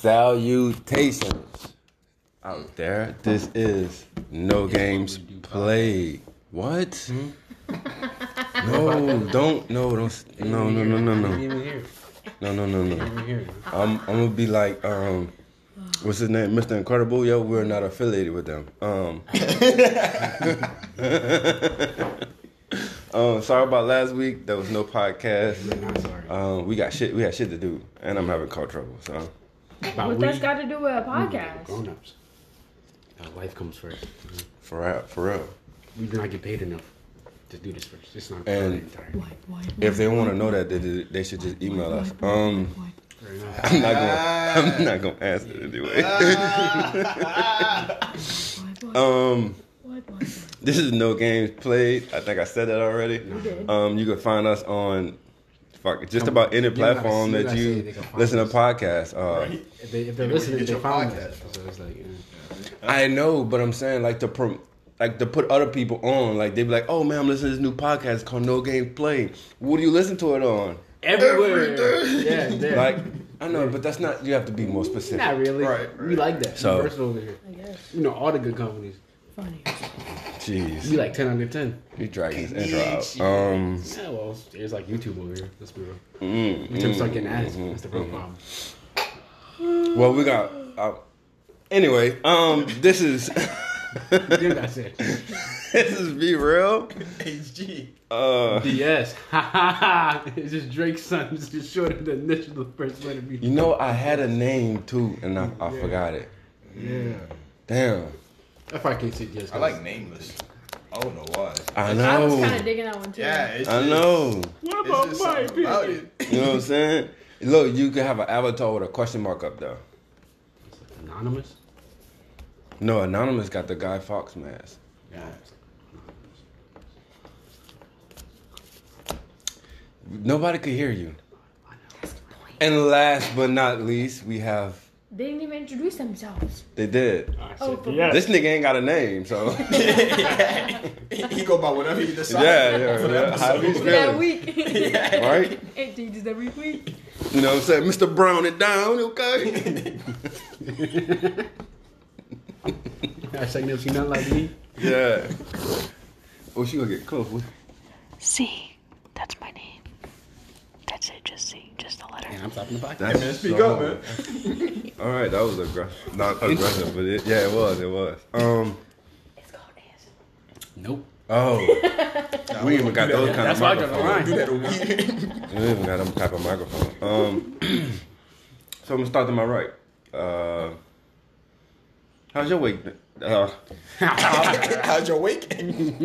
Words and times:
Salutations 0.00 1.74
out 2.44 2.76
there. 2.76 3.16
This 3.24 3.50
is 3.52 4.04
No 4.30 4.68
Games 4.68 5.18
Played. 5.42 6.22
What? 6.52 7.10
No, 8.64 9.18
don't, 9.32 9.68
no, 9.68 9.96
don't, 9.96 10.40
no, 10.40 10.70
no, 10.70 10.84
no, 10.84 10.98
no, 10.98 11.14
no, 11.16 11.36
even 11.38 11.62
hear 11.62 11.78
it. 11.78 11.86
no, 12.40 12.54
no, 12.54 12.64
no, 12.64 12.84
no. 12.84 12.94
didn't 12.94 13.12
even 13.12 13.26
hear 13.26 13.38
it. 13.40 13.50
I'm, 13.72 13.98
I'm 14.02 14.06
gonna 14.06 14.28
be 14.28 14.46
like, 14.46 14.84
um, 14.84 15.32
what's 16.04 16.18
his 16.18 16.30
name, 16.30 16.52
Mr. 16.52 16.78
Incredible? 16.78 17.26
Yo, 17.26 17.40
we're 17.40 17.64
not 17.64 17.82
affiliated 17.82 18.32
with 18.32 18.46
them. 18.46 18.68
Um, 18.80 19.22
um, 23.12 23.42
sorry 23.42 23.64
about 23.64 23.86
last 23.86 24.14
week. 24.14 24.46
There 24.46 24.56
was 24.56 24.70
no 24.70 24.84
podcast. 24.84 25.68
We're 25.68 25.84
not 25.84 26.00
sorry. 26.00 26.28
Um, 26.28 26.66
we 26.66 26.76
got 26.76 26.92
shit. 26.92 27.16
We 27.16 27.22
had 27.22 27.34
shit 27.34 27.50
to 27.50 27.58
do, 27.58 27.82
and 28.00 28.16
I'm 28.16 28.28
having 28.28 28.46
car 28.46 28.66
trouble. 28.66 28.96
So 29.00 29.28
About 29.82 30.08
What 30.08 30.18
we, 30.18 30.26
that's 30.26 30.38
got 30.38 30.54
to 30.54 30.64
do 30.64 30.80
with 30.80 30.92
a 30.92 31.02
podcast? 31.02 31.64
grown 31.64 31.88
ups. 31.88 32.14
Uh, 33.20 33.24
life 33.36 33.54
comes 33.54 33.76
first. 33.76 34.06
for 34.62 34.80
real, 34.84 35.00
for 35.02 35.24
real. 35.24 35.48
We 35.98 36.06
do 36.06 36.18
not 36.18 36.30
get 36.30 36.42
paid 36.42 36.62
enough 36.62 36.82
to 37.50 37.56
do 37.58 37.72
this 37.72 37.84
first. 37.84 38.14
It's 38.14 38.30
not 38.30 38.46
And- 38.46 38.90
priority. 38.92 39.74
If 39.80 39.96
they 39.96 40.08
want 40.08 40.30
to 40.30 40.36
know 40.36 40.50
that, 40.50 40.68
they, 40.68 40.78
they 40.78 41.22
should 41.24 41.40
just 41.40 41.60
email 41.62 41.92
us. 41.92 42.12
Um, 42.22 42.68
Fair 43.20 43.34
enough. 43.34 43.60
I'm 43.64 43.82
not 43.82 43.94
gonna. 43.94 44.76
I'm 44.78 44.84
not 44.84 45.00
gonna 45.02 45.16
answer 45.20 45.50
it 45.50 45.74
anyway. 45.74 46.02
um, 48.94 49.54
this 50.62 50.78
is 50.78 50.92
no 50.92 51.14
games 51.14 51.50
played. 51.60 52.04
I 52.14 52.20
think 52.20 52.38
I 52.38 52.44
said 52.44 52.68
that 52.68 52.80
already. 52.80 53.18
did. 53.18 53.68
Um, 53.68 53.98
you 53.98 54.06
can 54.06 54.18
find 54.18 54.46
us 54.46 54.62
on. 54.64 55.18
Fuck, 55.82 56.08
just 56.10 56.26
Come- 56.26 56.34
about 56.36 56.52
any 56.54 56.70
platform 56.70 57.32
you 57.32 57.42
that 57.42 57.56
you 57.56 57.82
they 57.82 57.92
can 57.92 58.02
find 58.02 58.18
listen 58.18 58.38
to 58.38 58.44
podcasts. 58.52 59.14
Uh, 59.16 59.48
If, 59.80 59.92
they, 59.92 60.02
if 60.02 60.16
they're 60.16 60.26
Yeah, 60.26 60.32
listening, 60.34 60.58
get 60.58 60.66
they 60.66 60.72
your 60.72 60.80
found 60.82 61.12
podcast. 61.12 61.30
us. 61.30 61.42
So 61.52 61.60
it's 61.68 61.78
like, 61.78 61.96
yeah. 61.96 62.70
I 62.82 63.06
know, 63.06 63.44
but 63.44 63.60
I'm 63.60 63.72
saying 63.72 64.02
like 64.02 64.20
to 64.20 64.28
prom- 64.28 64.60
like 64.98 65.18
to 65.20 65.26
put 65.26 65.48
other 65.50 65.66
people 65.68 66.00
on. 66.04 66.36
Like 66.36 66.54
they'd 66.56 66.64
be 66.64 66.70
like, 66.70 66.86
"Oh 66.88 67.04
man, 67.04 67.18
I'm 67.20 67.28
listening 67.28 67.52
to 67.52 67.56
this 67.56 67.62
new 67.62 67.72
podcast 67.74 68.24
called 68.24 68.44
No 68.44 68.60
Games 68.60 68.92
Played." 68.96 69.36
What 69.60 69.76
do 69.76 69.82
you 69.84 69.90
listen 69.92 70.16
to 70.18 70.34
it 70.34 70.42
on? 70.42 70.76
everywhere. 71.04 71.76
Everything. 71.76 72.26
Yeah, 72.26 72.48
there. 72.56 72.76
Like 72.76 72.98
I 73.40 73.46
know, 73.46 73.68
but 73.68 73.82
that's 73.84 74.00
not. 74.00 74.24
You 74.26 74.34
have 74.34 74.46
to 74.46 74.52
be 74.52 74.66
more 74.66 74.84
specific. 74.84 75.18
not 75.18 75.38
really. 75.38 75.62
Right, 75.64 75.88
We 76.00 76.16
like 76.16 76.40
that. 76.40 76.58
So- 76.58 76.88
So 76.88 77.04
over 77.04 77.20
here. 77.20 77.36
I 77.48 77.52
guess. 77.52 77.78
You 77.94 78.00
know 78.02 78.12
all 78.12 78.32
the 78.32 78.40
good 78.40 78.56
companies. 78.56 78.96
Funny. 79.38 79.62
Jeez, 80.40 80.90
We 80.90 80.96
like 80.96 81.12
ten 81.14 81.28
out 81.28 81.40
of 81.40 81.50
ten. 81.52 81.80
you 81.96 82.08
dragging 82.08 82.48
this 82.48 82.72
intro 82.72 82.80
out. 82.80 83.20
Um, 83.54 83.80
Yeah, 83.96 84.08
well, 84.10 84.36
it's 84.52 84.72
like 84.72 84.88
YouTube 84.88 85.16
over 85.22 85.32
here. 85.32 85.48
Let's 85.60 85.70
be 85.70 85.82
real. 85.82 85.94
mm, 86.20 86.68
YouTube 86.68 86.90
mm, 86.90 86.94
start 86.96 87.12
getting 87.12 87.28
ads. 87.28 87.54
mm, 87.54 87.70
That's 87.70 87.82
the 87.82 87.88
real 87.88 88.04
mm. 88.06 88.10
problem. 88.10 89.96
Well, 89.96 90.12
we 90.12 90.24
got. 90.24 90.50
Uh, 90.76 90.94
anyway, 91.70 92.20
um, 92.24 92.66
this 92.80 93.00
is 93.00 93.28
You 94.10 94.54
gotta 94.54 94.86
it. 94.86 94.98
this 95.72 96.00
is 96.00 96.12
be 96.14 96.34
real. 96.34 96.88
HG. 96.88 97.88
Uh, 98.10 98.58
DS. 98.58 99.14
Ha 99.30 99.40
ha 99.40 99.72
ha. 99.72 100.22
It's 100.34 100.50
just 100.50 100.70
Drake's 100.70 101.02
son. 101.02 101.28
It's 101.32 101.48
just 101.48 101.72
shorter 101.72 101.94
than 101.94 102.26
the 102.26 102.34
initial 102.34 102.54
the 102.54 102.64
first 102.76 103.04
letter. 103.04 103.20
Be. 103.20 103.36
you 103.36 103.50
know, 103.50 103.76
I 103.76 103.92
had 103.92 104.18
a 104.18 104.26
name 104.26 104.82
too, 104.82 105.16
and 105.22 105.38
I, 105.38 105.48
I 105.60 105.72
Yeah. 105.72 105.80
forgot 105.80 106.14
it. 106.14 106.28
Yeah. 106.76 107.12
Damn, 107.68 108.02
That's 108.02 108.12
why 108.14 108.27
I 108.72 108.94
can't 108.94 109.14
say 109.14 109.28
I 109.52 109.58
like 109.58 109.82
nameless. 109.82 110.36
I 110.92 110.98
don't 111.00 111.14
know 111.14 111.24
why. 111.34 111.54
I 111.76 111.92
know. 111.94 112.04
I 112.04 112.18
was 112.24 112.34
kind 112.34 112.54
of 112.56 112.64
digging 112.64 112.84
that 112.84 112.96
one 112.96 113.12
too. 113.12 113.20
Yeah, 113.22 113.46
it's 113.48 113.68
I 113.68 113.80
just- 113.80 113.90
know. 113.90 114.42
What 114.62 114.86
about 114.86 115.18
my 115.18 115.38
opinion? 115.40 116.10
You 116.30 116.40
know 116.40 116.46
what 116.46 116.54
I'm 116.54 116.60
saying? 116.60 117.08
Look, 117.40 117.74
you 117.74 117.90
can 117.90 118.04
have 118.06 118.18
an 118.18 118.28
avatar 118.28 118.72
with 118.74 118.82
a 118.82 118.88
question 118.88 119.20
mark 119.22 119.44
up 119.44 119.58
there. 119.60 119.76
Anonymous. 121.04 121.54
No, 122.80 123.02
anonymous 123.02 123.48
got 123.48 123.66
the 123.68 123.74
Guy 123.74 123.98
Fawkes 123.98 124.34
mask. 124.36 124.78
Yeah. 125.12 125.24
Nobody 130.10 130.58
could 130.58 130.72
hear 130.72 130.90
you. 130.90 131.14
And 132.60 132.88
last 132.88 133.34
but 133.36 133.50
not 133.50 133.82
least, 133.82 134.24
we 134.24 134.40
have. 134.40 134.87
They 135.18 135.24
didn't 135.24 135.42
even 135.42 135.58
introduce 135.58 135.96
themselves. 135.96 136.62
They 136.76 136.86
did. 136.86 137.36
Ah, 137.40 137.52
oh, 137.60 137.74
said 137.74 137.84
for 137.84 137.90
DS. 137.90 138.12
This 138.12 138.26
nigga 138.26 138.44
ain't 138.44 138.62
got 138.62 138.76
a 138.76 138.80
name, 138.80 139.26
so 139.26 139.50
he 141.10 141.44
go 141.44 141.58
by 141.58 141.70
whatever 141.72 142.00
he 142.00 142.14
decides. 142.14 142.44
yeah, 142.44 142.76
yeah, 142.76 142.96
for 142.98 143.08
the 143.08 143.14
yeah. 143.14 143.36
How 143.36 143.58
he's 143.58 143.82
that 143.82 144.14
feeling, 144.14 144.16
week. 144.16 144.46
right? 145.20 145.60
it 145.76 145.96
changes 145.96 146.24
every 146.24 146.50
week. 146.50 146.94
You 147.32 147.40
know 147.40 147.48
what 147.48 147.56
I'm 147.56 147.62
saying, 147.62 147.82
Mr. 147.82 148.14
Brown 148.14 148.46
it 148.46 148.60
down, 148.60 149.00
okay? 149.00 149.98
Hashtag 153.32 153.64
never 153.64 153.78
seen 153.82 153.94
nothing 153.94 154.10
like 154.10 154.30
me. 154.30 154.50
yeah. 154.78 155.26
Oh, 156.54 156.64
she 156.64 156.76
gonna 156.76 156.88
get 156.90 157.06
close. 157.06 157.26
What- 157.26 157.42
C. 158.20 158.76
That's 159.16 159.34
my 159.40 159.50
name. 159.50 159.82
That's 160.86 161.08
it. 161.10 161.24
Just 161.24 161.48
C. 161.48 161.67
Just. 162.30 162.34
And 162.34 162.42
I'm 162.44 162.50
stopping 162.50 162.78
the 162.78 162.86
podcast. 162.86 162.98
That's 162.98 163.20
man, 163.20 163.34
speak 163.34 163.56
so- 163.56 163.74
up, 163.74 163.80
man. 163.80 164.92
All 165.00 165.10
right, 165.12 165.30
that 165.30 165.40
was 165.42 165.58
aggressive. 165.58 166.16
Not 166.16 166.42
aggressive, 166.42 166.94
but 166.94 167.04
it, 167.04 167.26
yeah, 167.26 167.46
it 167.48 167.52
was. 167.52 167.80
It 167.80 167.86
was. 167.90 168.18
Um. 168.34 168.76
It's 169.36 169.50
called 169.50 169.64
ASMR. 169.76 170.66
Nope. 170.76 171.04
Oh, 171.30 171.58
Nah, 172.54 172.64
we 172.64 172.74
even 172.78 172.92
got 172.94 173.08
those 173.10 173.28
kind 173.36 173.46
That's 173.48 173.58
of 173.58 173.62
why 173.62 173.72
I 173.72 173.74
got 173.74 173.90
the 173.90 174.02
microphones. 174.02 174.06
line. 174.06 174.24
do 174.24 174.34
that 174.36 174.48
over 174.48 174.68
here. 174.84 175.38
We 175.58 175.70
even 175.70 175.84
got 175.86 175.96
them 175.98 176.12
type 176.12 176.32
of 176.32 176.42
microphone. 176.44 176.94
Um. 177.02 177.58
so 178.84 178.94
I'm 178.94 179.00
gonna 179.00 179.06
start 179.06 179.26
to 179.26 179.32
my 179.32 179.44
right. 179.44 179.70
Uh. 180.14 180.70
How's 182.32 182.48
your 182.50 182.58
week? 182.58 182.78
Uh, 183.20 183.50
How's 183.98 185.08
your 185.08 185.18
week? 185.20 185.48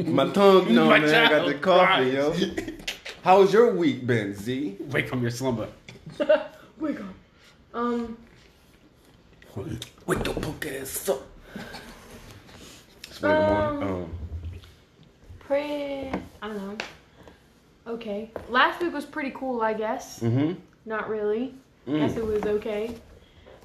my 0.07 0.29
tongue, 0.31 0.67
you 0.67 0.73
know, 0.73 0.87
My 0.87 0.99
man. 0.99 1.13
I 1.25 1.29
got 1.29 1.45
the 1.45 1.53
child 1.53 1.61
coffee, 1.61 2.09
yo. 2.09 2.33
How's 3.23 3.53
your 3.53 3.73
week 3.75 4.07
been, 4.07 4.33
Z? 4.33 4.77
Wake 4.89 5.07
from 5.07 5.21
your 5.21 5.29
slumber. 5.31 5.67
Wake 6.79 6.99
up. 6.99 7.05
Um, 7.73 8.17
Wake 10.05 10.23
the 10.23 10.33
punk 10.33 10.65
ass 10.65 11.09
up. 11.09 11.21
It's 13.09 13.21
one 13.21 13.31
in 13.31 13.37
the 13.41 13.53
morning. 13.53 13.83
Um. 14.03 14.11
pretty. 15.39 16.11
I 16.41 16.47
don't 16.47 16.57
know. 16.57 16.77
Okay. 17.87 18.31
Last 18.49 18.81
week 18.81 18.93
was 18.93 19.05
pretty 19.05 19.31
cool, 19.31 19.61
I 19.61 19.73
guess. 19.73 20.19
Mm-hmm. 20.19 20.53
Not 20.85 21.09
really. 21.09 21.53
Mm. 21.87 21.99
Guess 21.99 22.17
it 22.17 22.25
was 22.25 22.43
okay. 22.43 22.95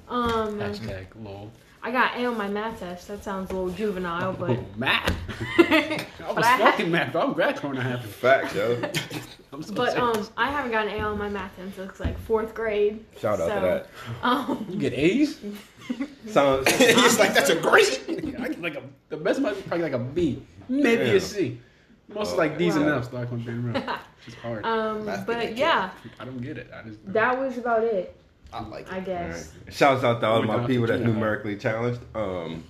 Um, 0.07 0.59
Hashtag 0.59 1.07
lol. 1.23 1.51
I 1.81 1.91
got 1.91 2.17
A 2.17 2.25
on 2.25 2.37
my 2.37 2.47
math 2.49 2.79
test. 2.79 3.07
That 3.07 3.23
sounds 3.23 3.51
a 3.51 3.53
little 3.53 3.69
juvenile, 3.71 4.33
but 4.33 4.51
Oh, 4.51 4.65
math. 4.75 5.15
I 5.59 6.05
was 6.27 6.35
But 6.35 6.43
I 6.45 6.57
fucking 6.57 6.91
math. 6.91 7.15
I'm 7.15 7.33
glad 7.33 7.55
Corona 7.57 7.81
happened. 7.81 8.09
Facts, 8.09 8.53
yo. 8.55 8.81
I'm 9.51 9.61
but 9.73 9.97
um, 9.97 10.27
I 10.37 10.51
haven't 10.51 10.71
gotten 10.71 10.93
an 10.93 10.99
A 10.99 11.03
on 11.03 11.17
my 11.17 11.29
math 11.29 11.55
since 11.55 11.77
looks 11.77 11.99
like 11.99 12.19
fourth 12.19 12.53
grade. 12.53 13.03
Shout 13.19 13.39
out 13.41 13.47
So, 13.47 13.55
to 13.55 13.61
that. 13.61 13.87
Um, 14.21 14.65
you 14.69 14.77
get 14.77 14.93
A's. 14.93 15.39
Sounds. 16.27 16.69
He's 16.75 17.17
like, 17.17 17.33
that's 17.33 17.49
a 17.49 17.55
great. 17.55 18.03
I 18.07 18.49
get 18.49 18.61
like 18.61 18.75
a 18.75 18.83
the 19.09 19.17
best 19.17 19.39
might 19.41 19.55
be 19.55 19.61
probably 19.63 19.83
like 19.89 19.93
a 19.93 19.99
B, 20.03 20.43
maybe 20.67 21.05
Damn. 21.05 21.15
a 21.15 21.19
C. 21.19 21.59
Most 22.13 22.33
Oh, 22.33 22.37
like 22.37 22.57
D's 22.59 22.75
wow. 22.75 22.81
and 22.83 23.03
F's. 23.03 23.11
Like 23.13 23.31
I'm 23.31 23.39
being 23.39 23.63
real. 23.63 23.83
It's 24.27 24.35
hard. 24.35 24.65
um, 24.65 25.05
Math 25.05 25.25
but 25.25 25.55
yeah, 25.57 25.89
I 26.19 26.25
don't 26.25 26.41
get 26.41 26.57
it. 26.59 26.69
I 26.75 26.87
just 26.87 26.99
that 27.13 27.39
was 27.39 27.57
about 27.57 27.83
it. 27.83 28.15
I 28.53 28.63
like 28.67 28.91
I 28.91 28.97
it. 28.97 29.05
guess. 29.05 29.51
Shouts 29.69 30.03
out 30.03 30.21
to 30.21 30.27
all 30.27 30.41
We 30.41 30.47
my 30.47 30.65
people 30.65 30.87
that's 30.87 30.99
to 30.99 31.05
that. 31.07 31.13
numerically 31.13 31.55
challenged. 31.57 32.01
Um. 32.15 32.63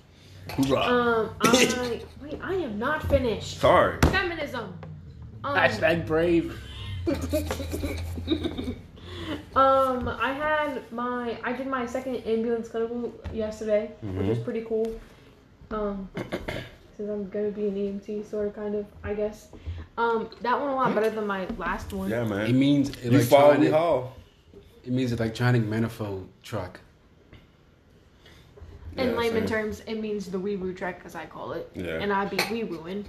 hoorah. 0.50 0.80
Um, 0.82 1.30
I 1.40 2.00
wait. 2.22 2.38
I 2.42 2.54
am 2.54 2.78
not 2.78 3.02
finished. 3.08 3.58
Sorry. 3.60 3.98
Feminism. 4.02 4.74
Um, 5.42 5.56
Hashtag 5.56 6.06
brave. 6.06 6.58
Um, 9.54 10.08
I 10.08 10.32
had 10.32 10.90
my 10.92 11.38
I 11.44 11.52
did 11.52 11.66
my 11.66 11.86
second 11.86 12.16
ambulance 12.26 12.68
clinical 12.68 13.12
yesterday, 13.32 13.90
which 14.02 14.26
was 14.26 14.38
pretty 14.38 14.62
cool. 14.62 14.98
Um, 15.70 16.08
since 16.96 17.08
I'm 17.10 17.28
gonna 17.30 17.50
be 17.50 17.68
an 17.68 17.74
EMT, 17.76 18.28
sort 18.28 18.48
of, 18.48 18.54
kind 18.56 18.74
of, 18.74 18.86
I 19.04 19.14
guess. 19.14 19.48
Um, 19.96 20.28
that 20.42 20.58
went 20.58 20.72
a 20.72 20.74
lot 20.74 20.94
better 20.94 21.10
than 21.10 21.26
my 21.26 21.46
last 21.58 21.92
one. 21.92 22.10
Yeah, 22.10 22.24
man. 22.24 22.46
It 22.46 22.52
means 22.54 22.90
You 23.04 23.20
fall, 23.22 23.50
we 23.56 23.68
electronic. 23.68 23.70
Haul. 24.84 24.92
It 24.92 24.92
means 24.94 25.12
electronic 25.12 25.62
manifold 25.64 26.28
truck. 26.42 26.80
In 28.96 29.10
Yeah, 29.10 29.14
layman 29.16 29.46
same. 29.46 29.48
terms, 29.48 29.82
it 29.86 30.00
means 30.00 30.26
the 30.30 30.38
wee 30.38 30.56
woo 30.56 30.74
trek, 30.74 31.02
as 31.04 31.14
I 31.14 31.24
call 31.26 31.52
it, 31.52 31.70
Yeah. 31.74 32.00
and 32.02 32.12
I 32.12 32.24
be 32.26 32.38
wee 32.50 32.64
wooing. 32.64 33.04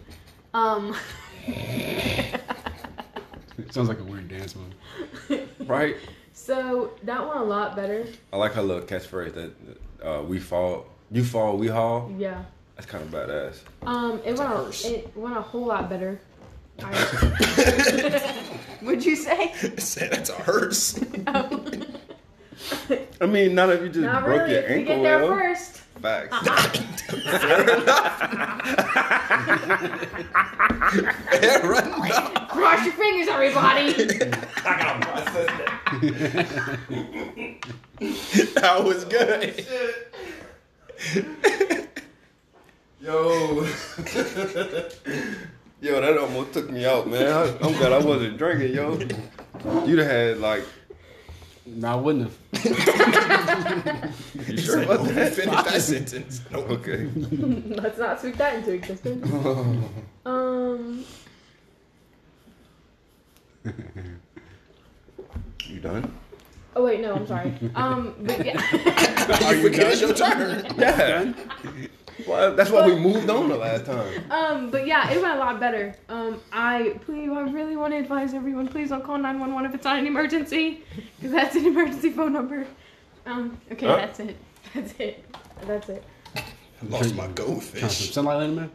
Um, 0.53 0.95
It 3.57 3.73
sounds 3.75 3.89
like 3.89 3.99
a 3.99 4.03
weird 4.03 4.27
dance 4.27 4.55
move. 4.55 5.47
Right? 5.67 5.95
so 6.33 6.91
that 7.03 7.25
one 7.25 7.37
a 7.37 7.43
lot 7.43 7.75
better. 7.75 8.05
I 8.33 8.37
like 8.37 8.53
her 8.53 8.61
little 8.63 8.83
catchphrase 8.83 9.33
that 9.35 9.53
uh, 10.03 10.23
we 10.23 10.39
fall, 10.39 10.87
you 11.11 11.23
fall, 11.23 11.55
we 11.57 11.67
haul. 11.67 12.11
Yeah. 12.17 12.43
That's 12.75 12.87
kind 12.89 13.03
of 13.03 13.11
badass. 13.11 13.59
Um, 13.83 14.19
it 14.25 14.37
went 14.37 14.51
a, 14.51 14.87
it 14.93 15.15
went 15.15 15.37
a 15.37 15.41
whole 15.41 15.65
lot 15.67 15.87
better. 15.89 16.19
I, 16.83 18.33
would 18.81 19.05
you 19.09 19.15
say? 19.15 19.53
Say 19.77 20.07
that's 20.09 20.29
a 20.29 20.33
hearse. 20.35 20.99
I 23.19 23.25
mean, 23.25 23.55
not 23.55 23.69
if 23.69 23.81
you 23.81 23.87
just 23.89 23.99
Not 23.99 24.23
broke 24.23 24.41
really. 24.41 24.53
your 24.53 24.61
If 24.63 24.69
you 24.69 24.75
ankle. 24.77 24.95
get 24.97 25.03
there 25.03 25.21
yo. 25.21 25.27
first. 25.35 25.77
Facts. 26.01 26.47
Uh-uh. 26.47 26.71
Yeah, 31.41 31.65
right. 31.67 32.47
Cross 32.49 32.85
your 32.85 32.93
fingers, 32.93 33.27
everybody. 33.29 33.93
I 34.65 34.77
gotta 34.77 35.05
process 35.05 35.49
that 38.55 38.83
was 38.83 39.05
good. 39.05 39.65
Oh, 43.07 43.65
yo. 43.65 43.65
Yo, 45.81 45.99
that 46.01 46.17
almost 46.17 46.53
took 46.53 46.69
me 46.69 46.85
out, 46.85 47.07
man. 47.09 47.27
I, 47.27 47.43
I'm 47.65 47.73
glad 47.73 47.91
I 47.91 47.99
wasn't 47.99 48.37
drinking, 48.37 48.73
yo. 48.75 48.97
You'd 49.85 49.99
have 49.99 50.07
had 50.07 50.37
like. 50.39 50.63
No, 51.65 51.91
I 51.91 51.95
wouldn't 51.95 52.23
have. 52.25 52.37
You 54.47 54.57
sure 54.57 54.81
about 54.83 55.05
that? 55.05 55.33
Finish 55.35 55.63
that 55.63 55.81
sentence. 55.81 56.41
Nope. 56.51 56.69
Okay. 56.71 57.07
Let's 57.15 57.99
not 57.99 58.19
speak 58.19 58.37
that 58.37 58.55
into 58.55 58.71
existence. 58.73 59.27
Um, 60.25 61.03
You 65.67 65.79
done? 65.79 66.13
oh 66.75 66.83
wait, 66.83 66.99
no, 67.01 67.15
I'm 67.15 67.25
sorry. 67.27 67.53
Um, 67.75 68.13
but 68.21 68.45
yeah. 68.45 68.57
Are 69.45 69.55
you 69.55 69.61
forget 69.63 69.91
it's 69.91 70.01
your 70.01 70.13
turn? 70.13 70.65
Yeah. 70.77 71.33
Well, 72.27 72.55
that's 72.55 72.69
why 72.69 72.85
we 72.87 72.95
moved 72.95 73.29
on 73.29 73.49
the 73.49 73.57
last 73.57 73.85
time. 73.85 74.23
Um, 74.31 74.69
but 74.71 74.85
yeah, 74.87 75.09
it 75.11 75.21
went 75.21 75.35
a 75.35 75.39
lot 75.39 75.59
better. 75.59 75.95
Um, 76.09 76.39
I 76.53 76.95
please, 77.05 77.29
I 77.29 77.41
really 77.41 77.75
want 77.75 77.93
to 77.93 77.99
advise 77.99 78.33
everyone, 78.33 78.67
please 78.67 78.89
don't 78.89 79.03
call 79.03 79.17
911 79.17 79.69
if 79.69 79.75
it's 79.75 79.83
not 79.85 79.99
an 79.99 80.07
emergency, 80.07 80.81
because 81.17 81.31
that's 81.31 81.55
an 81.55 81.65
emergency 81.65 82.09
phone 82.11 82.33
number. 82.33 82.65
Um, 83.25 83.57
okay, 83.71 83.85
Huh? 83.87 83.95
that's 83.97 84.19
it. 84.19 84.37
That's 84.73 84.93
it. 84.99 85.25
That's 85.67 85.89
it. 85.89 86.03
I 86.35 86.41
lost 86.89 87.15
my 87.15 87.25
Trying 87.27 87.35
some 87.35 87.45
goldfish. 87.45 88.11
sunlight 88.13 88.43
in 88.43 88.55
there? 88.55 88.69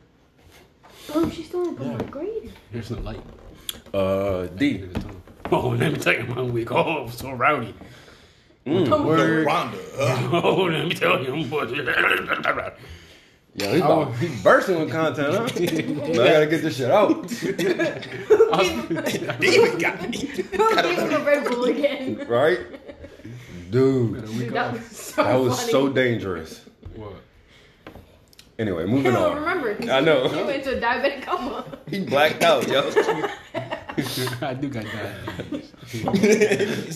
Oh, 1.15 1.31
she's 1.31 1.47
still 1.47 1.77
in 1.77 1.97
my 1.99 2.05
grade. 2.05 2.53
Here's 2.73 2.87
some 2.89 3.03
light. 3.05 3.21
Uh, 3.95 4.47
D. 4.47 4.85
Oh, 5.53 5.69
let 5.71 5.93
me 5.93 5.99
take 5.99 6.19
you 6.19 6.27
my 6.35 6.43
week. 6.43 6.71
Oh, 6.73 7.09
so 7.09 7.33
rowdy. 7.33 7.75
Mm, 8.67 8.89
Yo, 8.89 9.03
word. 9.07 9.47
Rhonda. 9.47 9.79
Uh, 9.99 10.41
Oh, 10.45 10.65
let 10.65 10.87
me 10.87 10.95
tell 10.95 11.23
you, 11.23 11.33
I'm 11.33 11.49
Yo, 13.59 13.73
he, 13.73 13.79
about, 13.81 14.15
he 14.17 14.29
bursting 14.43 14.79
with 14.81 14.91
content, 14.91 15.35
huh? 15.35 15.45
I 16.13 16.15
gotta 16.15 16.47
get 16.47 16.61
this 16.63 16.77
shit 16.77 16.91
out. 16.91 17.27
Demon 19.41 19.79
got 19.79 20.11
me. 20.11 20.19
Who 20.27 20.83
gave 20.83 20.99
him 20.99 21.13
a 21.15 21.25
Red 21.25 21.49
Bull 21.49 21.65
again? 21.65 22.27
Right? 22.29 22.61
Dude, 23.71 24.27
Dude, 24.27 24.53
that 24.53 24.73
was 24.75 24.85
so 24.87 25.25
that 25.25 25.41
was 25.41 25.59
funny. 25.59 25.73
so 25.73 25.89
dangerous. 25.89 26.61
What? 26.95 27.15
Anyway, 28.59 28.85
I 28.85 28.87
moving 28.87 29.13
don't 29.13 29.33
on. 29.33 29.37
remember. 29.37 29.75
'cause 29.75 29.89
I 29.89 30.01
know. 30.01 30.29
He 30.29 30.43
went 30.45 30.65
to 30.65 30.77
a 30.77 30.81
diabetic 30.81 31.23
coma. 31.23 31.65
He 31.89 32.01
blacked 32.01 32.43
out, 32.43 32.67
yo. 32.69 32.81
I 34.43 34.55
do 34.55 34.69
got 34.69 34.85
that. 34.85 35.15
You 35.93 36.05
know 36.05 36.11
what 36.11 36.23
I'm 36.23 36.93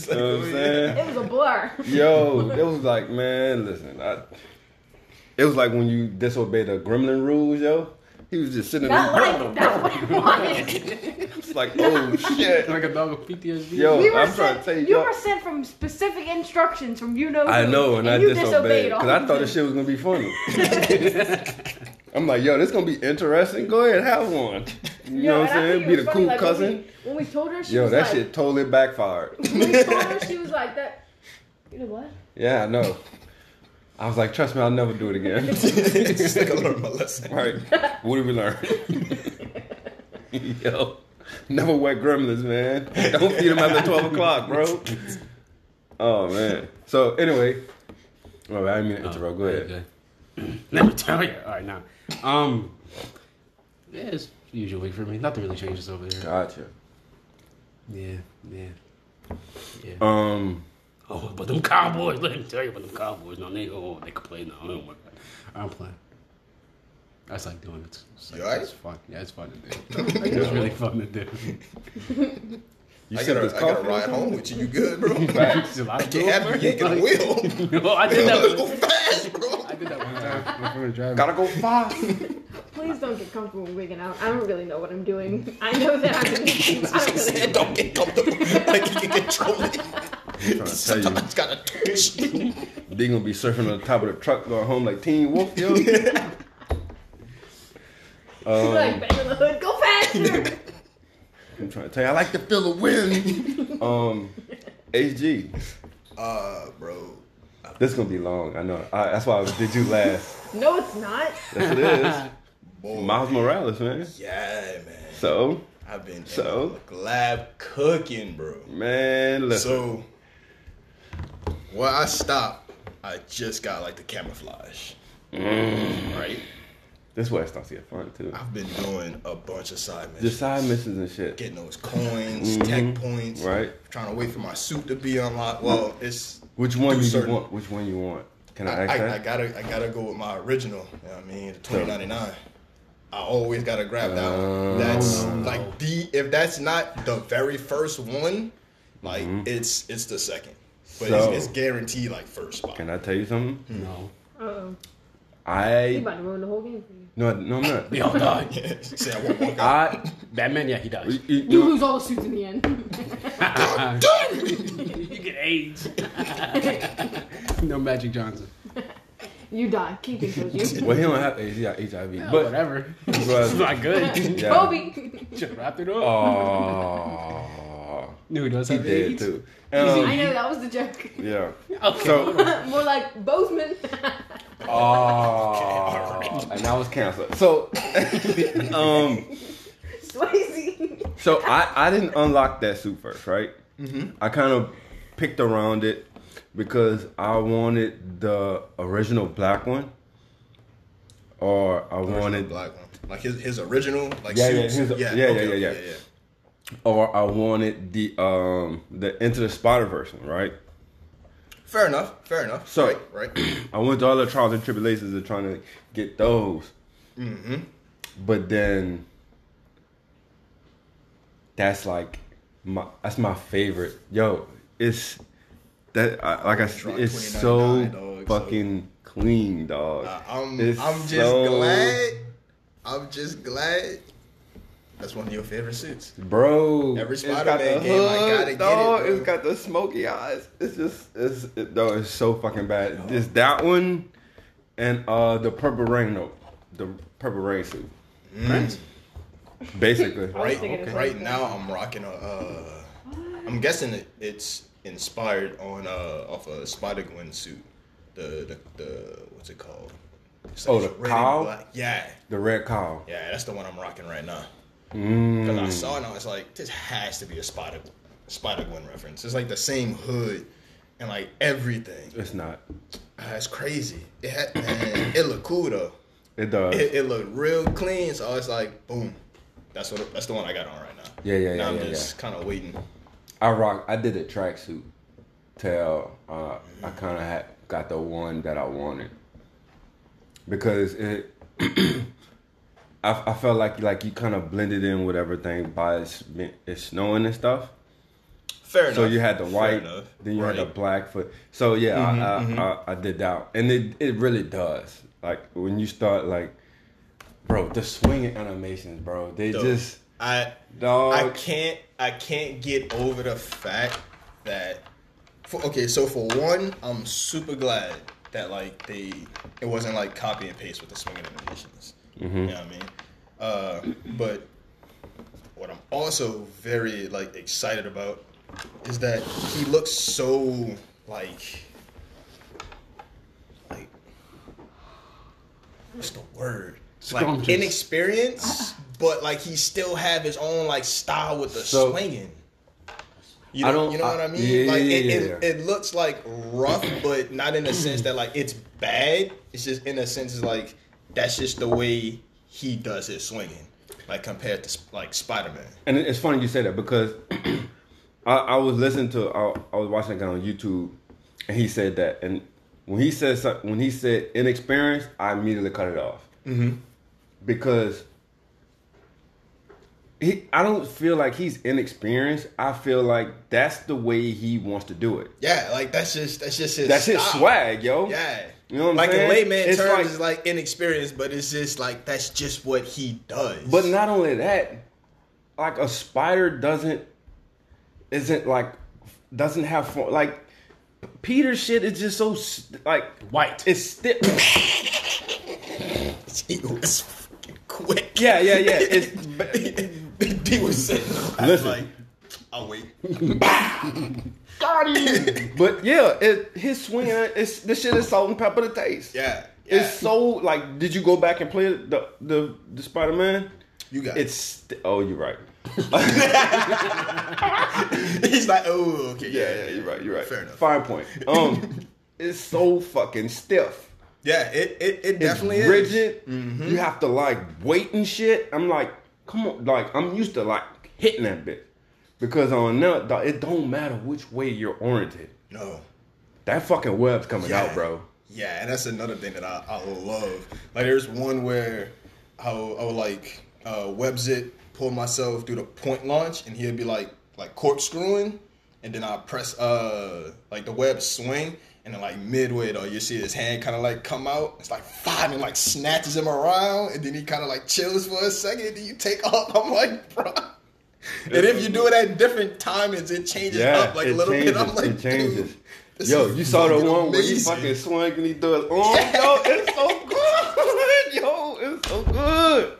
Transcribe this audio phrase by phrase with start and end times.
[0.52, 0.96] saying?
[0.98, 1.70] It was a blur.
[1.86, 4.18] Yo, it was like, man, listen, I,
[5.40, 7.88] it was like when you disobey the gremlin rules, yo.
[8.30, 9.42] He was just sitting Not there.
[9.42, 10.68] like that's what he wanted.
[11.40, 12.68] It's like, oh shit.
[12.68, 13.72] like a dog with PTSD.
[13.72, 15.04] Yo, We I'm trying to tell you, you yo.
[15.04, 17.46] were sent from specific instructions from you know.
[17.46, 19.40] I know, and, I you disobeyed all because I thought them.
[19.40, 20.32] this shit was gonna be funny.
[22.14, 23.66] I'm like, yo, this gonna be interesting.
[23.66, 24.66] Go ahead, have one.
[25.06, 25.88] You know what I'm saying?
[25.88, 26.72] Be the funny, cool like, cousin.
[26.72, 27.72] When we, when we told her, she was.
[27.72, 29.38] Yo, was that like, shit totally backfired.
[29.38, 31.06] When we told her, she was like that.
[31.72, 32.10] You know what?
[32.36, 32.96] Yeah, I know.
[34.00, 35.44] I was like, trust me, I'll never do it again.
[35.54, 37.34] Just like I learned my lesson.
[37.34, 37.56] right?
[38.02, 38.56] What did we learn?
[40.62, 40.96] Yo,
[41.50, 42.84] never wet gremlins, man.
[43.12, 44.82] Don't feed them after twelve o'clock, bro.
[46.00, 46.66] Oh man.
[46.86, 47.62] So anyway,
[48.48, 49.36] oh, I didn't mean to interrupt.
[49.38, 49.84] Go ahead.
[50.38, 50.58] Okay.
[50.72, 51.34] Let me tell you.
[51.44, 51.82] All right, now.
[52.22, 52.70] Um,
[53.92, 55.18] yeah, it's the usual week for me.
[55.18, 56.22] Nothing really changes over there.
[56.22, 56.64] Gotcha.
[57.92, 58.16] Yeah,
[58.50, 58.68] yeah,
[59.84, 59.94] yeah.
[60.00, 60.64] Um,
[61.12, 63.38] Oh, but them Cowboys, let me tell you about them Cowboys.
[63.38, 64.54] No, they, oh, they can play now.
[64.62, 64.96] Oh, my God.
[65.56, 65.94] I'm playing.
[67.26, 67.98] That's like doing it.
[68.16, 68.62] It's, like, You alright?
[68.62, 68.98] it's fun.
[69.08, 69.78] Yeah, it's fun to do.
[70.24, 71.26] it's really fun to do.
[72.14, 72.60] you
[73.18, 74.58] I said gotta, I gotta ride home with you.
[74.58, 75.14] You good, bro?
[75.26, 75.70] Facts.
[75.70, 77.82] It's a lot I can't have you yanking the wheel.
[77.82, 78.78] No, I did Let's go that.
[78.78, 79.64] fast, bro.
[79.64, 81.14] I did that one time before.
[81.14, 81.96] Gotta go fast.
[82.72, 84.16] Please don't get comfortable wigging out.
[84.22, 85.56] I don't really know what I'm doing.
[85.60, 86.24] I know that I'm.
[86.94, 88.32] I don't really Don't get comfortable.
[88.72, 89.78] Like you can control it.
[90.42, 92.14] I'm trying to tell you, gotta twitch.
[92.14, 95.56] they gonna be surfing on the top of the truck going home like Teen Wolf,
[95.58, 95.74] yo.
[98.46, 99.60] Um, like bang on the hood.
[99.60, 100.58] Go faster.
[101.58, 103.82] I'm trying to tell you, I like to feel the wind.
[103.82, 104.30] um,
[104.94, 105.50] HG,
[106.16, 107.18] Uh, bro.
[107.78, 108.56] this is gonna be long.
[108.56, 108.82] I know.
[108.94, 110.54] I, that's why I did you last.
[110.54, 111.30] no, it's not.
[111.54, 112.30] Yes, it is.
[112.80, 113.00] Boy.
[113.02, 114.06] Miles Morales, man.
[114.16, 114.96] Yeah, man.
[115.18, 116.78] So, I've been So?
[116.88, 118.56] in the lab cooking, bro.
[118.70, 119.70] man, listen.
[119.70, 120.04] So,
[121.72, 122.70] where I stopped,
[123.02, 124.92] I just got like the camouflage.
[125.32, 126.16] Mm.
[126.18, 126.38] Right?
[127.14, 128.30] this is where it starts to get fun too.
[128.34, 130.22] I've been doing a bunch of side missions.
[130.30, 131.36] Just side missions and shit.
[131.36, 132.64] Getting those coins, Mhm.
[132.66, 133.42] tech points.
[133.42, 133.72] Right.
[133.90, 135.62] Trying to wait for my suit to be unlocked.
[135.62, 136.40] Well, it's.
[136.56, 137.52] Which one you certain- want?
[137.52, 138.24] Which one you want?
[138.54, 139.10] Can I I, ask I, that?
[139.10, 140.86] I gotta I gotta go with my original.
[141.02, 141.52] You know what I mean?
[141.52, 142.32] The twenty ninety nine.
[143.12, 144.78] I always gotta grab that Oh, one.
[144.78, 145.46] That's no, no.
[145.46, 148.52] like the if that's not the very first one,
[149.02, 149.42] like Mm-hmm.
[149.46, 150.54] it's it's the second.
[151.00, 152.76] But So- it's, it's guaranteed like first spot.
[152.76, 153.58] Can I tell you something?
[153.68, 154.10] No.
[154.38, 154.76] Uh oh.
[155.46, 155.70] He I
[156.02, 157.08] about to ruin the whole game for you.
[157.16, 157.90] no, no, I'm not.
[157.90, 158.48] They all died.
[158.54, 160.06] Yeah, say I won't walk out.
[160.06, 161.18] I Batman, yeah, he dies.
[161.26, 162.64] you, you, You lose all the suits in the end.
[165.10, 165.88] you get AIDS.
[167.62, 168.46] no Magic Johnson.
[169.50, 169.96] you die.
[170.02, 170.84] Keeping tells you.
[170.84, 171.56] well, he don't have AIDS.
[171.56, 172.12] He got HIV.
[172.18, 172.94] But but whatever.
[173.06, 174.38] but- It's not good.
[174.40, 174.50] yeah.
[174.50, 174.92] Kobe.
[175.36, 175.96] Should have wrapped it up.
[175.96, 177.46] Oh,
[178.30, 179.22] No, he does he have dead AIDS.
[179.22, 179.42] too.
[179.72, 181.10] I Um, know that was the joke.
[181.18, 181.50] yeah.
[181.82, 182.04] Okay.
[182.04, 182.32] So,
[182.68, 183.76] More like Boseman.
[184.68, 187.34] oh, and that was canceled.
[187.34, 187.64] So,
[188.74, 189.24] um,
[190.02, 191.20] Swayze.
[191.20, 193.50] so I I didn't unlock that suit first, right?
[193.80, 194.10] Mm-hmm.
[194.20, 194.70] I kind of
[195.16, 196.06] picked around it.
[196.54, 199.90] because I wanted the original black one,
[201.38, 204.74] or I Original wanted, black one, like his his original, like Yeah, yeah, suits.
[204.90, 205.92] his- yeah, okay, yeah, okay, yeah, yeah.
[206.84, 210.52] Or I wanted the um the Into the Spider version, right?
[211.64, 212.26] Fair enough.
[212.26, 212.68] Fair enough.
[212.68, 213.58] So- right, right.
[213.72, 215.60] I went through all the trials and tribulations of trying to
[215.94, 216.70] get those.
[217.18, 217.56] Mm-hmm.
[218.26, 219.04] But then
[221.56, 222.18] that's like
[222.64, 223.98] my that's my favorite.
[224.10, 224.46] Yo,
[224.78, 225.18] it's
[225.92, 230.06] that I, like I said, it's so $29, dog, so- fucking clean, dog.
[230.06, 232.12] Uh, I'm I'm just so- glad.
[232.84, 234.00] I'm just glad.
[235.00, 236.10] That's one of your favorite suits.
[236.18, 238.58] Bro, Every it's got Spider-Man the game, I hood, gotta get it.
[238.58, 238.96] Bro.
[239.06, 240.48] It's got the smoky eyes.
[240.60, 243.08] It's just, it's, it, no, it's so fucking bad.
[243.08, 244.08] Just that one,
[244.76, 246.30] and uh the purple rain, no,
[246.76, 246.88] the
[247.18, 247.88] purple rain suit,
[249.78, 250.26] basically.
[250.34, 252.10] Right, thinking the same right now I'm rocking a.
[252.10, 252.64] Uh,
[253.46, 257.62] I'm guessing it, it's inspired on uh off a Spider Gwen suit.
[258.14, 259.92] The the the what's it called?
[260.52, 261.66] It's Oh, like the red and.
[261.74, 263.02] Yeah, The red cow.
[263.08, 264.44] yeah, that's the one I'm rocking right now.
[264.94, 265.46] Mm.
[265.46, 267.80] Because I saw it and I was like, this has to be a Spider
[268.26, 269.24] Spider Gwen reference.
[269.24, 270.46] It's like the same hood
[270.98, 272.12] and like everything.
[272.16, 272.60] It's not.
[273.18, 274.00] Ah, it's crazy.
[274.22, 275.92] It had, man, it looked cool though.
[276.36, 276.74] It does.
[276.74, 278.14] It, it looked real clean.
[278.14, 279.14] So it's like, boom.
[279.72, 280.12] That's what.
[280.12, 281.10] That's the one I got on right now.
[281.22, 282.74] Yeah, yeah, And yeah, I'm yeah, just kind of waiting.
[283.40, 283.84] I rock.
[283.88, 284.82] I did a tracksuit.
[285.58, 289.10] Till uh, I kind of got the one that I wanted
[290.48, 291.34] because it.
[293.02, 296.22] I, I felt like like you kind of blended in with everything by it's,
[296.66, 297.70] it's snowing and stuff.
[298.62, 298.94] Fair enough.
[298.94, 299.82] So you had the white,
[300.22, 301.32] then you had the black foot.
[301.50, 305.02] So yeah, Mm-hmm, I, I, I, I did that, and it it really does.
[305.22, 306.54] Like when you start like,
[307.46, 309.62] bro, the swinging animations, bro, they Dope.
[309.62, 311.14] just I dog.
[311.14, 313.98] I can't I can't get over the fact
[314.44, 314.82] that
[315.44, 317.94] for, okay, so for one, I'm super glad
[318.30, 319.12] that like they
[319.60, 321.94] it wasn't like copy and paste with the swinging animations.
[322.20, 322.82] You know what I mean?
[323.40, 323.80] Uh,
[324.18, 324.46] but
[325.54, 328.22] what I'm also very like excited about
[328.86, 330.68] is that he looks so
[331.08, 331.62] like
[333.70, 333.88] like
[335.94, 336.76] what's the word?
[337.12, 337.48] Like Scrumptious.
[337.54, 342.30] inexperienced, but like he still have his own like style with the So- swinging.
[343.52, 344.42] You I know, don't- you know what I- I mean?
[344.66, 346.22] yeah, like yeah, it, yeah, it, it looks like
[346.52, 349.32] rough, but not in the sense that like it's bad.
[349.52, 350.76] It's just in a sense it's like
[351.14, 353.66] that's just the way he does his swinging,
[354.08, 355.66] like compared to like Spider Man.
[355.86, 357.14] And it's funny you say that because
[358.26, 360.90] I, I was listening to I, I was watching a guy on YouTube,
[361.48, 362.42] and he said that, and
[362.86, 366.76] when he said when he said inexperienced, I immediately cut it off mm-hmm.
[367.44, 368.04] because
[370.20, 372.48] he I don't feel like he's inexperienced.
[372.58, 375.30] I feel like that's the way he wants to do it.
[375.40, 378.08] Yeah, like that's just that's just his That's his swag, yo.
[378.08, 378.42] Yeah.
[378.70, 379.24] You know what I'm like saying?
[379.24, 382.84] in layman It's terms, like- it's like inexperienced, but it's just like that's just what
[382.84, 383.64] he does.
[383.68, 384.84] But not only that,
[385.58, 387.02] like a spider doesn't
[388.12, 388.72] isn't like
[389.34, 390.12] doesn't have fun.
[390.12, 390.38] Like
[391.22, 392.36] Peter shit is just so
[392.86, 393.64] like White.
[393.66, 394.18] It's stiff.
[396.46, 398.12] he was fucking quick.
[398.20, 398.78] yeah, yeah, yeah.
[398.80, 399.10] It's
[400.48, 401.12] he was sitting.
[401.46, 401.68] Listen.
[401.68, 401.84] like,
[402.52, 402.84] I'll wait.
[405.56, 407.06] but yeah, it, his swing.
[407.08, 409.14] It's this shit is salt and pepper to taste.
[409.14, 409.80] Yeah, yeah.
[409.82, 410.78] It's so like.
[410.78, 413.50] Did you go back and play the the the Spider Man?
[413.90, 415.36] You got It's st- oh, you're right.
[418.24, 420.02] He's like, oh, okay, Yeah, yeah, you're right.
[420.02, 420.26] You're right.
[420.26, 420.56] Fair enough.
[420.56, 421.06] Fine point.
[421.26, 421.80] Um,
[422.18, 423.88] it's so fucking stiff.
[424.22, 425.92] Yeah, it it, it definitely it's is.
[425.92, 426.22] rigid.
[426.70, 428.48] You have to like wait and shit.
[428.52, 428.92] I'm like,
[429.26, 430.62] come on, like I'm used to like
[430.98, 431.66] hitting that bit
[432.20, 435.30] because on that dog, it don't matter which way you're oriented.
[435.50, 435.80] No.
[436.44, 437.62] That fucking web's coming Yeah.
[437.64, 438.02] out, bro.
[438.28, 440.46] Yeah, and that's another thing that I, I love.
[440.74, 441.90] Like, there's one where
[442.38, 446.56] I would, I would like uh, web zip, pull myself through the point launch, and
[446.56, 448.38] he'd be like like corkscrewing,
[448.82, 453.00] and then I press uh like the web swing, and then like midway though, you
[453.00, 454.56] see his hand kind of like come out.
[454.60, 458.06] It's like five and like snatches him around, and then he kind of like chills
[458.06, 459.54] for a second, and then you take off.
[459.56, 460.32] I'm like, bro.
[461.24, 464.34] And if you do it at different timings, it changes Yeah, up like a little
[464.34, 464.52] changes.
[464.52, 464.60] bit.
[464.60, 465.56] I'm like, it changes.
[465.98, 468.82] dude, Yo, you saw the one where he fucking swung and he threw his oh,
[468.82, 469.14] arm.
[469.14, 471.14] Yo, it's so good.
[471.22, 472.78] Yo, it's so good.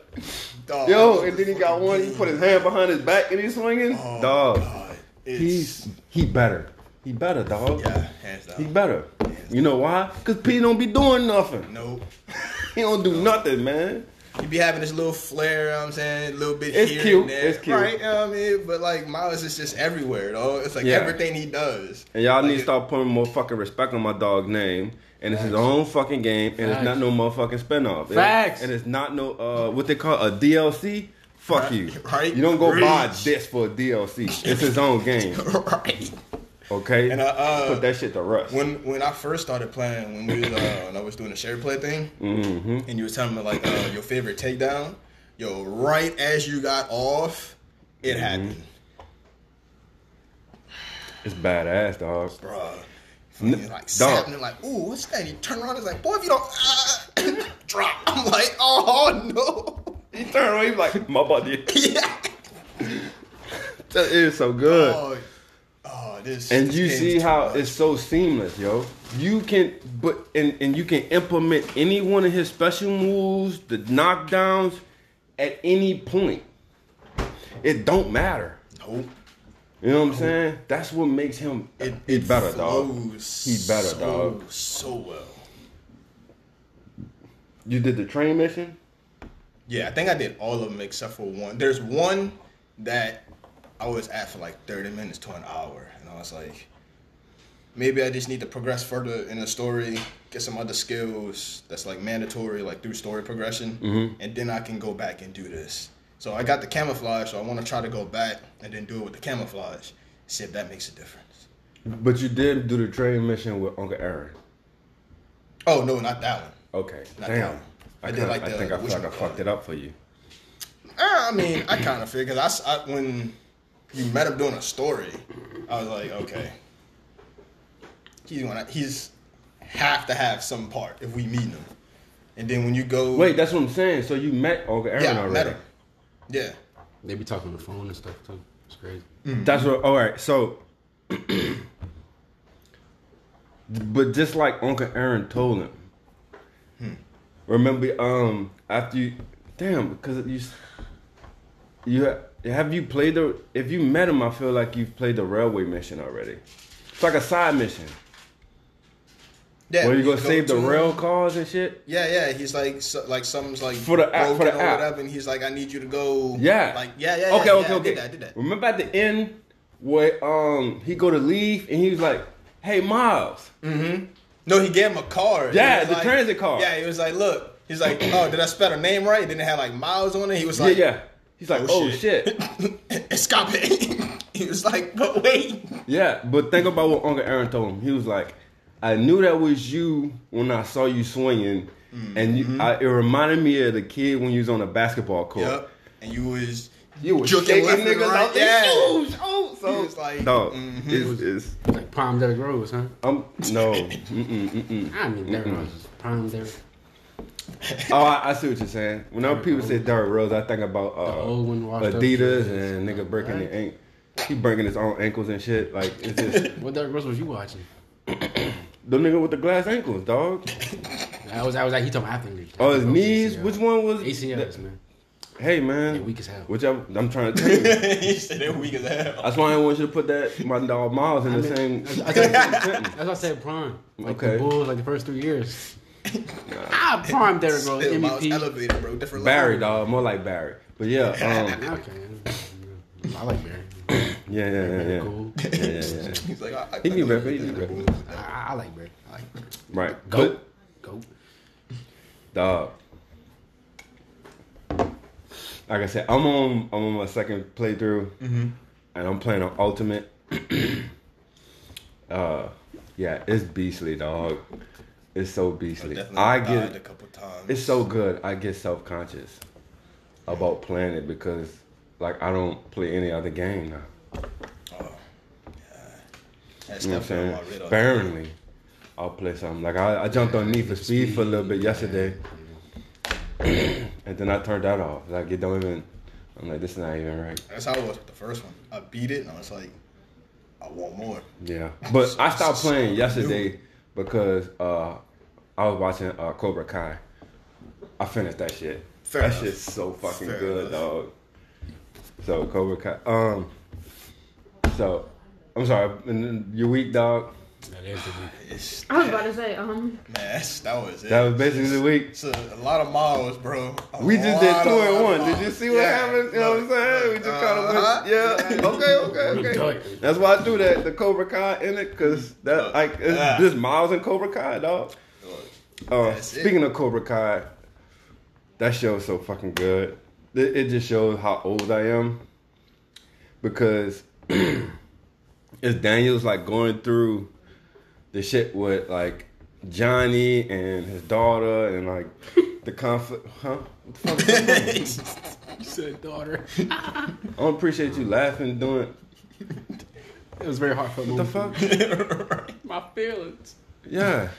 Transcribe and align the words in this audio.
Dog. 0.67 0.89
Yo, 0.89 1.21
and 1.23 1.37
then 1.37 1.47
he 1.47 1.53
got 1.53 1.81
one. 1.81 2.01
He 2.03 2.11
put 2.11 2.27
his 2.27 2.39
hand 2.39 2.63
behind 2.63 2.89
his 2.91 3.01
back 3.01 3.31
and 3.31 3.39
he's 3.41 3.55
swinging. 3.55 3.97
Oh, 3.99 4.21
dog, 4.21 4.57
God. 4.57 4.95
He's 5.25 5.87
he 6.09 6.25
better. 6.25 6.69
He 7.03 7.11
better, 7.13 7.43
dog. 7.43 7.81
yeah, 7.81 8.07
hands 8.21 8.45
down. 8.45 8.57
He 8.57 8.65
better. 8.65 9.05
You 9.49 9.61
know 9.61 9.77
why? 9.77 10.11
Cause 10.23 10.37
P 10.37 10.59
don't 10.59 10.77
be 10.77 10.85
doing 10.85 11.27
nothing. 11.27 11.73
Nope. 11.73 12.03
He 12.75 12.81
don't 12.81 13.03
do 13.03 13.21
nothing, 13.21 13.65
man. 13.65 14.05
He 14.41 14.47
be 14.47 14.57
having 14.57 14.81
this 14.81 14.91
little 14.93 15.13
flair, 15.13 15.65
you 15.65 15.71
know 15.71 15.77
what 15.79 15.85
I'm 15.87 15.91
saying, 15.91 16.33
a 16.33 16.37
little 16.37 16.55
bit 16.55 16.75
It's 16.75 16.91
here 16.91 17.01
cute, 17.03 17.21
and 17.21 17.29
there. 17.29 17.47
it's 17.47 17.59
cute. 17.59 17.75
Right, 17.75 17.93
you 17.93 17.99
know 17.99 18.27
what 18.27 18.29
I 18.29 18.39
mean? 18.39 18.63
But 18.67 18.81
like 18.81 19.07
Miles 19.07 19.43
is 19.43 19.55
just 19.57 19.77
everywhere, 19.77 20.31
though. 20.33 20.57
It's 20.59 20.75
like 20.75 20.85
Yeah. 20.85 20.95
everything 20.97 21.33
he 21.35 21.45
does. 21.45 22.05
And 22.13 22.23
y'all 22.23 22.41
Like, 22.41 22.51
need 22.51 22.57
to 22.57 22.63
start 22.63 22.87
putting 22.89 23.07
more 23.07 23.25
fucking 23.25 23.57
respect 23.57 23.93
on 23.93 24.01
my 24.01 24.13
dog's 24.13 24.47
name. 24.47 24.91
And 25.23 25.35
it's 25.35 25.43
his 25.43 25.53
own 25.53 25.85
fucking 25.85 26.23
game, 26.23 26.55
and 26.57 26.71
it's 26.71 26.81
not 26.83 26.97
no 26.97 27.11
motherfucking 27.11 27.59
spinoff. 27.59 28.09
It- 28.09 28.15
Facts. 28.15 28.63
And 28.63 28.71
it's 28.71 28.87
not 28.87 29.15
no 29.15 29.33
uh 29.33 29.69
what 29.69 29.85
they 29.87 29.93
call 29.95 30.15
a 30.15 30.31
DLC. 30.31 31.09
Fuck 31.37 31.63
Right, 31.63 31.71
you. 31.73 31.91
right. 32.11 32.35
You 32.35 32.41
don't 32.41 32.57
go 32.59 32.79
buy 32.79 33.07
this 33.23 33.45
for 33.47 33.65
a 33.65 33.69
DLC. 33.69 34.25
It's 34.45 34.61
his 34.61 34.77
own 34.77 35.03
game. 35.03 35.35
right. 35.71 36.11
Okay. 36.71 37.09
And, 37.11 37.21
I 37.21 37.25
uh, 37.25 37.67
put 37.67 37.81
that 37.81 37.95
shit 37.97 38.13
to 38.13 38.21
rest. 38.21 38.53
When 38.53 38.83
when 38.85 39.01
I 39.01 39.11
first 39.11 39.43
started 39.43 39.71
playing, 39.73 40.13
when 40.13 40.25
we 40.27 40.39
was, 40.39 40.51
uh, 40.53 40.83
when 40.85 40.95
I 40.97 41.01
was 41.01 41.15
doing 41.17 41.29
the 41.29 41.35
share 41.35 41.57
play 41.57 41.77
thing, 41.77 42.07
hmm 42.19 42.79
and 42.87 42.97
you 42.97 43.03
was 43.03 43.13
telling 43.13 43.35
me 43.35 43.41
like 43.41 43.65
uh, 43.67 43.89
your 43.93 44.01
favorite 44.01 44.37
takedown, 44.37 44.95
yo, 45.37 45.63
right 45.63 46.17
as 46.17 46.47
you 46.47 46.61
got 46.61 46.87
off, 46.89 47.57
it 48.01 48.15
Mm-hmm. 48.15 48.19
happened, 48.23 48.63
It's 51.25 51.33
badass, 51.33 51.99
dog. 51.99 52.31
bruh. 52.39 52.77
N- 53.41 53.69
like 53.69 53.93
dog. 53.97 54.27
and 54.27 54.39
like, 54.39 54.63
ooh, 54.63 54.89
what's 54.89 55.05
that? 55.07 55.21
And 55.21 55.29
you 55.29 55.35
turn 55.41 55.59
around, 55.59 55.75
it's 55.77 55.85
like, 55.85 56.01
boy, 56.03 56.15
if 56.15 56.23
you 56.23 56.29
don't 56.29 56.43
uh, 56.43 57.43
drop, 57.67 57.95
I'm 58.07 58.25
like, 58.27 58.55
oh 58.59 59.21
no, 59.33 59.95
He 60.17 60.23
turned 60.25 60.35
around, 60.53 60.65
he 60.65 60.71
was 60.71 60.79
like, 60.79 61.09
my 61.09 61.23
body. 61.23 61.63
yeah. 61.75 62.17
That 63.89 64.05
is 64.11 64.37
so 64.37 64.53
good. 64.53 64.95
Oh, 64.95 65.17
and 66.25 66.73
you 66.73 66.89
see 66.89 67.19
how 67.19 67.47
much. 67.47 67.57
it's 67.57 67.71
so 67.71 67.95
seamless, 67.95 68.57
yo. 68.57 68.85
You 69.17 69.41
can, 69.41 69.75
but 70.01 70.27
and 70.35 70.55
and 70.61 70.75
you 70.75 70.85
can 70.85 71.03
implement 71.03 71.65
any 71.75 72.01
one 72.01 72.25
of 72.25 72.31
his 72.31 72.49
special 72.49 72.89
moves, 72.91 73.59
the 73.59 73.77
knockdowns, 73.79 74.79
at 75.37 75.59
any 75.63 75.99
point. 75.99 76.43
It 77.63 77.85
don't 77.85 78.11
matter. 78.11 78.57
Nope. 78.79 79.07
You 79.81 79.89
know 79.89 79.99
what 80.01 80.09
I'm 80.09 80.15
saying? 80.15 80.57
That's 80.67 80.91
what 80.91 81.07
makes 81.07 81.37
him. 81.37 81.69
It, 81.79 81.95
he 82.05 82.15
it 82.15 82.27
better, 82.27 82.55
dog. 82.55 82.87
He 82.87 83.57
better, 83.67 83.87
so, 83.87 83.99
dog. 83.99 84.51
So 84.51 84.95
well. 84.95 85.25
You 87.65 87.79
did 87.79 87.97
the 87.97 88.05
train 88.05 88.37
mission. 88.37 88.77
Yeah, 89.67 89.87
I 89.87 89.91
think 89.91 90.09
I 90.09 90.13
did 90.13 90.35
all 90.39 90.61
of 90.61 90.69
them 90.69 90.81
except 90.81 91.13
for 91.13 91.23
one. 91.23 91.57
There's 91.57 91.81
one 91.81 92.31
that 92.79 93.23
I 93.79 93.87
was 93.87 94.07
at 94.09 94.29
for 94.29 94.39
like 94.39 94.63
30 94.65 94.91
minutes 94.91 95.17
to 95.19 95.33
an 95.33 95.43
hour, 95.47 95.87
I 96.11 96.17
was 96.19 96.33
like, 96.33 96.67
maybe 97.75 98.03
I 98.03 98.09
just 98.09 98.27
need 98.29 98.39
to 98.41 98.45
progress 98.45 98.83
further 98.83 99.23
in 99.29 99.39
the 99.39 99.47
story, 99.47 99.97
get 100.29 100.41
some 100.41 100.57
other 100.57 100.73
skills 100.73 101.63
that's 101.67 101.85
like 101.85 102.01
mandatory, 102.01 102.61
like 102.61 102.81
through 102.83 102.93
story 102.95 103.23
progression, 103.23 103.77
Mm-hmm. 103.81 104.21
and 104.21 104.35
then 104.35 104.49
I 104.49 104.59
can 104.59 104.79
go 104.79 104.93
back 104.93 105.21
and 105.21 105.33
do 105.33 105.43
this. 105.43 105.89
So 106.19 106.33
I 106.33 106.43
got 106.43 106.61
the 106.61 106.67
camouflage, 106.67 107.31
so 107.31 107.39
I 107.39 107.41
want 107.41 107.59
to 107.59 107.65
try 107.65 107.81
to 107.81 107.89
go 107.89 108.05
back 108.05 108.37
and 108.61 108.73
then 108.73 108.85
do 108.85 108.97
it 108.99 109.03
with 109.05 109.13
the 109.13 109.19
camouflage. 109.19 109.91
See 110.27 110.43
if 110.43 110.51
that 110.53 110.69
makes 110.69 110.87
a 110.89 110.91
difference. 110.91 111.47
But 111.85 112.19
you 112.19 112.29
did 112.29 112.67
do 112.67 112.77
the 112.77 112.91
train 112.91 113.25
mission 113.25 113.59
with 113.59 113.77
Uncle 113.79 113.97
Aaron. 113.99 114.35
Oh 115.65 115.83
no, 115.83 115.99
not 115.99 116.21
that 116.21 116.41
one. 116.41 116.83
Okay. 116.83 117.03
Not 117.19 117.27
Damn. 117.27 117.39
that 117.39 117.53
one. 117.53 117.61
I, 118.03 118.07
I 118.07 118.11
did 118.11 118.27
like 118.27 118.43
I 118.43 118.51
think 118.51 118.71
I 118.71 118.77
feel 118.77 118.89
like 118.99 119.05
I 119.05 119.09
fucked 119.09 119.39
it 119.39 119.47
up 119.47 119.63
for 119.65 119.73
you. 119.73 119.91
Uh, 120.89 121.29
I 121.29 121.31
mean, 121.31 121.63
I 121.67 121.77
kind 121.77 122.01
of 122.03 122.09
figured. 122.09 122.37
I 122.37 122.49
when 122.85 123.33
you 123.93 124.05
met 124.05 124.27
him 124.27 124.37
doing 124.37 124.53
a 124.53 124.61
story, 124.61 125.11
I 125.69 125.79
was 125.81 125.89
like, 125.89 126.11
okay, 126.11 126.51
he's 128.25 128.43
gonna 128.43 128.65
he's 128.65 129.11
have 129.59 130.05
to 130.07 130.13
have 130.13 130.43
some 130.43 130.69
part 130.69 130.97
if 131.01 131.15
we 131.15 131.25
meet 131.25 131.41
him. 131.41 131.63
And 132.37 132.47
then 132.49 132.63
when 132.65 132.73
you 132.75 132.83
go, 132.83 133.15
Wait, 133.15 133.35
that's 133.37 133.51
what 133.53 133.61
I'm 133.63 133.69
saying. 133.69 134.03
So 134.03 134.15
you 134.15 134.31
met 134.31 134.61
Uncle 134.61 134.87
Aaron 134.87 135.03
yeah, 135.03 135.11
I 135.11 135.17
already? 135.17 135.33
met 135.33 135.47
him. 135.47 135.57
Yeah, 136.29 136.51
They 137.03 137.15
be 137.15 137.25
talking 137.25 137.49
on 137.49 137.57
the 137.57 137.61
phone 137.61 137.87
and 137.87 137.95
stuff 137.95 138.15
too. 138.25 138.39
It's 138.67 138.75
crazy. 138.77 139.03
That's 139.25 139.63
what. 139.65 139.83
All 139.83 139.95
right. 139.95 140.19
So, 140.19 140.59
but 143.69 144.13
just 144.13 144.35
like 144.35 144.61
Uncle 144.63 144.89
Aaron 144.95 145.27
told 145.27 145.59
him, 146.79 146.97
remember, 147.47 148.01
um, 148.01 148.51
after 148.69 148.97
you, 148.97 149.13
damn, 149.57 149.95
because 149.95 150.25
you, 150.25 150.39
you 151.85 152.05
ha- 152.05 152.17
have 152.45 152.73
you 152.73 152.83
played 152.83 153.15
the. 153.15 153.35
If 153.53 153.71
you 153.71 153.81
met 153.81 154.09
him, 154.09 154.21
I 154.21 154.31
feel 154.31 154.51
like 154.51 154.75
you've 154.75 154.95
played 154.95 155.15
the 155.15 155.23
railway 155.23 155.63
mission 155.63 155.99
already. 155.99 156.37
It's 156.91 157.03
like 157.03 157.13
a 157.13 157.21
side 157.21 157.55
mission 157.55 157.85
yeah. 159.71 159.85
where 159.87 159.95
you 159.97 160.05
when 160.07 160.15
go 160.17 160.21
save 160.21 160.47
the 160.47 160.55
rail 160.57 160.93
cars 160.93 161.35
and 161.35 161.47
shit. 161.47 161.83
Yeah, 161.85 162.07
yeah. 162.07 162.31
He's 162.33 162.53
like, 162.53 162.81
so, 162.81 163.05
like 163.07 163.25
something's 163.25 163.61
like 163.61 163.77
For 163.77 163.97
the 163.97 164.13
app- 164.13 164.37
for 164.37 164.45
the 164.45 164.53
app. 164.53 164.79
whatever, 164.79 165.01
and 165.01 165.09
he's 165.09 165.27
like, 165.27 165.43
I 165.43 165.49
need 165.49 165.71
you 165.71 165.79
to 165.79 165.85
go. 165.85 166.35
Yeah. 166.39 166.73
like 166.75 166.91
yeah, 166.97 167.15
yeah. 167.15 167.29
yeah 167.29 167.35
Okay, 167.35 167.45
yeah, 167.45 167.53
okay, 167.53 167.73
I 167.73 167.75
okay. 167.75 167.83
did 167.89 167.97
that, 167.97 168.03
I 168.03 168.07
did 168.09 168.19
that. 168.21 168.37
Remember 168.37 168.65
at 168.67 168.77
the 168.77 168.95
end 168.95 169.41
where 169.79 170.23
um 170.23 170.81
he 170.85 170.95
go 170.95 171.09
to 171.09 171.17
leave 171.17 171.67
and 171.69 171.79
he 171.79 171.89
was 171.89 171.99
like, 171.99 172.21
"Hey, 172.61 172.81
Miles." 172.81 173.49
Mm-hmm. 173.63 174.05
No, 174.45 174.59
he 174.59 174.69
gave 174.69 174.91
him 174.91 174.97
a 174.97 175.03
card. 175.03 175.53
Yeah, 175.55 175.83
the 175.85 175.93
like- 175.93 176.03
transit 176.03 176.37
card. 176.37 176.61
Yeah, 176.61 176.79
he 176.79 176.85
was 176.85 176.99
like, 176.99 177.13
look. 177.15 177.49
He's 177.67 177.79
like, 177.79 177.99
oh, 178.01 178.29
did 178.29 178.41
I 178.41 178.47
spell 178.47 178.71
her 178.71 178.75
name 178.77 179.05
right? 179.05 179.25
Then 179.25 179.39
it 179.39 179.45
had 179.45 179.57
like 179.57 179.73
Miles 179.73 180.13
on 180.13 180.29
it. 180.29 180.37
He 180.39 180.45
was 180.45 180.59
Yeah, 180.59 180.65
like, 180.65 180.77
yeah. 180.77 180.99
He's 181.41 181.49
like, 181.49 181.63
"Oh, 181.69 181.89
shit. 181.89 182.39
Escape. 183.09 183.47
he 184.35 184.45
was 184.45 184.63
like, 184.63 184.95
but 184.95 185.23
wait. 185.23 185.65
Yeah, 185.87 186.19
but 186.23 186.51
think 186.51 186.67
about 186.67 186.91
what 186.91 187.03
Uncle 187.03 187.25
Aaron 187.25 187.49
told 187.49 187.69
him. 187.69 187.81
He 187.81 187.89
was 187.89 188.05
like, 188.05 188.35
I 188.83 188.95
knew 188.95 189.23
that 189.23 189.39
was 189.39 189.73
you 189.73 190.13
when 190.29 190.51
I 190.51 190.61
saw 190.61 190.85
you 190.85 191.03
swinging, 191.03 191.67
and 192.15 192.37
you, 192.37 192.45
Mm-hmm. 192.45 192.61
I, 192.61 192.75
it 192.79 192.85
reminded 192.85 193.43
me 193.43 193.59
of 193.63 193.73
the 193.73 193.81
kid 193.81 194.21
when 194.21 194.29
you 194.29 194.37
was 194.37 194.49
on 194.49 194.59
the 194.59 194.67
basketball 194.67 195.25
court. 195.25 195.47
Yep. 195.47 195.69
And 196.03 196.13
you 196.13 196.27
was 196.29 196.69
You 197.01 197.15
was 197.15 197.31
Juking 197.31 197.45
shaking 197.45 197.85
niggas 197.87 198.07
right, 198.07 198.19
out 198.19 198.33
their 198.35 198.45
yeah. 198.63 198.71
shoes. 198.71 199.17
Oh, 199.19 199.57
so 199.59 199.73
He 199.73 199.81
was 199.83 199.97
like, 199.97 200.23
dog, 200.23 200.53
mhm. 200.53 200.83
it's, 200.85 201.21
it's, 201.21 201.75
Like 201.75 201.89
Prime 201.89 202.19
Derrick 202.19 202.37
Rose, 202.37 202.69
huh? 202.69 202.83
I'm 203.01 203.25
no, 203.51 203.73
mm-mm, 203.73 204.49
mm-mm. 204.49 204.93
I 204.93 205.09
mean, 205.09 205.31
Derrick 205.31 205.47
Rose 205.47 205.73
is 205.73 205.87
Prime 205.97 206.29
Derrick. 206.29 206.53
Oh, 207.91 208.03
I, 208.03 208.29
I 208.29 208.33
see 208.33 208.49
what 208.49 208.57
you're 208.59 208.67
saying. 208.67 209.05
Whenever 209.11 209.41
people 209.41 209.61
say 209.61 209.77
Derrick 209.79 210.09
Rose, 210.11 210.31
I 210.31 210.41
think 210.41 210.61
about 210.61 210.95
The 210.95 211.01
uh, 211.01 211.15
old 211.15 211.47
one 211.47 211.67
washed 211.67 211.85
up 211.87 211.93
Adidas 212.01 212.47
and 212.47 212.87
nigga 212.87 213.09
breaking 213.09 213.39
the 213.39 213.53
ankle. 213.53 213.77
He 214.27 214.33
breaking 214.35 214.65
his 214.65 214.77
own 214.77 215.01
ankles 215.01 215.29
and 215.29 215.41
shit. 215.41 215.73
Like 215.73 215.93
it's 216.01 216.21
just 216.21 216.57
What 216.59 216.73
Derrick 216.73 216.93
Rose 216.93 217.05
was 217.05 217.17
you 217.19 217.25
watching? 217.25 217.61
the 218.05 218.97
nigga 218.97 219.21
with 219.21 219.31
the 219.31 219.37
glass 219.37 219.67
ankles, 219.67 220.03
dog. 220.03 220.49
I 221.33 221.43
was, 221.43 221.55
I 221.55 221.63
was 221.63 221.71
like, 221.73 221.83
he 221.83 221.89
talking 221.89 222.09
after 222.09 222.27
injury. 222.29 222.49
Oh, 222.59 222.73
his 222.73 222.85
knees. 222.85 223.37
ACL. 223.37 223.43
Which 223.43 223.57
one 223.57 223.83
was? 223.83 224.01
ACLs, 224.01 224.57
man. 224.57 224.79
Hey 225.39 225.59
man, 225.59 225.95
Yeah, 225.95 226.01
weak 226.01 226.19
as 226.19 226.27
hell. 226.27 226.43
Whichever. 226.47 226.85
I'm 226.95 227.09
trying 227.09 227.33
to 227.33 227.41
tell 227.41 227.49
you. 227.49 227.95
he 227.99 228.13
said 228.19 228.39
they're 228.41 228.53
weak 228.53 228.73
as 228.75 228.85
hell. 228.85 229.21
That's 229.23 229.37
why 229.37 229.53
I 229.53 229.57
want 229.57 229.79
you 229.79 229.87
to 229.87 229.91
put 229.91 230.05
that 230.07 230.45
my 230.45 230.59
dog 230.59 230.91
Miles 230.93 231.25
in 231.25 231.33
the 231.41 231.51
I 231.51 231.55
same. 231.55 231.71
mean, 231.71 231.83
that's, 231.85 231.97
that's, 231.97 232.65
that's 232.67 232.95
why 232.97 233.09
I 233.09 233.13
said 233.15 233.41
prime. 233.41 233.79
Like 233.97 234.17
Okay. 234.21 234.33
the 234.33 234.37
Bulls, 234.39 234.67
like 234.67 234.77
the 234.77 234.83
first 234.83 235.05
three 235.07 235.21
years. 235.21 235.75
Ah, 236.71 237.03
prime 237.07 237.39
Derrick 237.39 237.65
Rose, 237.65 237.83
Still, 237.83 237.99
Miles 237.99 238.21
MVP. 238.23 238.31
elevated, 238.31 238.81
bro. 238.81 238.95
Different 238.95 239.25
Barry, 239.25 239.53
level. 239.57 239.79
dog, 239.79 239.89
more 239.89 240.01
like 240.01 240.23
Barry. 240.23 240.55
But 240.77 240.87
yeah, 240.87 241.09
um, 241.61 241.73
Okay. 241.73 241.91
I 243.17 243.23
like 243.23 243.39
Barry. 243.43 243.61
yeah, 244.29 244.49
yeah, 244.49 244.67
yeah, 244.67 244.81
yeah. 244.87 244.99
Cool. 245.01 245.33
yeah, 245.37 245.49
yeah, 245.51 245.69
yeah. 245.71 246.13
He's 246.27 246.41
like, 246.41 246.53
I, 246.53 246.67
I 246.71 246.79
He 246.81 246.89
be 246.89 247.01
I 247.03 247.05
know 247.05 247.15
rapping, 247.15 247.31
he 247.39 247.45
that 247.49 247.69
be 247.69 247.85
I, 248.15 248.47
I 248.49 248.53
like 248.53 248.75
Barry. 248.75 248.91
I 249.09 249.11
like 249.13 249.33
Barry. 249.33 249.45
Right, 249.73 250.09
Goat. 250.09 250.47
Goat. 250.81 251.03
dog. 252.33 252.71
Like 255.69 255.81
I 255.83 255.85
said, 255.85 256.05
I'm 256.09 256.25
on 256.25 256.69
I'm 256.73 256.83
on 256.83 256.93
my 256.93 257.05
second 257.05 257.55
playthrough, 257.55 258.09
and 258.19 258.53
I'm 258.95 259.19
playing 259.19 259.41
on 259.41 259.55
Ultimate. 259.57 260.11
uh, 262.09 262.47
yeah, 262.97 263.23
it's 263.27 263.43
beastly, 263.45 263.95
dog. 263.95 264.37
It's 265.13 265.31
so 265.31 265.47
oh, 265.47 265.51
beastly. 265.51 265.95
Definitely 265.95 266.17
I 266.17 266.39
died 266.39 266.69
a 266.69 266.73
get 266.73 266.83
couple 266.83 267.07
times. 267.07 267.49
it's 267.49 267.63
so 267.63 267.83
good. 267.83 268.21
I 268.23 268.35
get 268.35 268.55
self 268.55 268.85
conscious 268.85 269.39
about 270.27 270.61
playing 270.61 270.93
it 270.93 271.07
because 271.07 271.53
like 271.99 272.21
I 272.21 272.31
don't 272.31 272.69
play 272.71 272.95
any 272.95 273.11
other 273.11 273.29
game 273.29 273.71
now. 273.71 274.21
Oh, 274.79 274.91
That's 276.67 276.85
You 276.85 276.91
know 276.91 276.97
what 276.99 277.11
I'm 277.11 277.43
saying? 277.43 277.67
Sparingly, 277.67 278.31
I'll 278.97 279.09
play 279.09 279.35
something. 279.35 279.61
Like 279.61 279.75
I, 279.75 280.03
I 280.03 280.07
jumped 280.07 280.33
on 280.33 280.49
Need 280.49 280.67
for 280.67 280.77
Speed 280.77 281.13
for 281.13 281.23
a 281.23 281.25
little 281.25 281.45
bit 281.45 281.61
yesterday, 281.61 282.13
and 283.39 284.17
then 284.17 284.29
I 284.29 284.39
turned 284.39 284.63
that 284.63 284.79
off. 284.79 285.03
Like 285.09 285.29
it 285.29 285.41
don't 285.41 285.61
even. 285.61 285.83
I'm 286.39 286.47
like, 286.47 286.61
this 286.61 286.71
is 286.71 286.77
not 286.77 286.95
even 286.95 287.19
right. 287.19 287.41
That's 287.49 287.65
how 287.65 287.73
it 287.73 287.83
was 287.85 287.97
with 287.97 288.07
the 288.07 288.13
first 288.13 288.43
one. 288.43 288.53
I 288.71 288.79
beat 288.79 289.11
it, 289.11 289.21
and 289.21 289.31
I 289.31 289.37
was 289.37 289.51
like, 289.51 289.69
I 290.61 290.69
want 290.69 290.97
more. 290.97 291.21
Yeah, 291.43 291.71
but 291.91 292.15
I 292.17 292.29
stopped 292.33 292.59
playing 292.59 292.95
yesterday 292.95 293.59
because 293.95 294.49
uh, 294.59 294.95
I 295.57 295.67
was 295.67 295.79
watching 295.79 296.11
uh, 296.19 296.33
Cobra 296.33 296.65
Kai. 296.65 296.97
I 297.99 298.05
finished 298.05 298.37
that 298.39 298.51
shit. 298.51 298.83
Fair 299.03 299.21
that 299.23 299.31
enough. 299.31 299.43
shit's 299.43 299.61
so 299.61 299.93
fucking 299.93 300.27
Fair 300.27 300.39
good, 300.39 300.67
enough. 300.67 300.71
dog. 300.71 301.11
So 302.25 302.45
Cobra 302.47 302.77
Kai. 302.77 302.97
Um. 303.05 303.49
So, 304.77 305.09
I'm 305.55 305.65
sorry. 305.65 305.91
Your 306.53 306.69
week, 306.69 306.93
dog. 306.93 307.33
That 307.69 307.85
is 307.85 308.03
the 308.03 308.11
week. 308.11 308.85
I 308.89 308.97
was 308.97 309.07
about 309.09 309.23
to 309.23 309.33
say, 309.33 309.55
um, 309.55 309.67
man, 309.93 309.99
that's, 310.15 310.59
that 310.61 310.75
was 310.75 311.03
it. 311.03 311.09
That 311.09 311.21
was 311.21 311.35
basically 311.35 311.67
the 311.69 311.81
week. 311.81 312.07
It's 312.09 312.23
a, 312.23 312.31
a 312.53 312.57
lot 312.63 312.81
of 312.81 312.91
miles, 312.91 313.37
bro. 313.37 313.75
A 313.93 314.03
We 314.03 314.17
just 314.17 314.41
did 314.41 314.51
lot 314.51 314.63
two 314.63 314.69
and 314.71 315.03
one. 315.03 315.19
Did 315.25 315.39
you 315.45 315.51
see 315.51 315.69
what 315.69 315.77
Yeah, 315.77 315.97
happened? 315.97 316.33
You 316.33 316.39
know 316.39 316.49
what 316.51 316.59
I'm 316.59 316.69
saying? 316.69 317.03
We 317.07 317.13
look, 317.13 317.23
just 317.23 317.43
kind 317.43 317.59
of 317.59 317.65
uh-huh. 317.75 318.01
went. 318.03 318.61
Yeah. 318.61 318.67
Okay. 318.67 318.95
Okay. 318.95 319.59
Okay. 319.59 319.95
That's 320.01 320.17
why 320.17 320.35
I 320.35 320.43
do 320.43 320.57
that. 320.57 320.83
The 320.83 320.91
Cobra 320.91 321.25
Kai 321.25 321.61
in 321.61 321.77
it, 321.77 321.95
cause 321.97 322.33
that 322.43 322.73
like 322.73 322.97
it's 322.99 323.39
just 323.39 323.55
Miles 323.55 323.91
and 323.91 324.01
Cobra 324.01 324.29
Kai, 324.29 324.59
dog. 324.59 324.93
Look, 325.23 325.45
Uh, 325.91 326.03
That's 326.05 326.35
it. 326.35 326.41
speaking 326.41 326.63
of 326.63 326.73
Cobra 326.73 327.01
Kai, 327.01 327.43
that 328.57 328.73
show 328.73 328.95
is 328.95 329.05
so 329.05 329.17
fucking 329.19 329.53
good. 329.53 329.97
It, 330.33 330.57
it 330.57 330.69
just 330.69 330.87
shows 330.87 331.19
how 331.19 331.41
old 331.43 331.69
I 331.71 331.81
am 331.87 332.21
because 333.41 334.03
it's 334.29 335.79
Daniel's 335.81 336.23
like 336.23 336.45
going 336.45 336.79
through 336.79 337.29
the 338.11 338.21
shit 338.21 338.55
with 338.55 338.89
like 338.89 339.25
Johnny 339.69 340.49
and 340.49 340.85
his 340.85 341.01
daughter 341.03 341.77
and 341.77 341.87
like 341.87 342.07
the 342.63 342.71
conflict. 342.71 343.27
Huh? 343.41 343.57
What 343.57 344.17
the 344.17 344.23
fuck 344.25 344.29
is 344.75 344.97
going 344.97 345.09
on? 345.09 345.17
You 345.59 345.65
said 345.65 346.01
daughter. 346.01 346.45
I 346.71 347.11
don't 347.37 347.55
appreciate 347.55 347.95
you 347.95 348.05
laughing 348.05 348.57
doing. 348.57 348.95
It 350.39 350.47
was 350.47 350.57
very 350.57 350.75
hard 350.75 350.91
for 350.91 351.03
What 351.03 351.17
the 351.17 351.25
fuck? 351.25 352.63
My 352.63 352.81
feelings. 352.95 353.55
Yeah. 353.87 354.29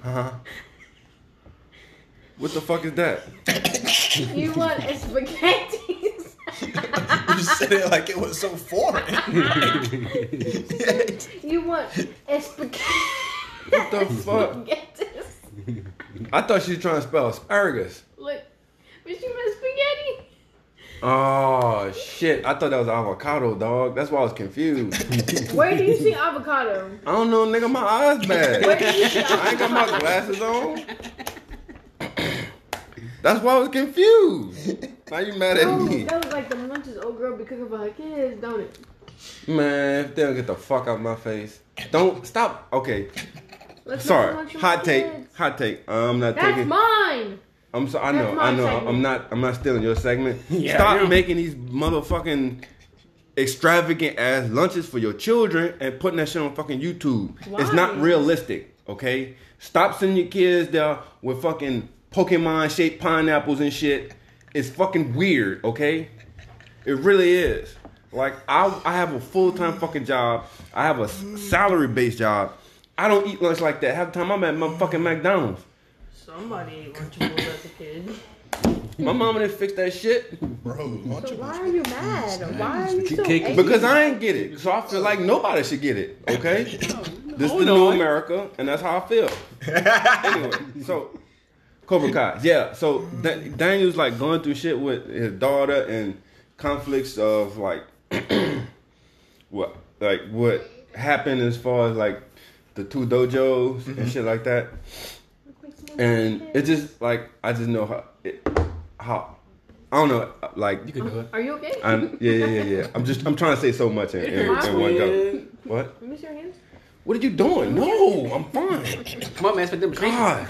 Huh? 0.00 0.30
What 2.38 2.52
the 2.52 2.60
fuck 2.60 2.84
is 2.84 2.92
that? 2.92 3.22
you 4.36 4.52
want 4.52 4.78
a 4.84 4.96
spaghetti? 4.96 5.85
you 6.62 7.42
said 7.42 7.72
it 7.72 7.90
like 7.90 8.08
it 8.08 8.16
was 8.16 8.38
so 8.38 8.48
foreign. 8.48 9.04
you 11.42 11.62
want 11.62 11.88
a 12.28 12.40
spaghetti? 12.40 12.84
What 13.68 13.90
the 13.90 14.06
fuck? 14.06 14.52
Spaghetti. 14.52 15.06
I 16.32 16.42
thought 16.42 16.62
she 16.62 16.72
was 16.72 16.80
trying 16.80 16.96
to 16.96 17.02
spell 17.02 17.28
asparagus. 17.28 18.02
Look, 18.16 18.40
but 19.04 19.20
you 19.20 19.28
want 19.28 19.56
spaghetti? 19.56 20.30
Oh 21.02 21.92
shit! 21.92 22.44
I 22.46 22.54
thought 22.54 22.70
that 22.70 22.78
was 22.78 22.88
avocado, 22.88 23.54
dog. 23.54 23.94
That's 23.94 24.10
why 24.10 24.20
I 24.20 24.24
was 24.24 24.32
confused. 24.32 25.52
Where 25.54 25.76
do 25.76 25.84
you 25.84 25.94
see 25.96 26.14
avocado? 26.14 26.90
I 27.06 27.12
don't 27.12 27.30
know, 27.30 27.44
nigga. 27.46 27.70
My 27.70 27.80
eyes 27.80 28.26
bad. 28.26 28.62
do 28.62 28.70
you 28.86 29.08
see 29.08 29.22
I 29.22 29.50
ain't 29.50 29.58
got 29.58 29.70
my 29.70 29.98
glasses 29.98 30.40
on. 30.40 30.82
That's 33.22 33.42
why 33.42 33.56
I 33.56 33.58
was 33.58 33.68
confused. 33.68 34.88
Now 35.10 35.18
you 35.18 35.34
mad 35.34 35.56
at 35.58 35.80
me, 35.80 36.04
that 36.04 36.24
was 36.24 36.32
like 36.32 36.48
the 36.48 36.56
lunches 36.56 36.98
old 36.98 37.18
girl 37.18 37.36
be 37.36 37.44
cooking 37.44 37.68
for 37.68 37.78
her 37.78 37.90
kids, 37.90 38.40
don't 38.40 38.60
it? 38.60 38.78
man? 39.48 40.04
If 40.06 40.14
they 40.14 40.22
don't 40.22 40.34
get 40.34 40.46
the 40.46 40.54
fuck 40.56 40.82
out 40.88 40.96
of 40.96 41.00
my 41.00 41.14
face, 41.14 41.60
don't 41.92 42.26
stop. 42.26 42.66
Okay, 42.72 43.08
Let's 43.84 44.04
sorry. 44.04 44.34
Hot 44.54 44.82
take. 44.84 45.04
kids. 45.04 45.36
Hot 45.36 45.56
take. 45.58 45.88
I'm 45.88 46.18
not 46.18 46.34
That's 46.34 46.46
taking. 46.46 46.68
That's 46.68 46.80
mine. 47.22 47.38
I'm 47.72 47.88
so. 47.88 48.00
I 48.00 48.12
That's 48.12 48.34
know. 48.34 48.40
I 48.40 48.50
know. 48.52 48.64
segment. 48.64 48.88
I'm 48.88 49.02
not. 49.02 49.28
I'm 49.30 49.40
not 49.40 49.54
stealing 49.54 49.82
your 49.82 49.94
segment. 49.94 50.42
Yeah, 50.50 50.74
Stop 50.76 51.02
yeah. 51.02 51.08
making 51.08 51.36
these 51.36 51.54
motherfucking 51.54 52.64
extravagant 53.38 54.18
ass 54.18 54.48
lunches 54.50 54.88
for 54.88 54.98
your 54.98 55.12
children 55.12 55.74
and 55.80 56.00
putting 56.00 56.16
that 56.16 56.28
shit 56.28 56.42
on 56.42 56.54
fucking 56.54 56.80
YouTube. 56.80 57.34
Why? 57.46 57.60
It's 57.62 57.72
not 57.72 57.96
realistic. 58.00 58.74
Okay. 58.88 59.36
Stop 59.58 59.98
sending 59.98 60.16
your 60.16 60.26
kids 60.26 60.70
there 60.70 60.98
with 61.22 61.40
fucking 61.42 61.88
Pokemon 62.10 62.74
shaped 62.74 63.00
pineapples 63.00 63.60
and 63.60 63.72
shit. 63.72 64.12
It's 64.56 64.70
fucking 64.70 65.14
weird. 65.14 65.62
Okay. 65.66 66.08
It 66.86 66.92
really 66.92 67.30
is. 67.30 67.76
Like 68.10 68.36
I, 68.48 68.74
I 68.86 68.94
have 68.94 69.12
a 69.12 69.20
full 69.20 69.52
time 69.52 69.78
fucking 69.78 70.06
job. 70.06 70.46
I 70.72 70.84
have 70.84 70.98
a 70.98 71.08
salary 71.36 71.88
based 71.88 72.16
job. 72.16 72.52
I 72.96 73.06
don't 73.06 73.26
eat 73.26 73.42
lunch 73.42 73.60
like 73.60 73.82
that. 73.82 73.94
Half 73.94 74.14
the 74.14 74.20
time 74.20 74.32
I'm 74.32 74.42
at 74.44 74.54
motherfucking 74.54 75.02
McDonald's. 75.02 75.60
Somebody 76.14 76.74
ate 76.74 76.94
Lunchables 76.94 77.38
as 77.38 77.64
a 77.66 77.68
kid. 77.68 78.14
My 78.98 79.12
mama 79.12 79.40
didn't 79.40 79.58
fix 79.58 79.74
that 79.74 79.92
shit 79.92 80.40
Bro, 80.40 81.02
So 81.26 81.34
why 81.36 81.58
are 81.58 81.66
you 81.66 81.82
mad? 81.82 82.58
Why 82.58 82.84
are 82.84 82.94
you 82.94 83.06
so 83.08 83.24
angry? 83.24 83.62
because 83.62 83.84
I 83.84 84.04
ain't 84.04 84.20
get 84.20 84.36
it. 84.36 84.58
So 84.58 84.72
I 84.72 84.80
feel 84.80 85.02
like 85.02 85.20
nobody 85.20 85.62
should 85.64 85.82
get 85.82 85.98
it. 85.98 86.18
Okay, 86.26 86.64
this 87.26 87.52
is 87.52 87.58
the 87.58 87.64
new. 87.66 87.88
America, 87.88 88.48
and 88.56 88.66
that's 88.66 88.80
how 88.80 88.96
I 88.96 89.06
feel. 89.06 89.28
anyway, 89.68 90.50
so 90.82 91.10
Cobra 91.86 92.12
Kai, 92.12 92.40
yeah. 92.42 92.72
So 92.72 93.02
Da- 93.22 93.48
Daniel's 93.48 93.96
like 93.96 94.18
going 94.18 94.42
through 94.42 94.54
shit 94.54 94.78
with 94.78 95.08
his 95.08 95.32
daughter 95.32 95.84
and 95.84 96.20
conflicts 96.56 97.18
of 97.18 97.58
like 97.58 97.84
what, 99.50 99.76
like 100.00 100.22
what 100.30 100.68
happened 100.94 101.40
as 101.40 101.56
far 101.56 101.90
as 101.90 101.96
like 101.96 102.22
the 102.74 102.84
two 102.84 103.06
dojos 103.06 103.86
and 103.86 103.96
mm-hmm. 103.96 104.08
shit 104.08 104.24
like 104.24 104.44
that. 104.44 104.68
And 105.98 106.42
it 106.54 106.62
just 106.62 107.00
like 107.00 107.30
I 107.42 107.52
just 107.52 107.68
know 107.68 107.86
how 107.86 108.04
it, 108.22 108.46
how 108.98 109.36
I 109.92 109.96
don't 109.98 110.08
know 110.08 110.32
like 110.56 110.86
You 110.86 110.92
can 110.92 111.08
do 111.08 111.20
it. 111.20 111.28
Are 111.32 111.40
you 111.40 111.52
okay? 111.54 111.80
I'm 111.82 112.18
yeah 112.20 112.32
yeah 112.32 112.46
yeah 112.46 112.62
yeah. 112.62 112.86
I'm 112.94 113.04
just 113.04 113.24
I'm 113.26 113.36
trying 113.36 113.54
to 113.54 113.60
say 113.60 113.72
so 113.72 113.88
much 113.88 114.14
in, 114.14 114.24
in, 114.24 114.40
in 114.64 114.80
one 114.80 114.94
go. 114.96 115.42
What? 115.64 115.96
Let 116.00 116.10
me 116.10 116.16
see 116.16 116.24
your 116.24 116.34
hands. 116.34 116.56
What 117.06 117.16
are 117.16 117.20
you 117.20 117.30
doing? 117.30 117.76
No, 117.76 118.32
I'm 118.34 118.44
fine. 118.50 119.04
Come 119.36 119.46
on, 119.46 119.54
man. 119.56 119.62
It's 119.68 119.70
been 119.76 119.94
crazy. 119.94 120.10
God, 120.16 120.48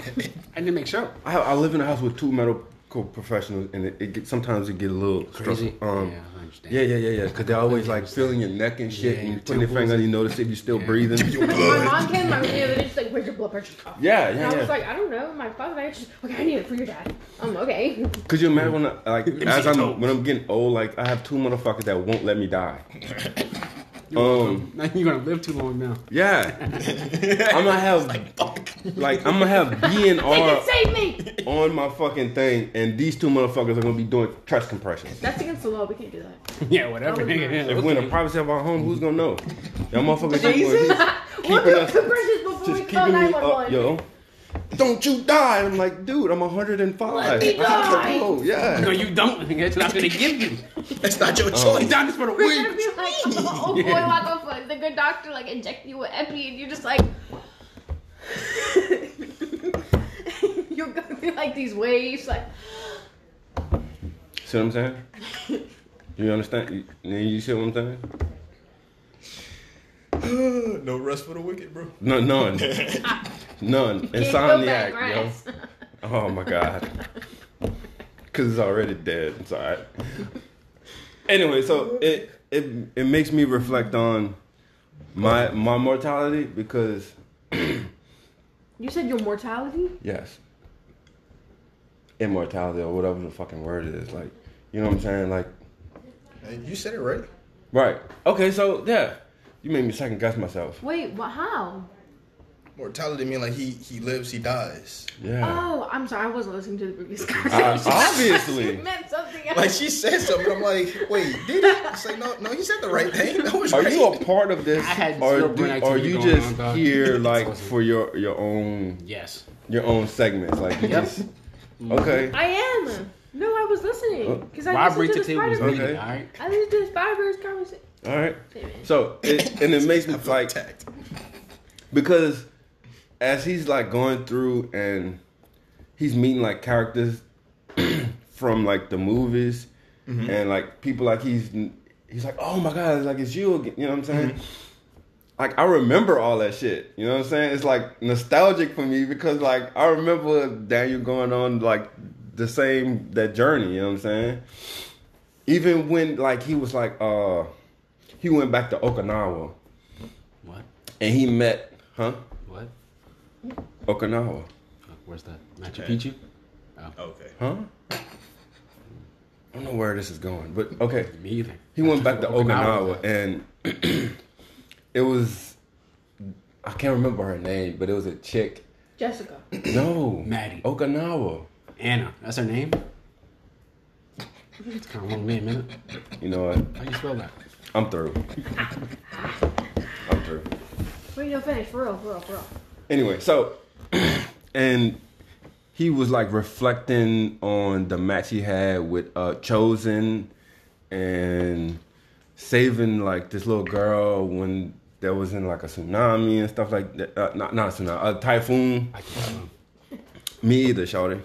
I 0.55 0.59
didn't 0.59 0.73
make 0.73 0.87
sure. 0.87 1.11
I, 1.23 1.37
I 1.37 1.53
live 1.53 1.75
in 1.75 1.81
a 1.81 1.85
house 1.85 2.01
with 2.01 2.17
two 2.17 2.31
medical 2.31 3.03
professionals, 3.03 3.69
and 3.73 3.85
it, 3.85 3.95
it 3.99 4.13
get, 4.13 4.27
sometimes 4.27 4.67
it 4.67 4.79
get 4.79 4.89
a 4.89 4.93
little 4.93 5.25
Crazy. 5.25 5.67
stressful. 5.67 5.87
Um, 5.87 6.11
yeah, 6.11 6.19
I 6.35 6.41
understand. 6.41 6.73
yeah, 6.75 6.81
yeah, 6.81 6.95
yeah, 6.95 7.09
yeah. 7.09 7.23
Because 7.27 7.45
they're 7.45 7.59
always 7.59 7.87
like 7.87 8.07
feeling 8.07 8.39
your 8.41 8.49
neck 8.49 8.79
and 8.79 8.91
shit, 8.91 9.17
Yeah, 9.17 9.19
and 9.21 9.29
your 9.33 9.39
putting 9.41 9.59
their 9.59 9.67
temples 9.67 9.77
finger 9.81 9.93
on 9.93 9.99
and- 9.99 10.03
you, 10.03 10.09
notice 10.17 10.39
if 10.39 10.47
you're 10.47 10.55
still 10.55 10.79
breathing. 10.79 11.19
My 11.47 11.85
mom 11.85 12.07
came 12.11 12.27
my 12.27 12.39
room 12.39 12.47
the 12.51 12.63
other 12.63 12.75
day. 12.75 12.87
She's 12.87 12.97
like, 12.97 13.09
"Where's 13.11 13.25
your 13.27 13.35
blood 13.35 13.51
pressure?" 13.51 13.73
cuff?" 13.83 13.95
Yeah, 14.01 14.29
And 14.29 14.39
yeah, 14.39 14.45
I 14.45 14.47
was 14.55 14.55
yeah. 14.63 14.67
like, 14.67 14.83
"I 14.87 14.93
don't 14.95 15.11
know." 15.11 15.33
My 15.33 15.51
father, 15.51 15.75
died. 15.75 15.95
She's 15.95 16.07
okay. 16.25 16.37
I 16.37 16.43
need 16.43 16.55
it 16.55 16.65
for 16.67 16.73
your 16.73 16.87
dad. 16.87 17.13
I'm 17.39 17.55
okay. 17.57 18.03
Could 18.27 18.41
you 18.41 18.47
imagine 18.49 18.73
when 18.73 18.85
I, 18.87 18.93
like 19.11 19.27
as 19.45 19.67
I'm 19.67 19.99
when 20.01 20.09
I'm 20.09 20.23
getting 20.23 20.49
old, 20.49 20.73
like 20.73 20.97
I 20.97 21.07
have 21.07 21.23
two 21.23 21.35
motherfuckers 21.35 21.83
that 21.83 21.99
won't 21.99 22.25
let 22.25 22.35
me 22.39 22.47
die. 22.47 22.79
Um, 24.15 24.71
Now 24.75 24.85
you're 24.95 25.11
gonna 25.11 25.23
live 25.25 25.41
too 25.41 25.53
long 25.53 25.79
now. 25.79 25.95
yeah, 26.09 26.55
I'm 27.53 27.65
gonna 27.65 27.79
have 27.79 28.07
like 28.95 29.25
I'm 29.25 29.39
gonna 29.39 29.47
have 29.47 29.81
B 29.81 30.09
and 30.09 30.19
They 30.27 30.41
R 30.41 30.61
save 30.63 30.93
me. 30.93 31.35
on 31.45 31.73
my 31.75 31.89
fucking 31.89 32.33
thing, 32.33 32.71
and 32.73 32.97
these 32.97 33.15
two 33.17 33.29
motherfuckers 33.29 33.77
are 33.77 33.81
gonna 33.81 33.95
be 33.97 34.03
doing 34.05 34.33
chest 34.45 34.69
compressions. 34.69 35.19
That's 35.19 35.41
against 35.41 35.63
the 35.63 35.69
law. 35.69 35.85
We 35.85 35.95
can't 35.95 36.11
do 36.11 36.23
that. 36.23 36.67
yeah, 36.71 36.87
whatever. 36.87 37.25
That 37.25 37.27
nigga. 37.27 37.51
Yeah, 37.51 37.75
If 37.77 37.83
we're 37.83 37.91
in 37.91 37.97
okay. 37.97 38.05
the 38.05 38.09
privacy 38.11 38.39
of 38.39 38.49
our 38.49 38.61
home, 38.63 38.83
who's 38.85 38.99
gonna 38.99 39.17
know? 39.17 39.37
Y'all 39.91 40.03
motherfuckers 40.03 40.41
just, 40.41 40.57
we'll 40.57 41.41
keeping 41.41 41.63
do 41.65 41.77
us- 41.79 41.91
compressions 41.91 42.41
before 42.43 42.59
we 42.73 42.79
just 42.79 42.89
call 42.93 43.05
keeping 43.05 43.19
me 43.19 43.25
up, 43.27 43.41
911. 43.41 43.73
yo. 43.73 43.97
Don't 44.75 45.03
you 45.05 45.21
die! 45.23 45.61
I'm 45.63 45.77
like, 45.77 46.05
dude, 46.05 46.31
I'm 46.31 46.39
105. 46.39 47.13
Let 47.13 47.41
me 47.41 47.59
I 47.59 47.63
have 47.63 48.39
to 48.39 48.47
die. 48.47 48.79
No, 48.81 48.89
you 48.91 49.13
don't. 49.13 49.47
nigga. 49.47 49.59
That's 49.73 49.77
I'm 49.77 49.81
not 49.83 49.93
gonna 49.93 50.09
give 50.09 50.41
you. 50.41 50.57
That's 51.01 51.19
not 51.19 51.37
your 51.39 51.47
Oh. 51.53 51.71
You're 51.71 51.79
choice. 51.81 51.89
down 51.89 52.07
this 52.07 52.15
for 52.15 52.29
a 52.29 52.33
We're 52.33 52.55
gonna 52.55 52.69
week. 52.69 52.77
be 52.77 52.87
like, 52.97 53.13
oh, 53.25 53.63
old 53.67 53.83
boy 53.85 53.91
walk 53.91 54.23
off 54.25 54.43
of 54.47 54.67
the 54.67 54.75
good 54.75 54.95
doctor, 54.95 55.31
like 55.31 55.47
inject 55.47 55.85
you 55.85 55.97
with 55.97 56.11
epi, 56.13 56.47
and 56.49 56.59
you're 56.59 56.69
just 56.69 56.83
like, 56.83 57.01
you're 60.69 60.87
gonna 60.87 61.15
be 61.19 61.31
like 61.31 61.55
these 61.55 61.73
waves, 61.73 62.27
like, 62.27 62.43
See 64.45 64.57
what 64.57 64.63
I'm 64.65 64.71
saying? 64.71 64.95
You 66.17 66.31
understand? 66.31 66.85
You, 67.03 67.15
you 67.17 67.41
see 67.41 67.53
what 67.53 67.63
I'm 67.63 67.73
saying? 67.73 67.97
no 70.83 70.97
rest 70.97 71.25
for 71.25 71.33
the 71.33 71.41
wicked, 71.41 71.73
bro. 71.73 71.87
No, 72.01 72.19
none, 72.19 72.57
none. 73.61 73.99
can't 73.99 74.11
go 74.11 74.19
Insomniac, 74.19 75.15
yo. 75.15 75.31
Oh 76.03 76.29
my 76.29 76.43
god. 76.43 76.89
Cause 78.33 78.51
it's 78.51 78.59
already 78.59 78.93
dead. 78.93 79.33
It's 79.39 79.51
alright. 79.51 79.79
Anyway, 81.27 81.61
so 81.63 81.97
it 82.01 82.29
it 82.51 82.65
it 82.95 83.05
makes 83.05 83.31
me 83.31 83.43
reflect 83.45 83.95
on 83.95 84.35
my 85.15 85.49
my 85.49 85.77
mortality 85.77 86.43
because 86.43 87.13
You 87.51 88.89
said 88.89 89.07
your 89.09 89.19
mortality? 89.19 89.89
yes, 90.03 90.37
immortality 92.19 92.81
or 92.81 92.93
whatever 92.93 93.19
the 93.19 93.31
fucking 93.31 93.63
word 93.63 93.87
is. 93.87 94.11
Like, 94.11 94.29
you 94.71 94.81
know 94.81 94.87
what 94.87 94.95
I'm 94.97 95.01
saying? 95.01 95.29
Like, 95.31 95.47
You 96.63 96.75
said 96.75 96.93
it 96.93 96.99
right. 96.99 97.23
right? 97.71 97.97
Okay, 98.27 98.51
so 98.51 98.85
yeah, 98.85 99.13
you 99.61 99.71
made 99.71 99.85
me 99.85 99.91
second 99.91 100.19
guess 100.19 100.37
myself. 100.37 100.81
Wait, 100.83 101.11
what? 101.13 101.31
How? 101.31 101.83
Mortality 102.77 103.25
mean 103.25 103.41
like 103.41 103.53
he 103.53 103.71
he 103.71 103.99
lives, 103.99 104.29
he 104.31 104.37
dies. 104.37 105.07
Yeah. 105.23 105.43
Oh, 105.51 105.89
I'm 105.91 106.07
sorry, 106.07 106.27
I 106.27 106.29
wasn't 106.29 106.55
listening 106.57 106.77
to 106.77 106.85
the 106.85 106.93
previous 106.93 107.23
Uh, 107.23 107.25
conversation. 107.27 107.91
obviously. 107.91 108.63
it 108.75 108.83
meant 108.83 109.09
something 109.09 109.47
else. 109.47 109.57
Like 109.57 109.69
she 109.71 109.89
said 109.89 110.21
something, 110.21 110.51
I'm 110.51 110.61
like, 110.61 110.95
wait, 111.09 111.35
did 111.47 111.63
he? 111.63 111.69
It's 111.89 112.05
like 112.05 112.19
no, 112.19 112.35
no, 112.39 112.51
he 112.53 112.61
said 112.61 112.77
the 112.81 112.89
right 112.89 113.11
thing. 113.11 113.43
That 113.43 113.53
was 113.55 113.73
Are 113.73 113.81
right. 113.81 113.91
you 113.91 114.05
a 114.05 114.23
part 114.23 114.51
of 114.51 114.63
this, 114.63 114.85
I 114.85 114.89
had 114.89 115.19
or 115.23 115.37
zero 115.39 115.47
do, 115.47 115.53
brain 115.55 115.71
are 115.71 115.75
activity 115.77 116.07
you 116.09 116.13
going 116.19 116.27
just 116.35 116.47
on, 116.49 116.57
dog. 116.57 116.75
here 116.77 117.17
like 117.33 117.47
Awesome. 117.47 117.65
for 117.67 117.81
your 117.81 118.15
your 118.15 118.37
own 118.37 118.99
Yes. 119.03 119.45
your 119.69 119.83
own 119.83 120.07
segments? 120.07 120.59
Like, 120.59 120.79
you 120.79 120.89
Yep. 120.89 121.03
just 121.03 121.23
okay. 121.89 122.29
I 122.31 122.43
am. 122.45 123.09
No, 123.33 123.47
I 123.47 123.65
was 123.71 123.81
listening 123.81 124.39
because 124.51 124.67
I 124.67 124.73
Why 124.75 124.83
listened 124.89 124.97
bring 124.99 125.07
to 125.09 125.13
to 125.15 125.19
the 125.21 125.25
table 125.25 125.51
is 125.51 125.57
Spider. 125.57 125.71
me, 125.71 125.81
Okay. 125.81 125.97
alright? 125.97 126.29
I 126.39 126.47
listened 126.47 126.71
to 126.71 126.79
the 126.81 126.87
Spider 126.87 127.15
Verse 127.15 127.35
conversation. 127.41 127.79
All 128.07 128.15
right. 128.15 128.35
Hey. 128.53 128.71
So 128.83 129.17
it, 129.23 129.61
and 129.61 129.73
it 129.73 129.83
makes 129.83 130.07
me 130.07 130.13
I 130.13 130.17
feel 130.17 130.33
like 130.33 130.51
attacked. 130.51 130.85
because 131.93 132.45
as 133.19 133.43
he's 133.43 133.67
like 133.67 133.91
going 133.91 134.25
through 134.25 134.69
and 134.73 135.19
he's 135.95 136.15
meeting 136.15 136.41
like 136.41 136.61
characters 136.61 137.21
from 138.31 138.65
like 138.65 138.89
the 138.89 138.97
movies 138.97 139.67
and 140.07 140.47
like 140.47 140.79
people 140.79 141.05
like 141.05 141.21
he's 141.21 141.49
he's 142.09 142.23
like 142.23 142.37
oh 142.39 142.57
my 142.61 142.73
god 142.73 143.03
like 143.03 143.19
it's 143.19 143.35
you 143.35 143.55
again 143.55 143.73
you 143.75 143.83
know 143.83 143.89
what 143.89 143.99
i'm 143.99 144.05
saying 144.05 144.39
like 145.37 145.59
i 145.59 145.63
remember 145.63 146.17
all 146.17 146.37
that 146.37 146.53
shit 146.53 146.93
you 146.95 147.05
know 147.05 147.11
what 147.11 147.23
i'm 147.23 147.29
saying 147.29 147.53
it's 147.53 147.65
like 147.65 148.01
nostalgic 148.01 148.73
for 148.73 148.85
me 148.85 149.03
because 149.03 149.41
like 149.41 149.75
i 149.75 149.85
remember 149.85 150.47
daniel 150.47 151.01
going 151.01 151.33
on 151.33 151.59
like 151.59 151.91
the 152.35 152.47
same 152.47 153.11
that 153.11 153.35
journey 153.35 153.73
you 153.73 153.81
know 153.81 153.87
what 153.87 153.93
i'm 153.95 153.99
saying 153.99 154.41
even 155.45 155.89
when 155.89 156.15
like 156.15 156.41
he 156.41 156.55
was 156.55 156.73
like 156.73 156.95
uh 157.01 157.43
he 158.19 158.29
went 158.29 158.51
back 158.51 158.69
to 158.69 158.77
okinawa 158.77 159.51
What? 160.43 160.61
and 161.01 161.13
he 161.13 161.25
met 161.25 161.73
huh 161.95 162.13
What? 162.47 162.67
okinawa 163.87 164.43
Oh, 164.89 164.93
where's 165.05 165.23
that? 165.23 165.39
Machu 165.59 165.79
Okay. 165.83 165.93
Picchu? 165.95 166.13
Oh. 166.79 167.03
Okay. 167.09 167.31
Huh? 167.39 167.55
I 167.91 167.97
don't 169.53 169.63
know 169.63 169.73
where 169.73 169.95
this 169.95 170.11
is 170.11 170.19
going, 170.19 170.53
but 170.53 170.69
okay. 170.79 171.07
Me 171.23 171.29
either. 171.31 171.53
He 171.75 171.81
went 171.81 172.03
back 172.03 172.21
to 172.21 172.27
Okinawa. 172.37 172.99
Okinawa, 173.01 173.03
and 173.03 173.43
it 174.93 175.01
was 175.01 175.55
I 176.63 176.71
can't 176.71 176.93
remember 176.93 177.23
her 177.23 177.37
name, 177.39 177.77
but 177.79 177.89
it 177.89 177.93
was 177.93 178.05
a 178.05 178.15
chick. 178.15 178.63
Jessica. 178.97 179.37
No, 179.73 180.23
Maddie. 180.25 180.61
Okinawa. 180.63 181.45
Anna. 181.79 182.13
That's 182.21 182.37
her 182.37 182.45
name? 182.45 182.71
It's 184.65 184.87
kind 184.87 185.05
of 185.05 185.11
long 185.11 185.25
name, 185.27 185.47
isn't 185.49 185.69
it? 185.71 186.01
You 186.21 186.29
know 186.29 186.47
what? 186.47 186.57
How 186.77 186.83
you 186.83 186.93
spell 186.93 187.13
that? 187.15 187.29
I'm 187.75 187.89
through. 187.89 188.13
I'm 190.09 190.23
through. 190.23 190.43
Wait, 191.15 191.31
no, 191.31 191.41
finish. 191.41 191.67
For 191.67 191.83
real, 191.83 191.97
for 191.97 192.09
real, 192.09 192.19
for 192.21 192.31
real. 192.33 192.43
Anyway, 192.89 193.19
so 193.19 193.53
and 194.53 194.99
he 195.73 195.89
was 195.89 196.09
like 196.09 196.31
reflecting 196.31 197.37
on 197.41 197.87
the 197.87 197.97
match 197.97 198.29
he 198.29 198.41
had 198.41 198.89
with 198.89 199.11
uh 199.15 199.35
Chozen 199.35 200.25
and 200.89 201.79
saving 202.35 203.03
like 203.03 203.29
this 203.29 203.45
little 203.45 203.63
girl 203.63 204.27
when 204.27 204.73
there 204.99 205.13
was 205.13 205.33
in 205.33 205.45
like 205.47 205.63
a 205.63 205.67
tsunami 205.67 206.39
and 206.39 206.49
stuff 206.49 206.71
like 206.71 206.95
that. 206.97 207.17
Uh, 207.17 207.31
not 207.35 207.53
not 207.53 207.67
a 207.69 207.83
tsunami, 207.83 208.17
a 208.17 208.19
typhoon. 208.19 208.89
I 208.93 209.01
can't. 209.01 209.49
Me 210.43 210.65
either, 210.67 210.85
shorty. 210.85 211.19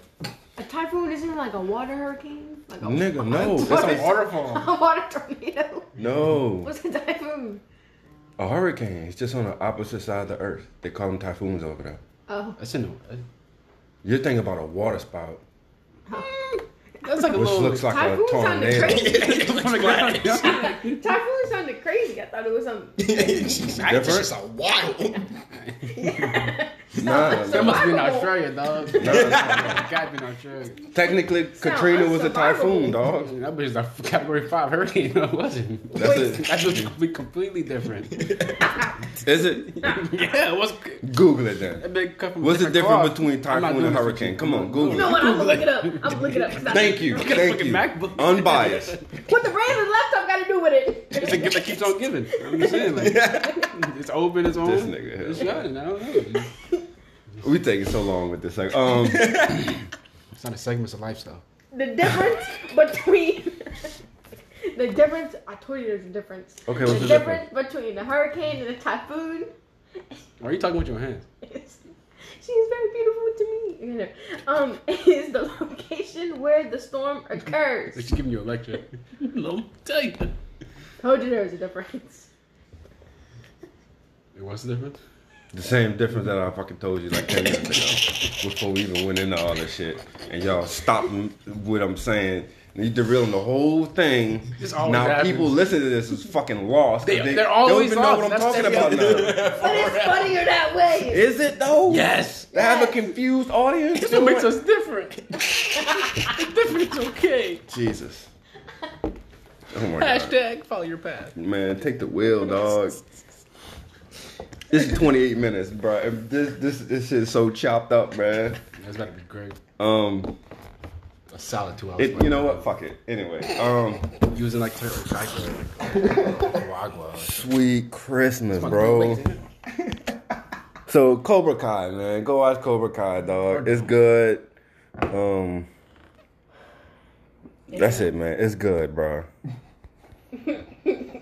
A 0.57 0.63
typhoon 0.63 1.11
isn't 1.11 1.35
like 1.35 1.53
a 1.53 1.61
water 1.61 1.95
hurricane? 1.95 2.52
Like 2.69 2.81
a, 2.81 2.85
Nigga, 2.85 3.27
no, 3.27 3.57
That's 3.63 3.69
What 3.83 3.93
a 3.99 4.01
waterfall. 4.01 4.57
a 4.67 4.79
water 4.79 5.03
tornado? 5.09 5.83
no. 5.95 6.47
What's 6.65 6.83
a 6.85 6.91
typhoon? 6.91 7.59
A 8.39 8.47
hurricane. 8.47 9.05
It's 9.07 9.15
just 9.15 9.35
on 9.35 9.43
the 9.45 9.59
opposite 9.59 9.99
side 10.01 10.23
of 10.23 10.27
the 10.29 10.37
earth. 10.37 10.65
They 10.81 10.89
call 10.89 11.07
them 11.07 11.19
typhoons 11.19 11.63
over 11.63 11.83
there. 11.83 11.99
Oh. 12.29 12.55
That's 12.57 12.73
in 12.73 12.81
the. 12.83 12.89
You're 14.03 14.17
thinking 14.17 14.39
about 14.39 14.57
a 14.59 14.65
water 14.65 14.99
spout, 14.99 15.39
That's 17.05 17.21
like 17.21 17.33
a 17.33 17.37
which 17.37 17.47
little. 17.49 17.61
looks 17.61 17.83
like 17.83 17.95
Typhoon 17.95 18.25
a 18.25 18.29
sounded 18.41 18.79
tornado. 18.79 18.79
crazy. 18.79 19.47
on 19.65 19.71
the 19.71 19.79
ground. 19.79 21.03
typhoon 21.03 21.49
sounded 21.49 21.81
crazy. 21.81 22.21
I 22.21 22.25
thought 22.25 22.45
it 22.45 22.51
was 22.51 22.65
some. 22.65 22.89
it's 22.97 23.57
Different? 23.77 24.05
just 24.05 24.33
a 24.33 24.45
wild. 24.47 25.15
Nah, 27.03 27.29
That 27.45 27.65
must 27.65 27.83
be 27.83 27.89
in 27.91 27.95
Survivable. 27.97 28.13
Australia, 28.15 28.51
dog. 28.51 28.93
nah, 28.93 29.01
nah. 29.03 29.89
Gotta 29.89 30.11
be 30.11 30.17
in 30.17 30.23
Australia. 30.31 30.69
Technically, 30.93 31.43
Katrina 31.61 32.07
was 32.07 32.23
a 32.23 32.29
typhoon, 32.29 32.91
dog. 32.91 33.27
That 33.41 33.55
bitch 33.57 33.63
is 33.65 33.75
a 33.75 33.83
category 34.03 34.47
five 34.47 34.69
hurricane. 34.69 35.13
No, 35.13 35.23
it 35.25 35.33
wasn't. 35.33 35.93
That's 35.93 36.17
it. 36.19 36.47
That 36.47 36.63
was 36.65 36.81
completely, 36.81 37.07
completely 37.13 37.63
different. 37.63 38.11
Is 39.27 39.45
it? 39.45 39.73
yeah, 39.77 40.51
it 40.51 40.57
was. 40.57 40.73
Google 41.15 41.47
it 41.47 41.59
then. 41.59 41.79
That 41.81 41.93
big 41.93 42.17
cut 42.17 42.33
from 42.33 42.41
What's 42.43 42.59
the 42.59 42.69
different 42.69 42.73
difference 42.73 43.17
cloth. 43.17 43.17
between 43.17 43.41
typhoon 43.41 43.85
and 43.85 43.95
hurricane? 43.95 44.37
Come 44.37 44.53
on, 44.53 44.67
You 44.67 44.73
Google 44.73 44.97
know 44.97 45.07
it. 45.09 45.11
what? 45.11 45.23
I'm 45.23 45.37
gonna 45.37 45.43
look 45.45 45.59
it 45.61 45.69
up. 45.69 45.83
I'm 45.85 45.97
gonna 45.99 46.21
look 46.21 46.35
it 46.35 46.41
up. 46.41 46.51
Thank 46.73 47.01
you, 47.01 47.17
thank 47.17 47.63
you. 47.63 47.71
MacBook. 47.71 48.17
Unbiased. 48.19 48.97
What 49.29 49.43
the 49.43 49.49
brand 49.49 49.79
of 49.79 49.85
the 49.85 49.91
laptop 49.91 50.27
got 50.27 50.37
to 50.39 50.45
do 50.45 50.59
with 50.59 50.73
it? 50.73 51.07
It's 51.11 51.31
a 51.31 51.37
gift 51.37 51.53
that 51.55 51.63
keeps 51.63 51.81
on 51.81 51.97
giving. 51.99 52.25
I'm 52.45 52.59
just 52.59 52.71
saying, 52.71 52.95
like, 52.95 53.13
it's 53.97 54.09
open, 54.09 54.45
it's 54.45 54.57
on. 54.57 54.69
This 54.71 54.83
nigga. 54.83 55.19
It's 55.29 55.39
shining. 55.39 55.77
I 55.77 55.85
don't 55.85 56.33
know. 56.33 56.83
We 57.45 57.59
taking 57.59 57.85
so 57.85 58.01
long 58.01 58.29
with 58.29 58.41
this. 58.41 58.57
Like, 58.57 58.73
um, 58.75 59.05
It's 60.31 60.43
not 60.43 60.53
a 60.53 60.57
segment, 60.57 60.85
it's 60.85 60.93
a 60.93 60.97
lifestyle. 60.97 61.41
The 61.75 61.87
difference 61.87 62.45
between 62.75 63.51
the 64.77 64.87
difference. 64.87 65.35
I 65.47 65.55
told 65.55 65.79
you 65.79 65.87
there's 65.87 66.05
a 66.05 66.09
difference. 66.09 66.55
Okay, 66.67 66.79
what's 66.81 66.93
the 66.93 66.99
the 66.99 67.07
difference 67.07 67.53
between 67.53 67.97
a 67.97 68.03
hurricane 68.03 68.61
and 68.65 68.75
a 68.75 68.79
typhoon 68.79 69.45
Why 70.39 70.49
are 70.49 70.53
you 70.53 70.59
talking 70.59 70.77
with 70.77 70.87
your 70.87 70.99
hands? 70.99 71.25
she's 71.41 72.67
very 72.69 72.91
beautiful 72.93 73.27
to 73.37 73.45
me. 73.51 73.87
You 73.87 73.93
know, 73.93 74.07
Um, 74.47 74.79
is 74.87 75.31
the 75.31 75.43
location 75.61 76.39
where 76.39 76.69
the 76.69 76.79
storm 76.79 77.23
Like 77.29 77.47
occurs. 77.47 77.95
she's 77.95 78.11
giving 78.11 78.31
you 78.31 78.41
a 78.41 78.43
lecture. 78.43 78.83
No, 79.19 79.63
tell 79.85 80.01
you. 80.03 80.13
Told 81.01 81.23
you 81.23 81.29
there 81.29 81.43
was 81.43 81.53
a 81.53 81.57
difference. 81.57 82.27
What's 84.39 84.63
the 84.63 84.75
difference? 84.75 84.99
The 85.53 85.61
same 85.61 85.97
difference 85.97 86.25
that 86.27 86.37
I 86.37 86.49
fucking 86.51 86.77
told 86.77 87.01
you 87.01 87.09
like 87.09 87.27
ten 87.27 87.43
minutes 87.43 88.41
ago 88.41 88.49
before 88.49 88.71
we 88.73 88.81
even 88.81 89.05
went 89.05 89.19
into 89.19 89.37
all 89.37 89.53
this 89.55 89.75
shit, 89.75 90.03
and 90.31 90.43
y'all 90.43 90.65
stopped 90.65 91.07
m- 91.09 91.29
what 91.63 91.81
I'm 91.81 91.97
saying. 91.97 92.47
And 92.75 92.83
you 92.85 92.89
derailing 92.89 93.29
the 93.29 93.39
whole 93.39 93.85
thing. 93.85 94.41
Now 94.89 95.03
happens. 95.03 95.29
people 95.31 95.45
listening 95.47 95.81
to 95.81 95.89
this 95.89 96.09
is 96.09 96.25
fucking 96.25 96.67
lost. 96.67 97.05
They- 97.05 97.19
they're 97.35 97.47
always 97.47 97.75
don't 97.75 97.83
even 97.85 97.95
know 97.99 98.01
lost. 98.01 98.17
what 98.17 98.23
I'm 98.25 98.29
That's 98.31 98.43
talking 98.43 98.65
about 98.65 98.91
now. 98.93 98.97
But 99.61 99.75
it's 99.75 100.05
funnier 100.05 100.43
that 100.45 100.73
way. 100.75 101.11
Is 101.13 101.39
it 101.39 101.59
though? 101.59 101.93
Yes. 101.93 102.45
They 102.45 102.61
have 102.63 102.81
a 102.81 102.91
confused 102.91 103.51
audience. 103.51 103.99
That's 103.99 104.11
what 104.13 104.23
makes 104.23 104.43
us 104.43 104.57
different. 104.63 105.11
different 105.29 106.91
is 106.93 106.99
okay. 107.09 107.59
Jesus. 107.75 108.27
Oh 109.03 109.87
my 109.89 109.99
god. 109.99 110.21
Hashtag 110.21 110.65
follow 110.65 110.81
your 110.81 110.97
path. 110.97 111.37
Man, 111.37 111.79
take 111.79 111.99
the 111.99 112.07
wheel, 112.07 112.43
dog. 112.47 112.91
This 114.73 114.87
is 114.87 114.97
28 114.97 115.37
minutes, 115.37 115.69
bro. 115.69 116.09
This 116.09 116.55
this 116.55 116.79
this 116.79 117.11
is 117.11 117.29
so 117.29 117.51
chopped 117.51 117.91
up, 117.91 118.17
man. 118.17 118.57
That's 118.83 118.95
about 118.95 119.09
to 119.09 119.11
be 119.11 119.21
great. 119.27 119.53
Um, 119.79 120.35
A 121.31 121.37
solid 121.37 121.77
two 121.77 121.91
hours. 121.91 122.01
it, 122.01 122.23
you 122.23 122.29
know 122.31 122.43
what? 122.43 122.63
Fuck 122.63 122.81
it. 122.81 122.97
Anyway, 123.07 123.55
um, 123.59 123.99
Using 124.35 124.59
like 124.59 124.75
turtle 124.75 125.03
Guagua. 125.03 127.15
sweet 127.17 127.91
Christmas, 127.91 128.63
bro. 128.63 129.15
So 130.87 131.17
Cobra 131.17 131.55
Kai, 131.55 131.91
man, 131.91 132.23
go 132.23 132.39
watch 132.39 132.59
Cobra 132.61 132.89
Kai, 132.89 133.21
dog. 133.21 133.67
It's 133.67 133.83
good. 133.83 134.41
Um, 134.99 135.67
that's 137.67 137.99
it, 137.99 138.15
man. 138.15 138.39
It's 138.39 138.55
good, 138.55 138.95
bro. 138.95 139.23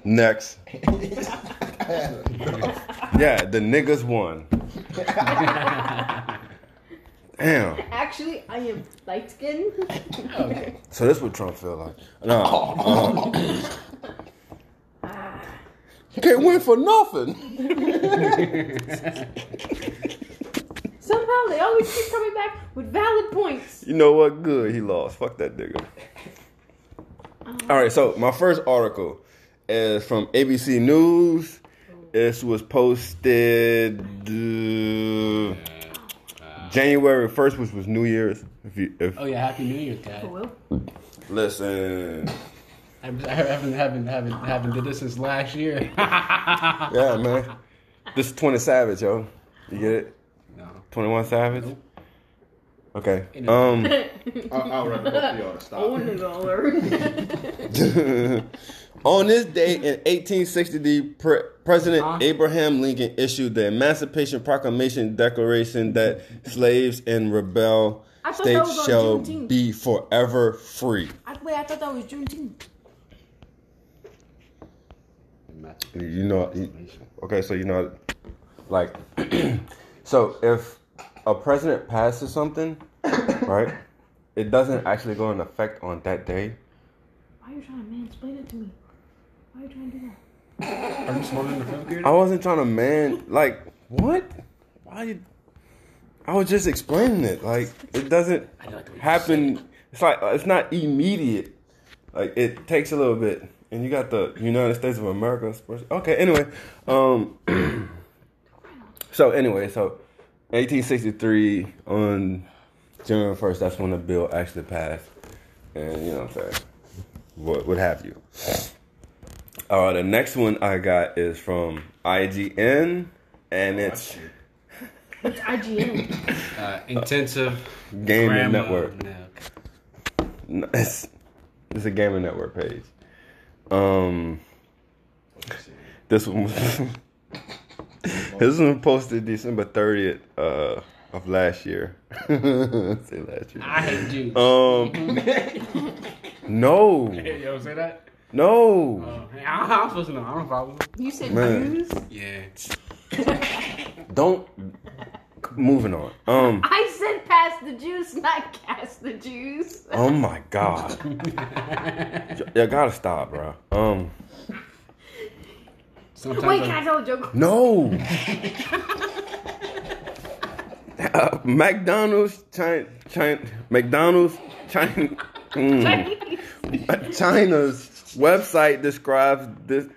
Next. 0.05 0.57
yeah, 3.17 3.43
the 3.45 3.59
niggas 3.59 4.03
won. 4.03 4.45
Damn. 7.39 7.81
Actually, 7.91 8.43
I 8.47 8.57
am 8.59 8.83
light 9.07 9.31
skinned. 9.31 9.73
Okay. 10.39 10.75
So 10.91 11.07
this 11.07 11.19
what 11.21 11.33
Trump 11.33 11.55
feel 11.55 11.77
like. 11.77 11.95
No. 12.23 12.43
uh, 15.03 15.39
you 16.13 16.21
can't 16.21 16.43
win 16.43 16.59
for 16.59 16.77
nothing. 16.77 17.33
Somehow 20.99 21.41
they 21.49 21.59
always 21.59 21.91
keep 21.91 22.11
coming 22.11 22.33
back 22.35 22.57
with 22.75 22.91
valid 22.93 23.31
points. 23.31 23.85
You 23.87 23.95
know 23.95 24.13
what? 24.13 24.43
Good, 24.43 24.75
he 24.75 24.81
lost. 24.81 25.17
Fuck 25.17 25.37
that 25.39 25.57
nigga. 25.57 25.83
All 27.69 27.77
right, 27.77 27.91
so 27.91 28.13
my 28.17 28.31
first 28.31 28.61
article 28.67 29.19
is 29.67 30.05
from 30.05 30.27
ABC 30.27 30.79
News. 30.79 31.60
This 32.11 32.43
was 32.43 32.61
posted 32.61 34.01
uh, 34.01 35.55
January 36.69 37.29
first, 37.29 37.57
which 37.57 37.71
was 37.71 37.87
New 37.87 38.03
Year's. 38.03 38.43
If 38.65 38.75
you, 38.77 38.93
if 38.99 39.17
Oh 39.17 39.25
yeah, 39.25 39.45
Happy 39.47 39.63
New 39.63 39.75
Year, 39.75 39.95
guy. 39.95 40.23
Listen, 41.29 42.29
I 43.01 43.05
haven't 43.07 43.73
haven't 43.73 44.07
haven't 44.07 44.31
haven't 44.33 44.73
did 44.73 44.83
this 44.83 44.99
since 44.99 45.17
last 45.17 45.55
year. 45.55 45.89
yeah, 45.97 47.17
man, 47.21 47.55
this 48.15 48.27
is 48.27 48.33
Twenty 48.33 48.57
Savage, 48.59 49.01
yo. 49.01 49.25
You 49.71 49.79
get 49.79 49.91
it? 49.91 50.15
no. 50.57 50.67
Twenty 50.91 51.09
One 51.09 51.23
Savage. 51.25 51.63
Nope. 51.63 51.77
Okay. 52.93 53.25
Um. 53.47 53.85
I'll, 54.51 54.71
I'll 54.73 54.87
rather 54.89 55.11
both 55.11 55.23
of 55.23 55.39
y'all 55.39 55.57
to 55.57 55.75
Oh, 55.75 56.01
stop. 58.41 58.45
On 59.03 59.25
this 59.25 59.45
day 59.45 59.75
in 59.75 59.99
1860, 60.05 61.01
Pre- 61.13 61.41
President 61.65 62.03
Huh? 62.03 62.19
Abraham 62.21 62.81
Lincoln 62.81 63.13
issued 63.17 63.55
the 63.55 63.65
Emancipation 63.67 64.41
Proclamation 64.43 65.15
declaration 65.15 65.93
that 65.93 66.21
slaves 66.45 66.99
in 67.01 67.31
rebel 67.31 68.05
I 68.23 68.31
thought 68.31 68.45
that 68.45 68.67
states 68.67 68.85
shall 68.85 69.19
be 69.19 69.71
forever 69.71 70.53
free. 70.53 71.09
I, 71.25 71.35
wait, 71.41 71.55
I 71.55 71.63
thought 71.63 71.79
that 71.79 71.93
was 71.93 72.05
Juneteenth. 72.05 72.67
You 75.93 76.23
know, 76.23 76.51
okay, 77.23 77.41
so 77.41 77.53
you 77.53 77.63
know, 77.65 77.91
like, 78.69 78.93
so 80.03 80.37
if 80.41 80.79
a 81.25 81.33
president 81.35 81.87
passes 81.87 82.31
something, 82.31 82.77
right, 83.43 83.73
it 84.35 84.51
doesn't 84.51 84.85
actually 84.85 85.15
go 85.15 85.31
in 85.31 85.39
effect 85.41 85.83
on 85.83 86.01
that 86.03 86.25
day. 86.25 86.55
Why 87.41 87.51
are 87.51 87.55
you 87.55 87.61
trying 87.61 87.83
to 87.83 87.91
mansplain 87.91 88.39
it 88.39 88.49
to 88.49 88.55
me? 88.55 88.69
Why 89.53 89.61
are 89.61 89.63
you 89.63 89.69
trying 89.69 89.91
to 89.91 89.97
do 89.97 90.11
that? 90.59 91.09
Are 91.09 91.17
you 91.17 91.23
smoking 91.23 91.59
the 91.59 91.65
film 91.65 91.89
here? 91.89 92.01
I 92.05 92.11
wasn't 92.11 92.41
trying 92.41 92.57
to 92.57 92.65
man, 92.65 93.23
like, 93.27 93.61
what? 93.89 94.29
Why? 94.83 95.03
You, 95.03 95.25
I 96.25 96.33
was 96.33 96.49
just 96.49 96.67
explaining 96.67 97.23
it. 97.23 97.43
Like, 97.43 97.69
it 97.93 98.09
doesn't 98.09 98.47
like 98.59 98.85
the 98.85 98.91
way 98.91 98.97
you 98.97 99.01
happen. 99.01 99.69
It's 99.91 100.01
like 100.01 100.19
it's 100.21 100.45
not 100.45 100.71
immediate. 100.71 101.55
Like, 102.13 102.33
it 102.37 102.67
takes 102.67 102.91
a 102.91 102.95
little 102.95 103.15
bit. 103.15 103.49
And 103.71 103.83
you 103.83 103.89
got 103.89 104.09
the 104.09 104.33
United 104.39 104.75
States 104.75 104.97
of 104.97 105.05
America. 105.05 105.55
Okay, 105.91 106.15
anyway, 106.15 106.45
um, 106.87 107.37
so 109.11 109.31
anyway, 109.31 109.69
so 109.69 109.99
1863 110.49 111.73
on 111.87 112.45
January 113.05 113.35
1st, 113.35 113.59
that's 113.59 113.79
when 113.79 113.91
the 113.91 113.97
bill 113.97 114.29
actually 114.33 114.63
passed. 114.63 115.05
And 115.73 116.05
you 116.05 116.11
know 116.11 116.19
what 116.19 116.27
I'm 116.27 116.51
saying? 116.51 116.63
What, 117.35 117.65
what 117.65 117.77
have 117.77 118.05
you. 118.05 118.21
Uh, 119.71 119.93
the 119.93 120.03
next 120.03 120.35
one 120.35 120.61
I 120.61 120.79
got 120.79 121.17
is 121.17 121.39
from 121.39 121.81
IGN, 122.03 123.05
and 123.51 123.79
it's 123.79 124.17
It's 125.23 125.39
IGN. 125.39 126.59
Uh, 126.59 126.81
intensive 126.89 127.65
Gaming 128.03 128.27
grammar- 128.27 128.51
Network. 128.51 129.03
No. 130.49 130.67
It's, 130.73 131.07
it's 131.69 131.85
a 131.85 131.91
gaming 131.91 132.23
network 132.23 132.53
page. 132.53 132.83
Um, 133.71 134.41
this 136.09 136.27
one, 136.27 136.43
was, 136.43 136.81
this 138.39 138.59
one 138.59 138.81
posted 138.81 139.23
December 139.23 139.63
thirtieth 139.63 140.19
uh, 140.37 140.81
of 141.13 141.29
last 141.29 141.65
year. 141.65 141.95
say 142.27 142.35
last 142.35 143.55
year. 143.55 143.63
I 143.63 143.81
hate 143.83 144.11
you. 144.11 144.35
Um, 144.35 144.91
no, 146.49 147.09
you 147.13 147.45
ever 147.45 147.61
say 147.63 147.73
that? 147.75 148.10
No. 148.33 149.27
Uh, 149.33 149.39
I, 149.45 149.81
I'm 149.81 149.89
supposed 149.89 150.07
to 150.07 150.13
know. 150.13 150.23
I 150.23 150.33
don't 150.35 150.49
follow. 150.49 150.77
You 150.97 151.11
said 151.11 151.31
Man. 151.33 151.73
news? 151.73 151.91
Yeah. 152.09 152.43
Don't. 154.13 154.47
Moving 155.57 155.93
on. 155.93 156.11
Um. 156.27 156.61
I 156.63 156.89
said 156.97 157.25
pass 157.25 157.61
the 157.63 157.73
juice, 157.73 158.15
not 158.15 158.53
cast 158.65 159.03
the 159.03 159.13
juice. 159.13 159.85
Oh 159.91 160.09
my 160.09 160.41
god. 160.49 160.97
you 162.55 162.67
gotta 162.67 162.91
stop, 162.91 163.31
bro. 163.31 163.53
Um. 163.71 164.11
Sometimes 166.13 166.45
Wait, 166.45 166.61
I- 166.61 166.65
can 166.67 166.75
I 166.75 166.83
tell 166.83 166.97
a 166.99 167.05
joke? 167.05 167.33
No. 167.35 167.97
Uh, 171.15 171.39
McDonald's, 171.43 172.43
China, 172.53 172.85
China, 173.09 173.41
McDonald's, 173.71 174.37
China, 174.69 175.09
mm, 175.53 177.17
China's 177.17 178.00
website 178.15 178.81
describes 178.81 179.47
this 179.67 179.87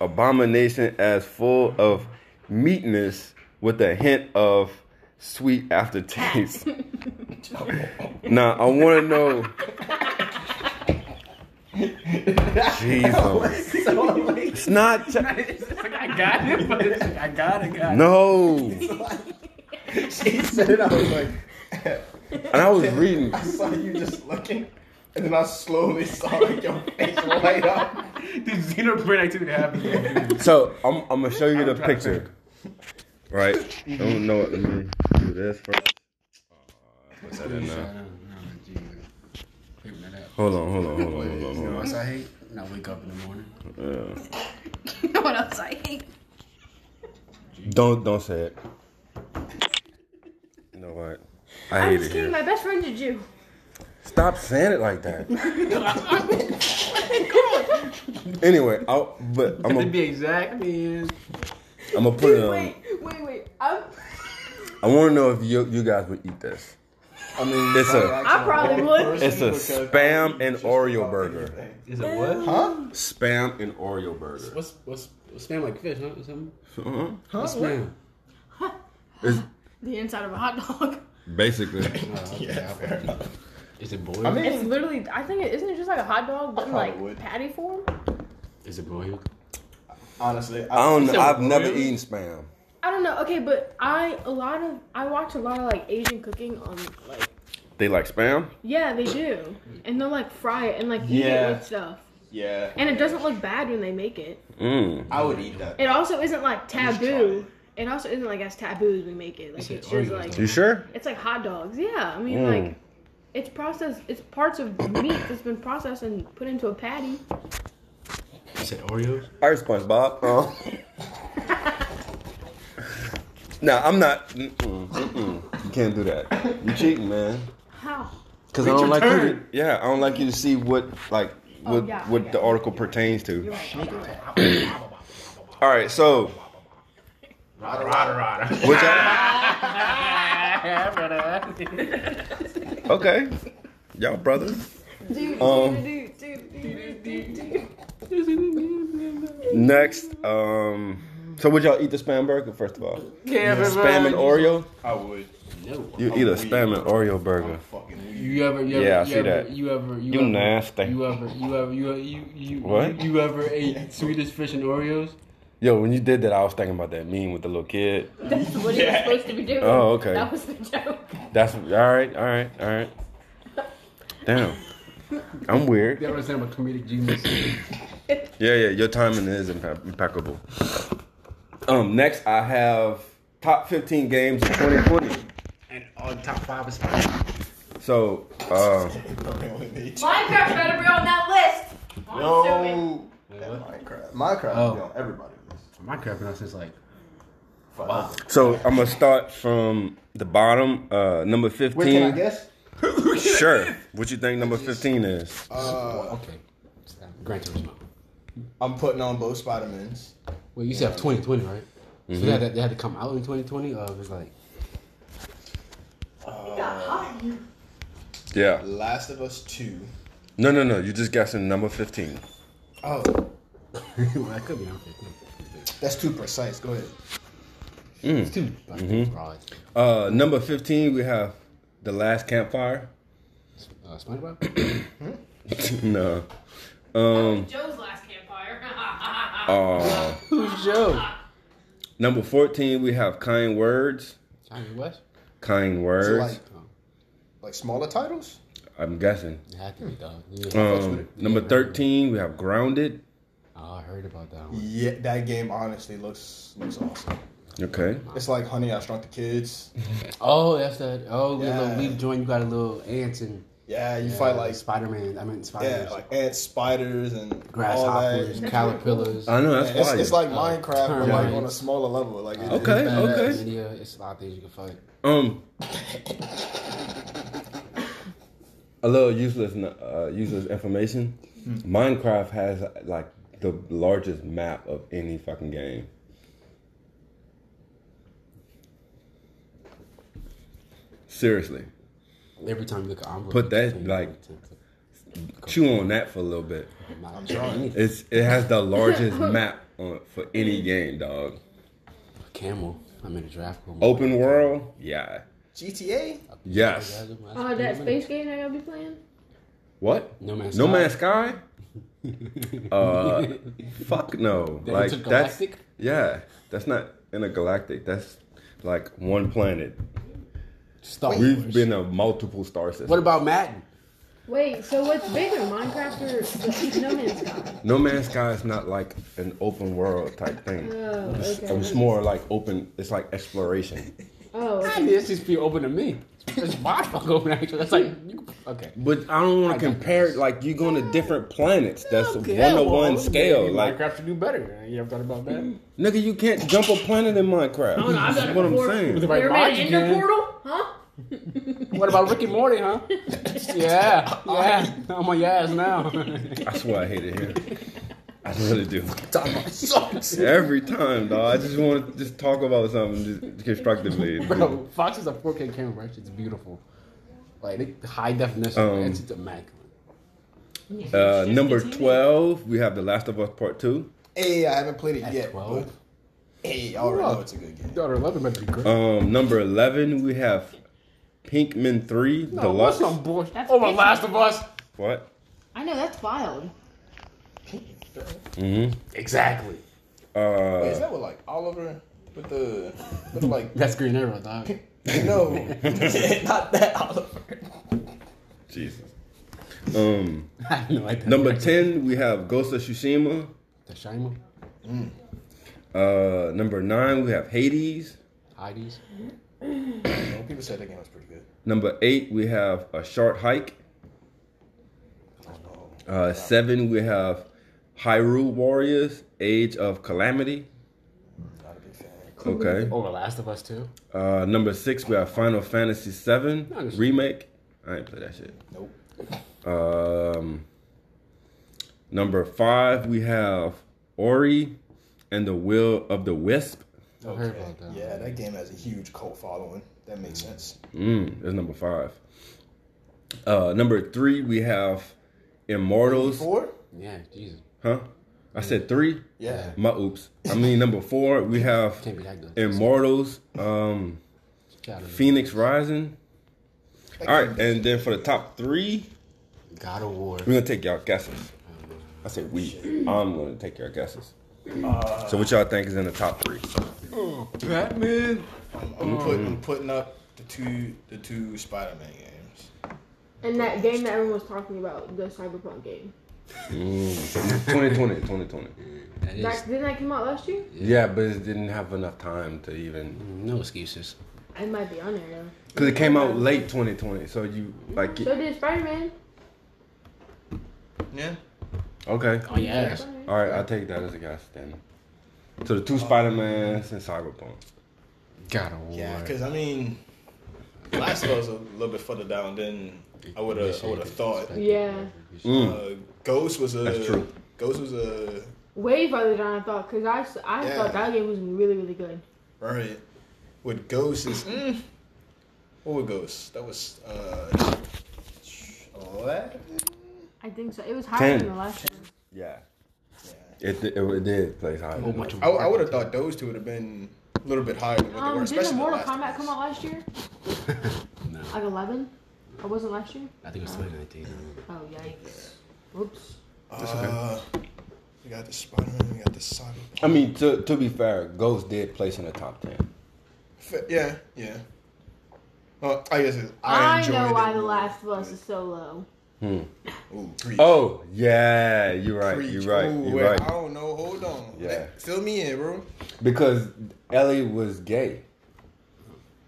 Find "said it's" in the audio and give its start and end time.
109.62-109.88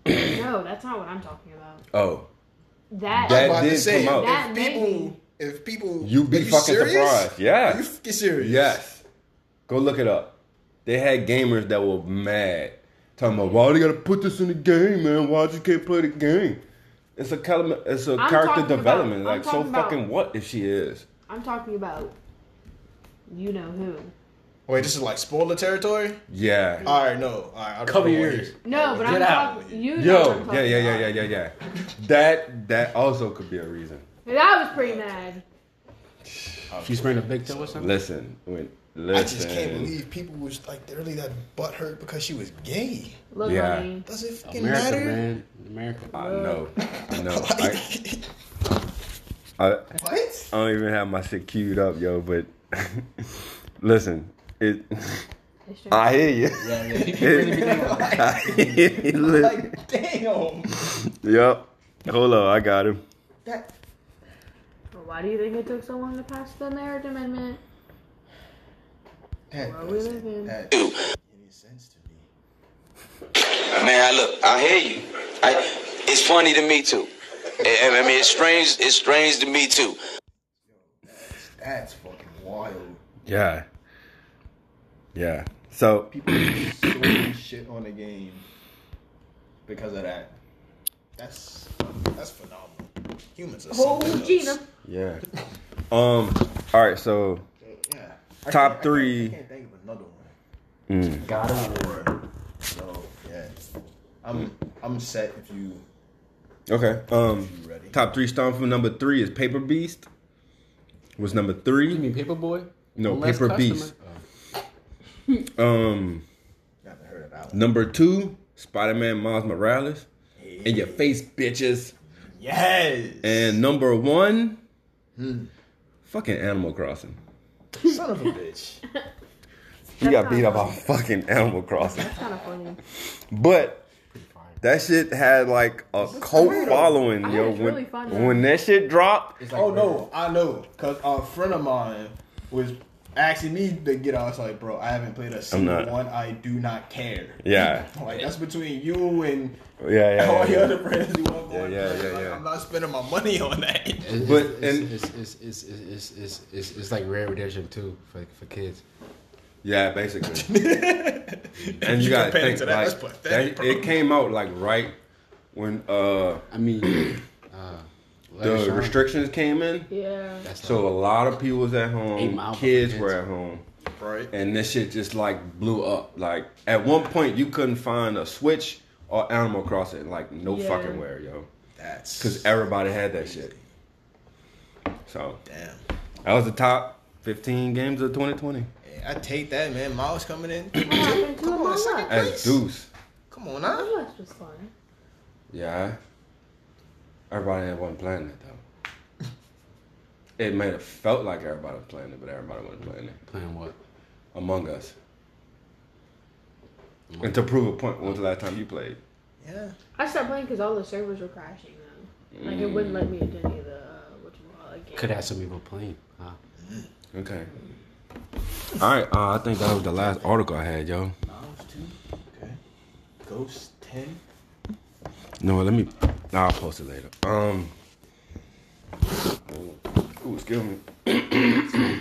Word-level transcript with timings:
no, 0.06 0.64
that's 0.64 0.82
not 0.82 0.98
what 0.98 1.08
I'm 1.08 1.20
talking 1.20 1.52
about. 1.52 1.78
Oh, 1.94 2.26
That, 2.92 3.28
That 3.30 3.44
I'm 3.44 3.50
about 3.50 3.62
to 3.62 3.70
did 3.70 3.78
say, 3.78 4.04
come 4.04 4.14
out. 4.14 4.26
That 4.26 4.50
if 4.50 4.54
people, 4.56 4.82
me- 4.82 5.16
if 5.38 5.64
people, 5.64 6.04
You 6.06 6.24
be 6.24 6.38
are 6.42 6.44
fucking 6.44 6.74
serious? 6.74 6.92
surprised. 6.92 7.38
Yeah. 7.40 7.76
You 7.78 7.82
fucking 7.84 8.12
serious? 8.12 8.50
yes. 8.50 9.04
Go 9.66 9.78
look 9.78 9.98
it 9.98 10.06
up. 10.06 10.36
They 10.84 10.98
had 10.98 11.26
gamers 11.26 11.68
that 11.68 11.80
were 11.82 12.02
mad, 12.02 12.72
talking 13.16 13.38
about 13.38 13.52
why 13.52 13.72
they 13.72 13.78
gotta 13.80 13.92
put 13.94 14.20
this 14.22 14.40
in 14.40 14.48
the 14.48 14.54
game, 14.54 15.04
man. 15.04 15.28
Why 15.28 15.44
you 15.44 15.60
can't 15.60 15.86
play 15.86 16.02
the 16.02 16.08
game? 16.08 16.60
It's 17.16 17.30
a 17.32 17.36
cal- 17.38 17.70
it's 17.72 18.08
a 18.08 18.12
I'm 18.16 18.28
character 18.28 18.46
talking 18.60 18.64
about- 18.64 18.76
development. 18.76 19.24
Like 19.24 19.44
so 19.44 19.60
about- 19.60 19.84
fucking 19.90 20.08
what 20.08 20.34
if 20.34 20.46
she 20.46 20.64
is? 20.66 21.06
I'm 21.30 21.42
talking 21.42 21.76
about 21.76 22.12
you 23.34 23.52
know 23.52 23.70
who. 23.70 23.96
Wait, 24.68 24.82
this 24.82 24.94
is 24.96 25.02
like 25.02 25.18
spoiler 25.18 25.56
territory. 25.56 26.14
Yeah. 26.32 26.82
All 26.86 27.04
right, 27.04 27.18
no. 27.18 27.28
All 27.28 27.52
right, 27.56 27.74
I 27.74 27.78
don't 27.78 27.86
Cover 27.88 28.08
know 28.08 28.14
your 28.14 28.30
ears. 28.32 28.52
No, 28.64 28.94
but 28.96 29.06
Get 29.06 29.16
I'm 29.16 29.22
out. 29.22 29.60
talking. 29.62 29.82
You 29.82 29.96
know 29.96 29.96
what 29.96 30.04
Yo, 30.06 30.12
I'm 30.12 30.38
yeah, 30.38 30.44
talking 30.44 30.54
yeah, 30.54 30.62
yeah, 30.64 30.88
about. 30.94 31.14
yeah, 31.14 31.22
yeah, 31.22 31.22
yeah. 31.22 31.50
That 32.06 32.68
that 32.68 32.94
also 32.96 33.30
could 33.30 33.50
be 33.50 33.58
a 33.58 33.66
reason. 33.66 34.00
That 34.26 34.64
was 34.64 34.74
pretty 34.76 34.98
mad. 34.98 35.42
She 36.24 36.94
spraying 36.94 37.18
a 37.18 37.22
big 37.22 37.44
toe 37.44 37.58
or 37.58 37.66
something? 37.66 37.88
Listen, 37.88 38.36
when 38.44 38.68
I 38.96 39.22
just 39.22 39.48
can't 39.48 39.72
believe 39.72 40.08
people 40.10 40.34
was 40.36 40.66
like 40.68 40.80
really 40.94 41.14
that 41.14 41.30
butthurt 41.56 41.98
because 42.00 42.22
she 42.22 42.32
was 42.34 42.52
gay. 42.62 43.12
Look, 43.34 43.50
Yeah. 43.50 43.76
honey. 43.76 44.02
Does 44.06 44.22
it 44.22 44.34
fucking 44.34 44.60
America, 44.62 44.82
matter? 44.90 45.04
man. 45.04 45.44
America. 45.68 46.00
I 46.14 46.28
know, 46.28 46.68
I 47.10 47.22
know. 47.22 47.46
I, 47.58 47.60
Like, 47.60 48.18
I, 49.58 49.70
what? 50.02 50.48
I 50.52 50.56
don't 50.56 50.70
even 50.76 50.88
have 50.88 51.08
my 51.08 51.20
shit 51.20 51.46
queued 51.46 51.78
up, 51.78 52.00
yo. 52.00 52.20
But 52.20 52.46
listen, 53.80 54.30
it. 54.62 54.84
I 55.90 56.12
hear 56.12 56.28
you. 56.28 56.50
Yeah, 56.66 56.86
yeah. 56.86 57.04
People 57.04 57.28
really 57.28 57.44
be 57.56 57.62
thinking 57.62 58.20
I 58.20 58.32
hear 58.40 58.90
you. 59.04 59.12
Like, 59.42 59.86
damn. 59.88 60.62
Yep. 61.22 61.68
Hold 62.10 62.34
on, 62.34 62.46
I 62.56 62.60
got 62.60 62.86
him. 62.86 63.02
That, 63.44 63.72
Well, 64.92 65.04
why 65.06 65.22
do 65.22 65.28
you 65.28 65.38
think 65.38 65.54
it 65.56 65.66
took 65.66 65.82
so 65.84 65.96
long 65.96 66.16
to 66.16 66.22
pass 66.22 66.52
the 66.54 66.70
marriage 66.70 67.04
amendment? 67.06 67.58
that 69.50 69.70
Where 69.72 69.84
we 69.86 69.92
doesn't 69.98 70.14
live 70.14 70.24
in. 70.24 70.46
that 70.46 70.70
doesn't 70.70 70.92
make 70.94 71.16
any 71.40 71.50
sense 71.50 71.88
to 71.88 71.98
me. 72.08 73.84
Man, 73.86 74.16
look, 74.16 74.42
I 74.44 74.60
hear 74.60 74.78
you. 74.96 75.02
I, 75.42 75.54
it's 76.08 76.26
funny 76.26 76.54
to 76.54 76.66
me 76.68 76.82
too. 76.82 77.06
I, 77.60 78.00
I 78.02 78.06
mean, 78.06 78.18
it's 78.18 78.28
strange. 78.30 78.76
It's 78.80 78.96
strange 78.96 79.38
to 79.40 79.46
me 79.46 79.68
too. 79.68 79.96
That's 81.58 81.94
fucking 81.94 82.28
wild. 82.44 82.74
Yeah. 83.26 83.64
Yeah. 85.14 85.44
So 85.70 86.02
People 86.04 86.32
throwing 86.34 87.32
shit 87.34 87.68
on 87.68 87.84
the 87.84 87.90
game 87.90 88.32
because 89.66 89.94
of 89.94 90.02
that. 90.02 90.32
That's 91.16 91.68
that's 92.16 92.30
phenomenal. 92.30 93.18
Humans 93.36 93.66
are 93.66 93.70
Oh, 93.74 94.00
something. 94.00 94.24
Gina. 94.26 94.58
yeah. 94.88 95.18
Um. 95.90 96.34
All 96.74 96.82
right. 96.86 96.98
So 96.98 97.38
Yeah. 97.94 98.12
I 98.46 98.50
Top 98.50 98.52
can't- 98.52 98.56
I 98.56 98.68
can't- 98.68 98.82
three. 98.82 99.26
I 99.26 99.28
can't 99.30 99.48
think 99.48 99.64
of 99.66 99.82
another 99.84 100.04
one. 100.88 101.02
mm, 101.02 101.26
God 101.26 101.50
of 101.50 101.86
War. 101.86 102.22
So 102.60 103.02
yeah, 103.30 103.46
I'm 104.24 104.50
I'm 104.82 104.98
set 105.00 105.34
if 105.38 105.54
you 105.54 105.72
okay. 106.70 107.00
Um. 107.14 107.48
you 107.62 107.68
ready. 107.68 107.88
Top 107.90 108.14
three 108.14 108.26
stomp 108.26 108.56
from 108.56 108.68
number 108.68 108.90
three 108.90 109.22
is 109.22 109.30
Paper 109.30 109.60
Beast. 109.60 110.06
Was 111.18 111.34
number 111.34 111.52
three. 111.52 111.92
You 111.92 111.98
mean 111.98 112.14
Paper 112.14 112.34
Boy? 112.34 112.62
No, 112.96 113.14
less 113.14 113.36
Paper 113.36 113.48
customer? 113.48 113.74
Beast. 113.74 113.94
Um. 115.58 116.24
Never 116.84 117.04
heard 117.04 117.24
of 117.24 117.30
that 117.30 117.48
one. 117.50 117.58
Number 117.58 117.84
two, 117.84 118.36
Spider 118.56 118.94
Man 118.94 119.18
Miles 119.18 119.44
Morales. 119.44 120.06
In 120.64 120.76
your 120.76 120.86
face, 120.86 121.22
bitches. 121.22 121.92
Yes. 122.40 123.14
And 123.24 123.60
number 123.60 123.94
one, 123.96 124.58
fucking 126.04 126.36
Animal 126.36 126.72
Crossing. 126.72 127.16
son 127.72 128.10
of 128.10 128.20
a 128.20 128.24
bitch. 128.32 128.74
He 129.98 130.08
got 130.10 130.28
beat 130.30 130.44
up 130.44 130.56
on 130.56 130.72
fucking 130.72 131.30
Animal 131.30 131.62
Crossing. 131.62 132.02
That's 132.02 132.18
kind 132.18 132.34
of 132.34 132.42
funny. 132.42 132.76
But 133.30 133.86
that 134.60 134.82
shit 134.82 135.12
had 135.12 135.48
like 135.48 135.84
a 135.94 136.08
cult 136.20 136.52
following, 136.66 137.30
yo. 137.30 137.50
heard 137.52 137.58
When, 137.60 137.60
really 137.60 137.84
when 137.84 138.42
that 138.42 138.58
shit 138.60 138.88
dropped, 138.88 139.40
It's 139.42 139.52
like 139.52 139.60
Oh 139.60 139.70
no, 139.72 140.10
I 140.12 140.32
know, 140.32 140.64
cause 140.76 140.98
a 141.04 141.22
friend 141.22 141.52
of 141.52 141.62
mine 141.62 142.08
was 142.50 142.72
asking 143.16 143.54
me 143.54 143.78
to 143.84 143.96
get 143.96 144.14
out. 144.14 144.22
I 144.22 144.28
was 144.30 144.38
like, 144.38 144.60
bro, 144.60 144.78
I 144.80 144.88
haven't 144.88 145.14
played 145.14 145.32
a 145.32 145.42
single 145.42 145.74
not. 145.74 145.90
one. 145.90 146.08
I 146.08 146.32
do 146.32 146.50
not 146.54 146.90
care. 146.90 147.26
yeah, 147.44 147.86
Like 148.02 148.20
that's 148.20 148.36
between 148.36 148.80
you 148.82 149.22
and 149.22 149.54
yeah, 149.86 150.16
yeah. 150.16 150.30
all 150.30 150.44
yeah, 150.44 150.50
your 150.50 150.58
yeah. 150.58 150.64
other 150.64 150.78
friends 150.78 151.16
who 151.16 151.24
want 151.24 151.52
Yeah, 151.52 151.66
yeah, 151.66 151.68
yeah, 151.68 152.02
like, 152.10 152.22
yeah. 152.22 152.34
I'm 152.36 152.44
not 152.44 152.60
spending 152.60 152.90
my 152.90 153.02
money 153.10 153.40
on 153.40 153.60
that. 153.60 153.82
It's, 153.86 154.28
But- 154.28 154.46
it's, 154.60 154.78
and- 154.78 154.92
it's, 154.92 155.04
it's, 155.04 155.34
it's, 155.40 155.62
it's, 155.64 155.64
it's, 155.64 156.10
it's, 156.18 156.40
it's, 156.52 156.76
it's 156.76 156.92
like 156.92 157.04
Rare 157.06 157.28
Redemption 157.28 157.68
too 157.68 157.96
for, 158.12 158.24
for 158.38 158.46
kids. 158.46 158.82
Yeah, 159.64 159.92
basically. 159.92 160.30
and 161.82 161.98
you, 162.02 162.04
You 162.04 162.10
gotta 162.10 162.32
think 162.32 162.58
to 162.58 162.66
that, 162.66 162.74
like 162.76 162.88
that's 162.88 162.94
pathetic, 163.00 163.56
that, 163.56 163.64
it 163.66 163.82
came 163.82 164.10
out 164.10 164.32
like 164.32 164.48
right 164.56 164.90
when 165.54 165.82
uh 165.88 166.38
I 166.52 166.58
mean, 166.58 166.82
uh, 167.54 167.56
Let 167.56 167.74
It 167.74 167.91
the 168.38 168.64
Shine. 168.64 168.70
restrictions 168.76 169.28
came 169.30 169.62
in. 169.62 169.84
Yeah. 169.90 170.38
That's 170.44 170.66
So 170.66 170.86
a 170.86 170.90
lot 170.90 171.26
of 171.26 171.38
people 171.38 171.58
was 171.58 171.74
at 171.74 171.90
home, 171.90 172.34
Mile 172.36 172.54
for 172.54 172.60
kids 172.60 172.92
kids. 172.92 173.00
were 173.02 173.12
at 173.12 173.26
home. 173.26 173.58
Right. 174.00 174.28
and 174.32 174.54
this 174.56 174.70
shit 174.72 174.90
just 174.90 175.14
like 175.14 175.60
blew 175.60 175.84
up. 175.84 176.12
Like 176.16 176.46
at 176.66 176.84
one 176.84 177.04
point, 177.04 177.36
you 177.36 177.46
couldn't 177.46 177.76
find 177.76 178.16
a 178.18 178.26
Switch 178.26 178.80
or 179.08 179.30
Animal 179.32 179.62
Crossing, 179.62 180.10
like 180.10 180.32
no 180.32 180.56
Yeah. 180.56 180.68
fucking 180.68 180.98
where, 180.98 181.20
yo, 181.20 181.44
That's 181.78 182.18
because 182.18 182.44
everybody 182.44 182.90
had 182.90 183.12
that 183.12 183.28
shit. 183.28 183.54
So 185.06 185.38
damn. 185.44 185.70
that 186.24 186.32
was 186.32 186.44
the 186.46 186.50
top 186.52 186.98
15 187.22 187.74
games 187.74 188.00
of 188.02 188.12
2020 188.12 188.64
Yeah, 188.92 189.10
I 189.10 189.14
take 189.14 189.50
that, 189.50 189.72
man. 189.72 189.94
Miles 189.94 190.24
coming 190.24 190.50
in. 190.50 190.64
What 190.64 190.84
happened 190.86 191.38
to 191.38 191.44
Come 191.44 191.52
on, 191.54 191.60
Among 191.60 191.78
second 191.78 192.04
Us? 192.12 192.32
as. 192.32 192.42
Deuce. 192.44 192.86
Come 193.30 193.48
on, 193.48 193.62
now. 193.62 193.78
Among 193.80 194.06
Us. 194.06 194.32
Yeah, 195.52 195.92
everybody 197.32 197.72
wasn't 197.72 197.98
playing 197.98 198.28
it 198.28 198.36
though. 198.40 199.26
It 200.38 200.54
may 200.54 200.68
have 200.68 200.82
felt 200.82 201.24
like 201.24 201.40
everybody 201.40 201.76
was 201.76 201.86
playing 201.88 202.10
it, 202.10 202.20
but 202.20 202.28
everybody 202.28 202.62
wasn't 202.64 202.82
playing 202.82 203.08
it. 203.08 203.26
Playing 203.26 203.54
what? 203.58 203.72
Among 204.34 204.68
Us. 204.68 204.94
And 207.22 207.34
to 207.34 207.42
prove 207.42 207.66
a 207.66 207.76
point, 207.76 208.00
when 208.00 208.08
was 208.08 208.18
the 208.18 208.24
last 208.24 208.40
time 208.40 208.56
you 208.56 208.64
played? 208.64 208.96
Yeah. 209.46 209.70
I 209.98 210.08
stopped 210.08 210.28
playing 210.28 210.46
because 210.46 210.60
all 210.60 210.74
the 210.74 210.84
servers 210.84 211.20
were 211.20 211.28
crashing 211.28 211.74
though. 211.76 212.50
Like 212.50 212.58
it 212.58 212.66
wouldn't 212.66 212.94
let 212.94 213.10
me 213.10 213.20
into 213.20 213.38
any 213.44 213.58
of 213.58 213.64
the 213.66 213.76
uh, 213.76 214.16
what 214.22 214.32
you 214.34 214.40
call 214.56 214.72
it. 214.72 214.96
Could 214.96 215.10
have 215.10 215.24
some 215.24 215.38
people 215.38 215.60
playing. 215.60 215.96
Huh? 216.18 216.30
Okay. 217.16 217.44
All 218.80 218.90
right, 218.94 219.08
uh, 219.14 219.34
I 219.34 219.38
think 219.38 219.58
that 219.58 219.72
was 219.74 219.82
the 219.82 219.92
last 219.92 220.20
article 220.24 220.56
I 220.56 220.64
had, 220.64 220.88
yo. 220.88 221.12
Miles 221.26 221.58
two. 221.68 221.80
Okay. 222.38 222.52
Ghost 223.28 223.78
ten. 223.82 224.18
No, 225.42 225.62
let 225.62 225.74
me. 225.74 225.88
Nah, 226.32 226.46
I'll 226.46 226.52
post 226.52 226.80
it 226.80 226.88
later. 226.88 227.08
Um. 227.24 227.68
Ooh, 230.26 230.34
excuse 230.34 230.62
me. 230.62 230.78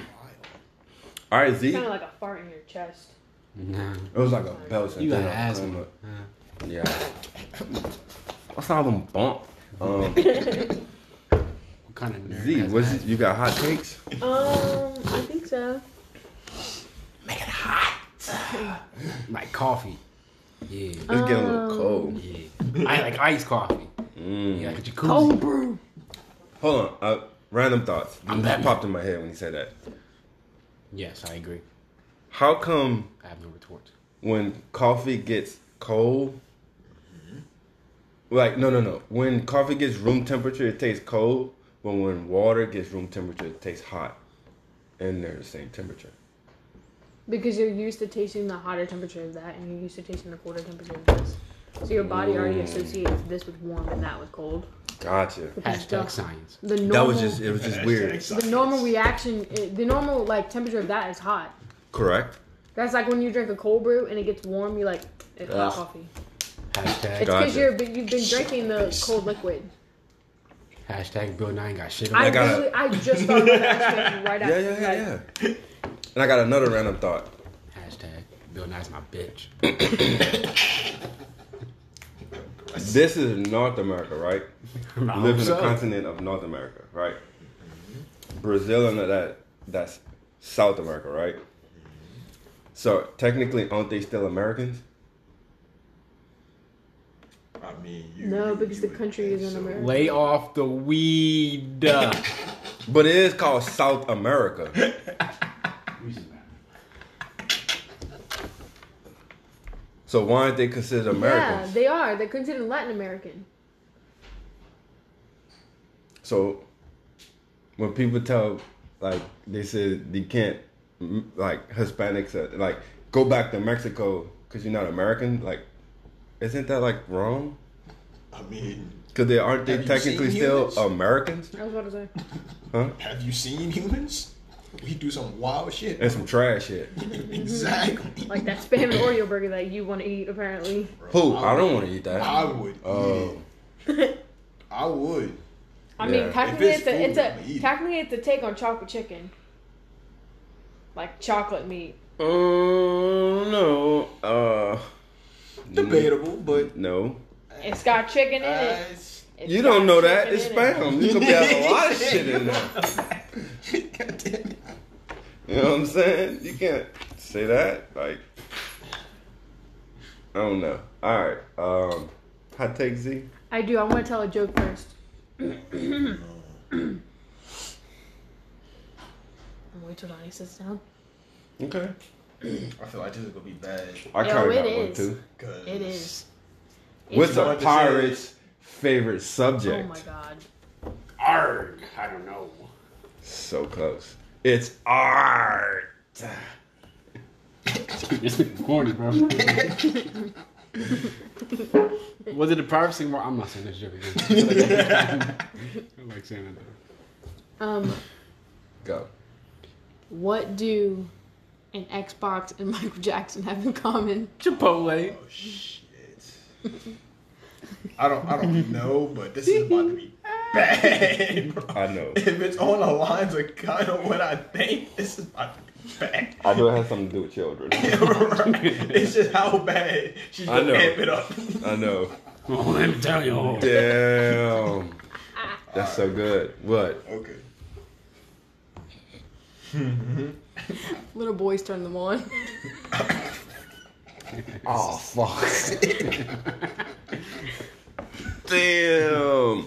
All 1.31 1.39
right, 1.39 1.55
Z. 1.55 1.71
Kind 1.71 1.85
of 1.85 1.91
like 1.91 2.01
a 2.01 2.09
fart 2.19 2.41
in 2.41 2.49
your 2.49 2.59
chest. 2.67 3.09
Nah. 3.55 3.93
It 3.93 4.15
was 4.17 4.31
like 4.31 4.45
a 4.45 4.53
belt. 4.69 4.99
You 4.99 5.09
got 5.09 5.17
thing. 5.19 5.27
asthma. 5.27 5.85
Yeah. 6.67 6.83
What's 8.53 8.69
all 8.69 8.83
them 8.83 9.01
bump? 9.13 9.41
Um, 9.79 10.13
What 11.33 11.95
kind 11.95 12.15
of 12.15 12.21
nerd 12.21 12.43
Z, 12.43 12.59
has 12.59 12.71
what's 12.71 12.87
asthma? 12.93 13.09
you 13.09 13.17
got 13.17 13.35
hot 13.35 13.55
takes? 13.57 13.97
Um, 14.21 14.93
I 15.07 15.21
think 15.21 15.45
so. 15.47 15.81
Make 17.25 17.41
it 17.41 17.47
hot. 17.47 18.81
like 19.29 19.51
coffee. 19.51 19.97
Yeah. 20.69 20.89
It's 20.89 21.05
getting 21.05 21.31
a 21.33 21.37
Um, 21.39 21.45
little 21.69 21.77
cold. 21.77 22.17
Yeah. 22.19 22.89
I 22.89 23.01
like 23.01 23.19
iced 23.19 23.47
coffee. 23.47 23.87
Mm. 24.21 24.61
Yeah, 24.61 24.67
like 24.69 24.79
a 24.79 24.81
jacuzzi. 24.81 24.95
Cold 25.07 25.39
brew. 25.39 25.79
Hold 26.61 26.81
on. 26.81 26.97
Uh, 27.01 27.21
random 27.49 27.85
thoughts. 27.85 28.19
I'm 28.27 28.41
That 28.43 28.61
popped 28.61 28.83
in 28.83 28.91
my 28.91 29.01
head 29.01 29.19
when 29.19 29.29
you 29.29 29.35
said 29.35 29.53
that. 29.53 29.73
Yes, 30.93 31.25
I 31.29 31.35
agree. 31.35 31.61
How 32.29 32.55
come 32.55 33.07
I 33.23 33.29
have 33.29 33.41
no 33.41 33.49
retort. 33.49 33.89
when 34.21 34.61
coffee 34.71 35.17
gets 35.17 35.57
cold, 35.79 36.39
like 38.29 38.57
no, 38.57 38.69
no, 38.69 38.79
no. 38.79 39.01
When 39.09 39.45
coffee 39.45 39.75
gets 39.75 39.97
room 39.97 40.23
temperature, 40.23 40.67
it 40.67 40.79
tastes 40.79 41.03
cold. 41.03 41.53
But 41.83 41.93
when 41.93 42.27
water 42.27 42.65
gets 42.67 42.91
room 42.91 43.07
temperature, 43.07 43.47
it 43.47 43.59
tastes 43.59 43.83
hot, 43.83 44.17
and 44.99 45.23
they're 45.23 45.35
the 45.35 45.43
same 45.43 45.69
temperature. 45.69 46.11
Because 47.27 47.57
you're 47.57 47.69
used 47.69 47.99
to 47.99 48.07
tasting 48.07 48.47
the 48.47 48.57
hotter 48.57 48.85
temperature 48.85 49.23
of 49.23 49.33
that, 49.33 49.55
and 49.55 49.71
you're 49.71 49.81
used 49.81 49.95
to 49.95 50.03
tasting 50.03 50.31
the 50.31 50.37
colder 50.37 50.59
temperature 50.61 50.93
of 50.93 51.05
this. 51.05 51.35
So 51.79 51.93
your 51.93 52.03
body 52.03 52.33
already 52.33 52.59
associates 52.61 53.21
this 53.27 53.45
with 53.45 53.57
warm 53.61 53.87
and 53.89 54.03
that 54.03 54.19
with 54.19 54.31
cold. 54.31 54.65
Gotcha. 54.99 55.47
Hashtag 55.61 56.03
the, 56.05 56.07
science. 56.09 56.57
the 56.61 56.75
normal, 56.77 56.91
That 56.93 57.07
was 57.07 57.19
just 57.19 57.41
it 57.41 57.51
was 57.51 57.61
just 57.63 57.83
weird. 57.85 58.21
the 58.21 58.47
normal 58.51 58.83
reaction, 58.83 59.47
eh, 59.57 59.69
the 59.73 59.85
normal 59.85 60.23
like 60.25 60.49
temperature 60.49 60.79
of 60.79 60.87
that 60.89 61.09
is 61.09 61.17
hot. 61.17 61.53
Correct. 61.91 62.37
That's 62.75 62.93
like 62.93 63.07
when 63.07 63.21
you 63.21 63.31
drink 63.31 63.49
a 63.49 63.55
cold 63.55 63.83
brew 63.83 64.05
and 64.05 64.19
it 64.19 64.23
gets 64.23 64.45
warm, 64.45 64.77
you 64.77 64.85
like 64.85 65.01
it's 65.37 65.51
hot 65.51 65.73
coffee. 65.73 66.07
Hashtag 66.73 66.85
It's 66.85 67.01
because 67.19 67.27
Gotcha. 67.27 67.59
you're 67.59 67.71
but 67.73 67.95
you've 67.95 68.09
been 68.09 68.23
drinking 68.29 68.67
the 68.67 69.01
cold 69.03 69.25
liquid. 69.25 69.67
hashtag 70.87 71.35
Bill 71.37 71.51
Nye 71.51 71.69
ain't 71.69 71.77
got 71.77 71.91
shit 71.91 72.13
on 72.13 72.21
I 72.21 72.27
I 72.27 72.29
gotta- 72.29 72.57
literally, 72.57 72.73
I 72.73 72.87
just 72.99 73.23
thought 73.25 73.41
about 73.41 73.59
that 73.59 74.25
right 74.25 74.41
Yeah, 74.41 74.47
after. 74.49 74.61
yeah, 74.61 74.77
yeah, 74.93 75.19
like, 75.41 75.41
yeah. 75.41 75.53
And 76.13 76.23
I 76.23 76.27
got 76.27 76.39
another 76.39 76.69
random 76.69 76.97
thought. 76.99 77.27
Hashtag 77.75 78.23
Bill 78.53 78.67
Nye's 78.67 78.89
my 78.91 78.99
bitch. 79.11 79.47
This 82.75 83.17
is 83.17 83.47
North 83.49 83.77
America, 83.77 84.15
right? 84.15 84.43
I 85.09 85.17
live 85.19 85.39
in 85.39 85.45
so. 85.45 85.55
the 85.55 85.61
continent 85.61 86.05
of 86.05 86.21
North 86.21 86.43
America, 86.43 86.83
right? 86.93 87.15
Brazil 88.41 88.87
and 88.87 88.97
that 88.99 89.37
that's 89.67 89.99
South 90.39 90.79
America, 90.79 91.09
right? 91.09 91.35
So 92.73 93.09
technically, 93.17 93.69
aren't 93.69 93.89
they 93.89 94.01
still 94.01 94.25
Americans? 94.25 94.81
I 97.63 97.73
mean, 97.83 98.11
you, 98.17 98.25
No, 98.27 98.49
you- 98.49 98.55
because 98.55 98.81
you 98.81 98.89
the 98.89 98.95
country 98.95 99.33
is 99.33 99.53
in. 99.53 99.59
America. 99.59 99.85
Lay 99.85 100.09
off 100.09 100.53
the 100.53 100.65
weed. 100.65 101.85
But 102.87 103.05
it 103.05 103.15
is 103.15 103.35
called 103.35 103.61
South 103.61 104.09
America. 104.09 104.71
So 110.11 110.25
why 110.25 110.41
aren't 110.41 110.57
they 110.57 110.67
considered 110.67 111.17
Yeah, 111.21 111.65
they 111.73 111.87
are. 111.87 112.17
They're 112.17 112.27
considered 112.27 112.67
Latin 112.67 112.91
American. 112.91 113.45
So 116.21 116.65
when 117.77 117.93
people 117.93 118.19
tell, 118.19 118.59
like, 118.99 119.21
they 119.47 119.63
said 119.63 120.11
they 120.11 120.23
can't, 120.23 120.57
like, 121.37 121.71
Hispanics, 121.71 122.35
uh, 122.35 122.57
like, 122.57 122.79
go 123.13 123.23
back 123.23 123.51
to 123.51 123.61
Mexico 123.61 124.29
because 124.49 124.65
you're 124.65 124.73
not 124.73 124.87
American, 124.87 125.45
like, 125.45 125.61
isn't 126.41 126.67
that, 126.67 126.81
like, 126.81 127.07
wrong? 127.07 127.57
I 128.33 128.41
mean, 128.41 128.91
Because 129.07 129.27
they 129.27 129.39
aren't 129.39 129.65
they 129.65 129.81
technically 129.85 130.31
still 130.31 130.71
humans? 130.71 130.77
Americans? 130.77 131.55
I 131.55 131.63
was 131.63 131.73
about 131.73 131.85
to 131.85 131.91
say. 131.91 132.09
Huh? 132.73 132.89
have 132.99 133.21
you 133.21 133.31
seen 133.31 133.71
humans? 133.71 134.35
We 134.83 134.93
do 134.95 135.11
some 135.11 135.37
wild 135.39 135.73
shit. 135.73 135.99
And 135.99 136.11
some 136.11 136.25
trash 136.25 136.65
shit. 136.67 136.89
exactly. 137.31 138.25
Like 138.27 138.45
that 138.45 138.57
spam 138.59 138.83
and 138.83 138.93
Oreo 138.93 139.27
burger 139.27 139.49
that 139.49 139.67
you 139.67 139.83
want 139.83 140.01
to 140.01 140.07
eat, 140.07 140.29
apparently. 140.29 140.87
Who? 141.11 141.35
I 141.35 141.55
don't 141.57 141.73
want 141.73 141.85
to 141.87 141.91
eat 141.91 142.03
that. 142.05 142.21
I 142.21 142.45
would. 142.45 142.75
Oh. 142.85 143.37
eat. 143.87 144.17
I 144.71 144.85
would. 144.85 145.37
I 145.99 146.07
Yeah. 146.07 146.11
mean, 146.23 146.31
technically, 146.33 146.67
If 146.69 146.87
it's, 146.87 146.87
it's 146.87 146.87
a, 146.87 147.01
it's 147.01 147.17
food, 147.17 147.19
I'ma 147.19 147.57
a 147.57 147.59
technically 147.59 147.99
it's 147.99 148.13
a 148.13 148.17
take 148.17 148.43
on 148.43 148.55
chocolate 148.55 148.89
chicken, 148.89 149.29
like 150.95 151.19
chocolate 151.19 151.67
meat. 151.67 151.95
Oh 152.19 153.43
no. 154.23 154.27
Uh. 154.27 154.79
Debatable, 155.73 156.37
but 156.37 156.75
No. 156.77 157.17
It's 157.63 157.83
got 157.83 158.07
chicken 158.09 158.41
in 158.41 158.43
uh, 158.43 158.53
it. 158.55 158.71
it's- 158.91 159.23
It's 159.37 159.51
You 159.51 159.61
don't 159.61 159.85
know 159.85 160.01
that. 160.01 160.27
It's 160.33 160.45
in 160.47 160.51
it. 160.51 160.55
spam. 160.55 161.01
You 161.01 161.09
could 161.13 161.19
be 161.19 161.25
having 161.27 161.63
a 161.63 161.69
lot 161.71 161.91
of 161.91 161.97
shit 162.01 162.27
in 162.29 162.45
there. 162.47 162.69
God 163.97 164.17
damn 164.17 164.33
it. 164.33 164.57
You 165.47 165.55
know 165.55 165.63
what 165.71 165.79
I'm 165.79 165.85
saying? 165.85 166.39
You 166.43 166.53
can't 166.53 166.85
say 167.17 167.45
that. 167.45 167.95
Like, 167.95 168.19
I 170.33 170.37
don't 170.37 170.61
know. 170.61 170.79
All 171.03 171.27
right. 171.27 171.37
Um, 171.57 172.09
hot 172.57 172.75
take 172.75 172.95
Z. 172.95 173.23
I 173.51 173.61
do. 173.61 173.77
I 173.77 173.83
want 173.83 173.97
to 173.97 174.03
tell 174.03 174.21
a 174.21 174.27
joke 174.27 174.55
first. 174.57 174.87
I'll 175.39 175.49
wait 179.87 179.97
till 179.97 180.09
Donnie 180.09 180.29
sits 180.29 180.57
down. 180.57 180.79
Okay. 181.61 181.89
I 182.43 182.85
feel 182.87 183.01
like 183.01 183.13
this 183.13 183.23
is 183.23 183.29
gonna 183.29 183.45
be 183.45 183.51
bad. 183.51 183.87
I 184.15 184.23
Yo, 184.27 184.33
kind 184.33 184.45
of 184.47 184.51
it 184.51 184.55
got 184.55 184.65
one 184.65 184.85
is. 184.87 184.97
too. 184.97 185.21
Cause 185.37 185.67
It 185.67 185.81
is. 185.81 186.25
What's 187.09 187.31
It's- 187.31 187.61
a 187.61 187.63
pirate's 187.63 188.35
favorite 188.61 189.21
subject? 189.21 189.85
Oh 189.85 189.87
my 189.89 189.99
god. 190.01 190.37
Arg. 191.19 191.81
I 191.97 192.07
don't 192.07 192.25
know. 192.25 192.49
So 193.21 193.65
close. 193.65 194.15
It's 194.43 194.77
art. 194.85 195.89
This 197.63 198.37
nigga 198.37 198.65
corny, 198.65 198.91
bro. 198.93 199.11
Was 202.35 202.51
it 202.51 202.59
a 202.59 202.63
pirate 202.63 202.93
sing 202.93 203.11
more? 203.11 203.21
I'm 203.21 203.37
not 203.37 203.49
saying 203.49 203.65
this 203.65 203.77
joke 203.77 203.93
again. 203.93 205.35
I 205.39 206.13
like 206.13 206.25
saying 206.25 206.45
it 206.45 206.55
though. 207.59 207.65
Um, 207.65 207.93
Go. 208.85 209.07
what 210.09 210.55
do 210.57 211.07
an 211.73 211.85
Xbox 211.85 212.59
and 212.59 212.71
Michael 212.71 212.89
Jackson 212.99 213.43
have 213.43 213.63
in 213.65 213.73
common? 213.73 214.27
Chipotle. 214.39 215.15
Oh 215.15 215.27
shit. 215.29 215.83
I 217.99 218.07
don't 218.07 218.25
I 218.25 218.41
don't 218.41 218.71
know, 218.71 219.11
but 219.13 219.35
this 219.35 219.47
is 219.47 219.63
about 219.67 219.89
to 219.89 219.95
be 219.95 220.10
bad. 220.53 221.53
Bro. 221.55 221.65
I 221.75 221.87
know. 221.87 222.13
If 222.15 222.27
it's 222.41 222.57
on 222.57 222.79
the 222.79 222.87
lines 222.87 223.33
of 223.33 223.55
kind 223.55 223.87
of 223.87 224.05
what 224.05 224.21
I 224.21 224.35
think, 224.35 224.95
this 224.95 225.19
is 225.19 225.27
my 225.33 225.47
to 225.47 225.53
be 225.83 225.93
bad. 225.99 226.35
I 226.45 226.53
do 226.53 226.65
have 226.65 226.87
something 226.87 227.09
to 227.09 227.15
do 227.15 227.21
with 227.23 227.33
children. 227.33 227.69
it's 227.73 229.13
just 229.13 229.31
how 229.31 229.57
bad 229.59 230.13
she's 230.31 230.47
I 230.47 230.59
gonna 230.59 230.73
know. 230.73 230.79
amp 230.79 230.97
it 230.99 231.09
up. 231.09 231.31
I 231.65 231.75
know. 231.75 232.11
Oh, 232.49 232.71
let 232.71 232.89
me 232.89 232.99
tell 232.99 233.23
you. 233.23 233.57
Damn. 233.61 234.89
That's 235.75 235.93
so 235.93 236.09
good. 236.11 236.55
What? 236.63 237.05
Okay. 237.07 237.35
Little 241.15 241.35
boys 241.35 241.61
turn 241.61 241.83
them 241.83 241.95
on. 241.95 242.23
Oh 244.65 244.97
fuck. 244.97 245.39
Damn. 248.47 249.65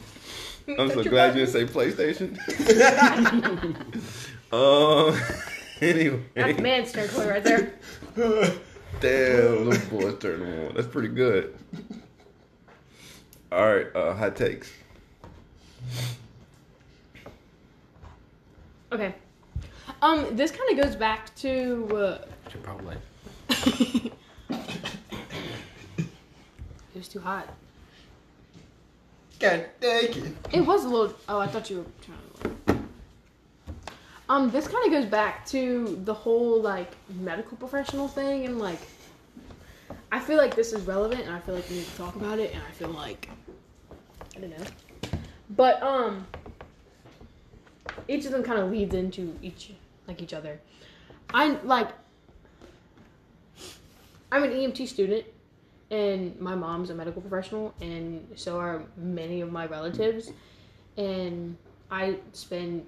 I'm 0.79 0.89
so 0.89 1.03
Touch 1.03 1.11
glad 1.11 1.37
you 1.37 1.45
didn't 1.45 1.53
say 1.53 1.67
PlayStation. 1.67 2.39
um. 4.53 5.15
Anyway. 5.81 6.23
That's 6.35 6.61
man's 6.61 6.93
territory 6.93 7.29
right 7.29 7.45
there. 7.45 7.75
Damn, 9.01 9.69
those 9.69 9.85
boys 9.87 10.19
turned 10.19 10.43
them 10.43 10.69
on. 10.69 10.75
That's 10.75 10.87
pretty 10.87 11.09
good. 11.09 11.57
All 13.53 13.75
right, 13.75 13.87
uh, 13.95 14.15
hot 14.15 14.37
takes. 14.37 14.73
Okay. 18.91 19.15
Um, 20.01 20.35
this 20.37 20.51
kind 20.51 20.79
of 20.79 20.85
goes 20.85 20.97
back 20.97 21.35
to 21.37 21.89
uh, 21.97 22.19
Chipotle. 22.49 22.97
it 23.51 24.13
was 26.95 27.09
too 27.09 27.21
hot. 27.21 27.49
God 29.39 29.67
dang 29.81 30.05
it. 30.05 30.33
It 30.53 30.61
was 30.61 30.85
a 30.85 30.89
little. 30.89 31.15
Oh, 31.29 31.39
I 31.39 31.47
thought 31.47 31.69
you 31.71 31.79
were 31.79 31.85
trying 32.03 32.19
to. 32.19 32.85
Um, 34.29 34.51
this 34.51 34.67
kind 34.67 34.87
of 34.87 34.93
goes 34.93 35.05
back 35.05 35.45
to 35.47 36.01
the 36.05 36.15
whole 36.15 36.61
like 36.61 36.93
medical 37.21 37.57
professional 37.57 38.09
thing, 38.09 38.47
and 38.47 38.59
like, 38.59 38.81
I 40.11 40.21
feel 40.21 40.39
like 40.39 40.55
this 40.55 40.73
is 40.73 40.83
relevant, 40.87 41.23
and 41.23 41.33
I 41.35 41.41
feel 41.41 41.55
like 41.55 41.69
we 41.69 41.77
need 41.77 41.87
to 41.87 41.97
talk 41.97 42.17
about 42.17 42.39
it, 42.39 42.55
and 42.55 42.63
I 42.63 42.71
feel 42.71 42.89
like, 42.89 43.29
I 44.37 44.41
don't 44.41 44.51
know, 44.51 44.67
but 45.51 45.83
um, 45.83 46.27
each 48.09 48.25
of 48.25 48.33
them 48.33 48.43
kind 48.43 48.61
of 48.61 48.71
leads 48.71 48.95
into 48.95 49.37
each 49.43 49.73
like 50.07 50.23
each 50.23 50.33
other. 50.33 50.61
I 51.33 51.59
like. 51.65 51.89
I'm 54.33 54.43
an 54.43 54.51
EMT 54.51 54.89
student, 54.89 55.27
and 55.91 56.39
my 56.41 56.55
mom's 56.55 56.91
a 56.91 56.95
medical 56.95 57.21
professional, 57.21 57.75
and 57.81 58.27
so 58.35 58.59
are 58.59 58.83
many 58.97 59.41
of 59.41 59.53
my 59.53 59.67
relatives. 59.67 60.33
And 60.97 61.57
I 61.91 62.17
spend 62.33 62.87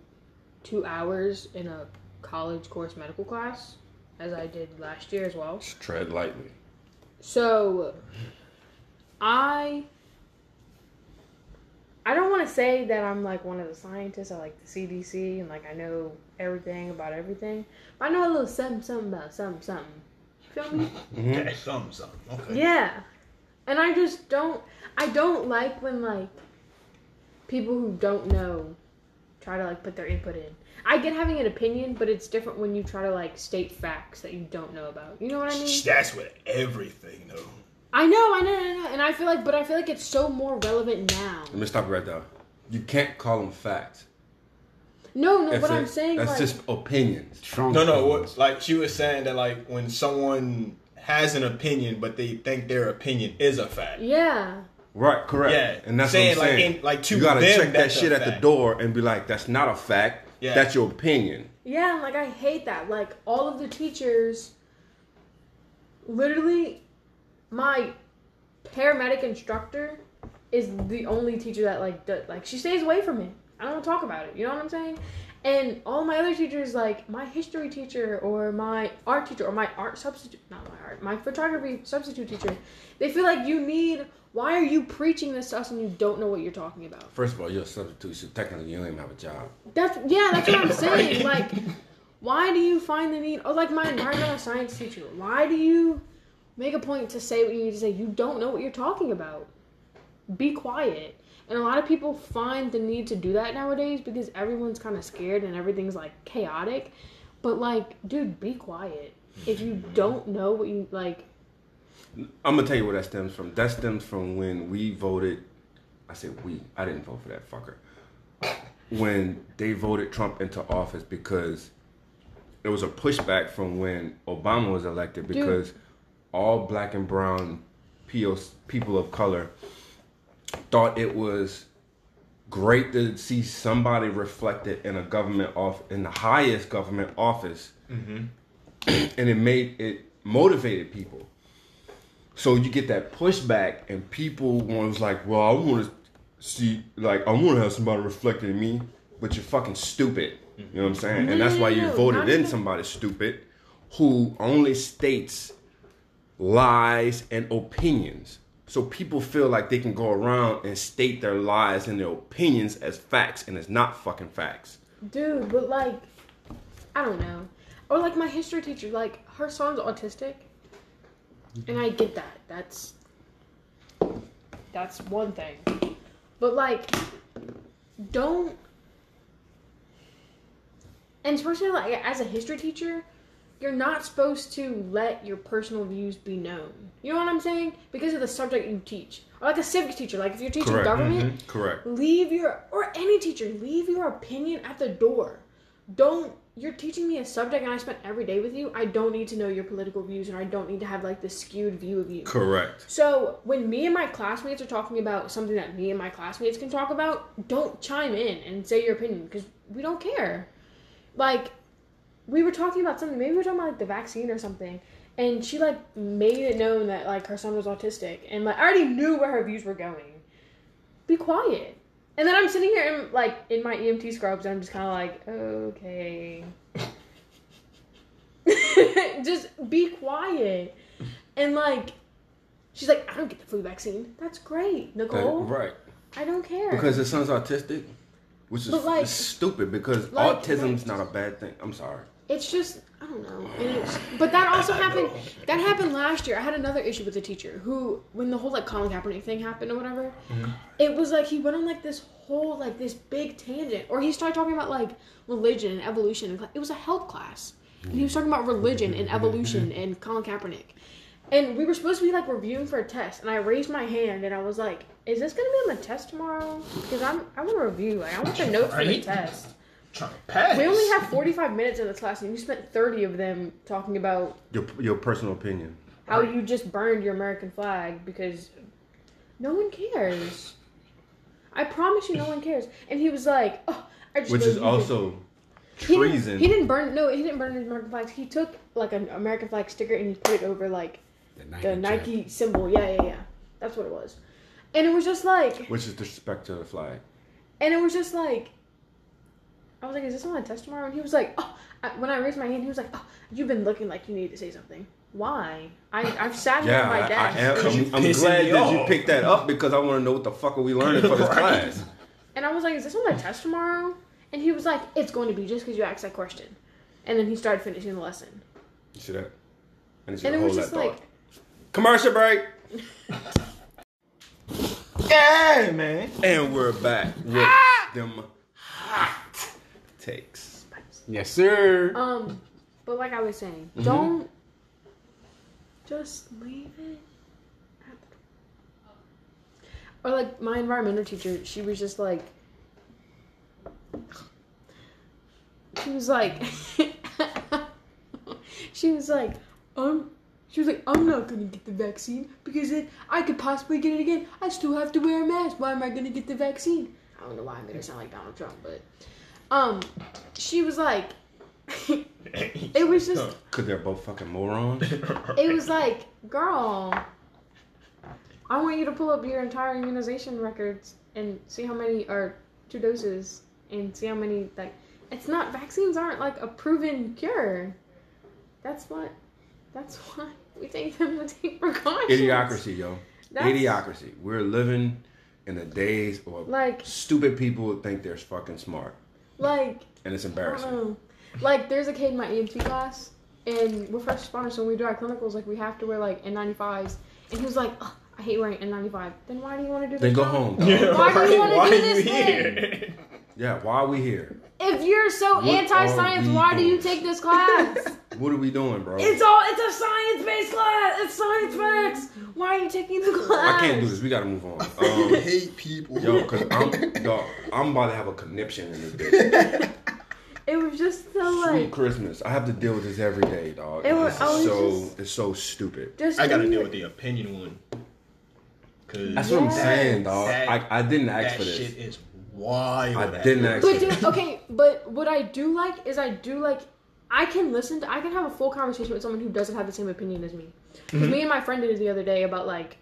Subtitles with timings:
[0.62, 1.86] two hours in a
[2.22, 3.76] college course medical class,
[4.18, 5.58] as I did last year as well.
[5.58, 6.50] Just tread lightly.
[7.20, 7.94] So,
[9.20, 9.84] I
[12.06, 14.30] I don't want to say that I'm like one of the scientists.
[14.30, 17.64] I like the CDC and like I know everything about everything.
[17.98, 20.02] But I know a little something, something about something, something.
[20.56, 20.90] You feel me?
[21.14, 21.34] Mm-hmm.
[21.34, 22.20] Okay, something, something.
[22.32, 22.58] Okay.
[22.58, 23.00] yeah.
[23.66, 24.62] And I just don't.
[24.96, 26.28] I don't like when like
[27.48, 28.74] people who don't know
[29.40, 30.54] try to like put their input in.
[30.84, 34.20] I get having an opinion, but it's different when you try to like state facts
[34.22, 35.16] that you don't know about.
[35.20, 35.82] You know what I mean?
[35.84, 37.48] That's with everything, though.
[37.92, 40.04] I know, I know, I know, and I feel like, but I feel like it's
[40.04, 41.44] so more relevant now.
[41.46, 42.22] Let me stop you right there.
[42.70, 44.06] You can't call them facts.
[45.16, 45.74] No, no, That's what it.
[45.74, 47.38] I'm saying, That's like, just opinions.
[47.38, 48.06] Strong No, no.
[48.06, 52.68] What, like she was saying that, like when someone has an opinion, but they think
[52.68, 54.02] their opinion is a fact.
[54.02, 54.62] yeah,
[54.92, 55.52] Right, correct.
[55.52, 56.76] Yeah, and that's saying, what I'm like, saying.
[56.76, 59.26] in- like, to you gotta them, check that shit at the door and be like,
[59.26, 60.28] "That's not a fact.
[60.40, 60.54] Yeah.
[60.54, 62.88] That's your opinion." yeah, and, like I hate that.
[62.90, 64.52] Like all of the teachers,
[66.06, 66.82] literally,
[67.50, 67.90] my
[68.74, 69.98] paramedic instructor
[70.52, 73.30] is the only teacher that like does, like she stays away from it.
[73.60, 74.36] I don't talk about it.
[74.36, 74.98] You know what I'm saying?
[75.44, 79.68] And all my other teachers, like my history teacher or my art teacher or my
[79.76, 82.56] art substitute, not my art, my photography substitute teacher,
[82.98, 84.06] they feel like you need.
[84.32, 87.10] Why are you preaching this to us and you don't know what you're talking about?
[87.12, 89.48] First of all, you're a substitute, so technically you don't even have a job.
[89.72, 91.24] That's yeah, that's what I'm saying.
[91.24, 91.50] Like,
[92.20, 93.40] why do you find the need?
[93.44, 96.00] Or like my environmental science teacher, why do you
[96.56, 97.90] make a point to say what you need to say?
[97.90, 99.46] You don't know what you're talking about.
[100.36, 101.20] Be quiet.
[101.48, 104.96] And a lot of people find the need to do that nowadays because everyone's kind
[104.96, 106.92] of scared and everything's like chaotic.
[107.42, 109.14] But like, dude, be quiet.
[109.46, 109.94] If you mm-hmm.
[109.94, 111.24] don't know what you like,
[112.44, 113.54] I'm gonna tell you where that stems from.
[113.54, 115.44] That stems from when we voted.
[116.08, 116.60] I said we.
[116.76, 117.74] I didn't vote for that fucker.
[118.90, 121.70] When they voted Trump into office because
[122.62, 125.72] there was a pushback from when Obama was elected because
[126.32, 127.62] all black and brown
[128.06, 129.50] people of color
[130.70, 131.66] thought it was
[132.48, 138.24] great to see somebody reflected in a government off in the highest government office mm-hmm.
[138.86, 141.26] and it made it motivated people
[142.36, 145.92] so you get that pushback, and people was like, "Well, I want to
[146.38, 148.82] see, like, I want to have somebody reflected in me,"
[149.20, 150.34] but you're fucking stupid.
[150.58, 151.28] You know what I'm saying?
[151.30, 153.40] And that's why you No, voted in somebody stupid
[153.94, 155.52] who only states
[156.38, 158.38] lies and opinions.
[158.66, 162.76] So people feel like they can go around and state their lies and their opinions
[162.76, 164.78] as facts, and it's not fucking facts.
[165.10, 165.94] dude, but like,
[166.96, 167.46] I don't know.
[167.88, 170.34] Or like my history teacher, like her son's autistic,
[171.68, 172.38] and I get that.
[172.48, 172.94] That's
[174.72, 175.56] that's one thing.
[176.40, 176.90] But like,
[178.10, 178.56] don't.
[181.22, 183.04] And especially like as a history teacher,
[183.60, 186.72] you're not supposed to let your personal views be known.
[187.02, 187.72] You know what I'm saying?
[187.92, 189.22] Because of the subject you teach.
[189.40, 191.46] Or like a civics teacher, like if you're teaching government, Mhm.
[191.46, 191.86] Correct.
[191.86, 195.38] leave your or any teacher leave your opinion at the door
[195.94, 199.12] don't you're teaching me a subject and i spent every day with you i don't
[199.12, 201.78] need to know your political views and i don't need to have like this skewed
[201.78, 202.84] view of you Correct.
[202.88, 206.58] so when me and my classmates are talking about something that me and my classmates
[206.58, 210.48] can talk about don't chime in and say your opinion because we don't care
[211.14, 211.52] like
[212.26, 214.80] we were talking about something maybe we were talking about like the vaccine or something
[215.18, 218.62] and she like made it known that like her son was autistic and like i
[218.62, 220.12] already knew where her views were going.
[221.06, 221.76] Be quiet.
[222.18, 224.86] And then i'm sitting here in like in my emt scrubs and i'm just kind
[224.86, 226.44] of like okay.
[229.24, 230.76] Just be quiet.
[231.36, 231.90] And like
[232.74, 234.14] she's like i don't get the flu vaccine.
[234.18, 235.72] That's great That- nicole right.
[236.16, 236.70] i don't care.
[236.70, 237.84] Because his son's autistic,
[238.48, 241.54] which is like- stupid because like- autism's not a bad thing.
[241.60, 242.04] I'm sorry.
[242.28, 243.46] It's just I don't know.
[243.58, 245.10] And it's, but that also happened.
[245.46, 246.38] That happened last year.
[246.38, 249.38] I had another issue with a teacher who, when the whole like Colin Kaepernick thing
[249.40, 250.12] happened or whatever,
[250.78, 254.12] it was like he went on like this whole like this big tangent, or he
[254.12, 254.90] started talking about like
[255.26, 256.30] religion and evolution.
[256.32, 257.52] And it was a health class,
[257.82, 260.74] and he was talking about religion and evolution and Colin Kaepernick.
[261.32, 263.82] And we were supposed to be like reviewing for a test, and I raised my
[263.82, 266.62] hand and I was like, "Is this gonna be on the test tomorrow?
[266.74, 267.98] Because I'm I want to review.
[268.00, 269.55] Like I want the notes for the test."
[269.96, 270.56] Trying to pass.
[270.58, 273.96] We only have 45 minutes in this class, and you spent 30 of them talking
[273.96, 275.76] about Your your personal opinion.
[276.06, 278.50] how you just burned your American flag because
[279.38, 280.54] no one cares.
[281.52, 282.66] I promise you, no one cares.
[282.90, 285.18] And he was like, "Oh, I just Which know is you also
[285.76, 286.38] He didn't, treason.
[286.38, 286.94] he didn't burn.
[286.94, 288.10] No, he didn't burn his American flags.
[288.10, 291.00] He took like an American flag sticker and he put it over like
[291.36, 291.78] the check.
[291.78, 292.68] Nike symbol.
[292.68, 293.16] Yeah, yeah, yeah.
[293.60, 294.16] That's what it was.
[294.74, 297.00] And it was just like, Which is disrespect to the flag.
[297.60, 298.50] and it was just like,
[299.82, 300.86] I was like, is this on a test tomorrow?
[300.86, 301.56] And he was like, oh.
[301.82, 304.14] I, when I raised my hand, he was like, oh, you've been looking like you
[304.14, 304.86] need to say something.
[305.12, 305.68] Why?
[305.92, 307.64] I I've sat here Yeah, at my I, I desk.
[307.66, 307.94] am.
[307.94, 310.24] I'm, I'm glad me that you picked that up because I want to know what
[310.24, 311.84] the fuck are we learning for this class.
[312.34, 313.94] And I was like, is this on the test tomorrow?
[314.32, 316.56] And he was like, it's going to be just because you asked that question.
[317.06, 318.42] And then he started finishing the lesson.
[318.94, 319.30] You see that?
[320.08, 321.02] I need you And to it was just like, thought.
[321.72, 322.40] Commercial break.
[325.08, 326.10] Yeah, man.
[326.22, 327.90] And we're back with Ah!
[327.94, 328.24] them
[328.54, 329.25] hot takes.
[331.08, 331.92] Yes, sir.
[331.94, 332.40] um,
[332.84, 333.84] but like I was saying, Mm-hmm.
[333.84, 334.30] don't
[335.88, 336.98] just leave it.
[337.88, 337.96] at
[340.02, 342.22] the- Or like my environmental teacher, she was just like,
[345.84, 346.42] she was like,
[348.72, 349.34] she was like,
[349.76, 350.10] um,
[350.50, 353.92] she was like, I'm not gonna get the vaccine because then I could possibly get
[353.94, 354.26] it again.
[354.42, 355.60] I still have to wear a mask.
[355.60, 356.94] Why am I gonna get the vaccine?
[357.18, 358.80] I don't know why I'm gonna sound like Donald Trump, but
[359.50, 359.80] um,
[360.38, 361.10] she was like,
[361.88, 364.82] it was just, Because they're both fucking morons.
[364.92, 366.92] it was like, girl,
[368.48, 372.36] I want you to pull up your entire immunization records and see how many are
[372.68, 374.72] two doses and see how many like
[375.10, 377.74] it's not vaccines aren't like a proven cure.
[378.62, 379.10] That's what
[379.72, 380.28] that's why
[380.60, 382.10] we take them to take precautions.
[382.20, 382.98] Idiocracy, yo.
[383.32, 384.12] That's- Idiocracy.
[384.22, 385.02] We're living
[385.46, 388.94] in the days where Like stupid people think they're fucking smart.
[389.38, 390.70] like And it's embarrassing.
[390.70, 390.96] know.
[391.40, 393.10] Like there's a kid in my EMT class
[393.46, 395.98] and we're first responders, so when we do our clinicals, like we have to wear
[395.98, 396.94] like N95s,
[397.30, 399.12] and he was like, "Ugh, I hate wearing N95.
[399.28, 400.00] Then why do you want to do this?
[400.00, 400.58] Then go job?
[400.58, 400.68] home.
[400.68, 402.94] Yeah, Why do you wanna Why do are this you here?
[403.36, 404.40] Yeah, why are we here?
[404.58, 407.78] If you're so What anti-science, why do you take this class?
[408.16, 408.96] What are we doing, bro?
[408.98, 411.00] it's all it's a science-based class.
[411.02, 412.15] It's science facts.
[412.36, 413.54] Why are you taking the class?
[413.54, 414.02] I can't do this.
[414.02, 414.60] We gotta move on.
[414.80, 415.98] I Um, hate people.
[415.98, 416.70] yo, cause I'm,
[417.02, 419.70] yo, I'm about to have a conniption in this bitch.
[420.46, 422.20] It was just so Sweet like Christmas.
[422.22, 423.86] I have to deal with this every day, dog.
[423.86, 425.96] It was- this I is was so just- it's so stupid.
[425.98, 426.20] just.
[426.20, 427.58] I gotta deal with the opinion one.
[428.88, 430.28] Cause That's what I'm saying, dog.
[430.28, 431.56] That- I, I didn't ask that for this.
[431.56, 431.98] shit is
[432.34, 432.96] wild.
[432.98, 434.04] I didn't ask But for dude, this.
[434.04, 436.60] okay, but what I do like is I do like
[437.10, 439.66] I can listen to I can have a full conversation with someone who doesn't have
[439.66, 440.48] the same opinion as me.
[440.88, 441.10] 'Cause mm-hmm.
[441.10, 442.76] me and my friend did it the other day about like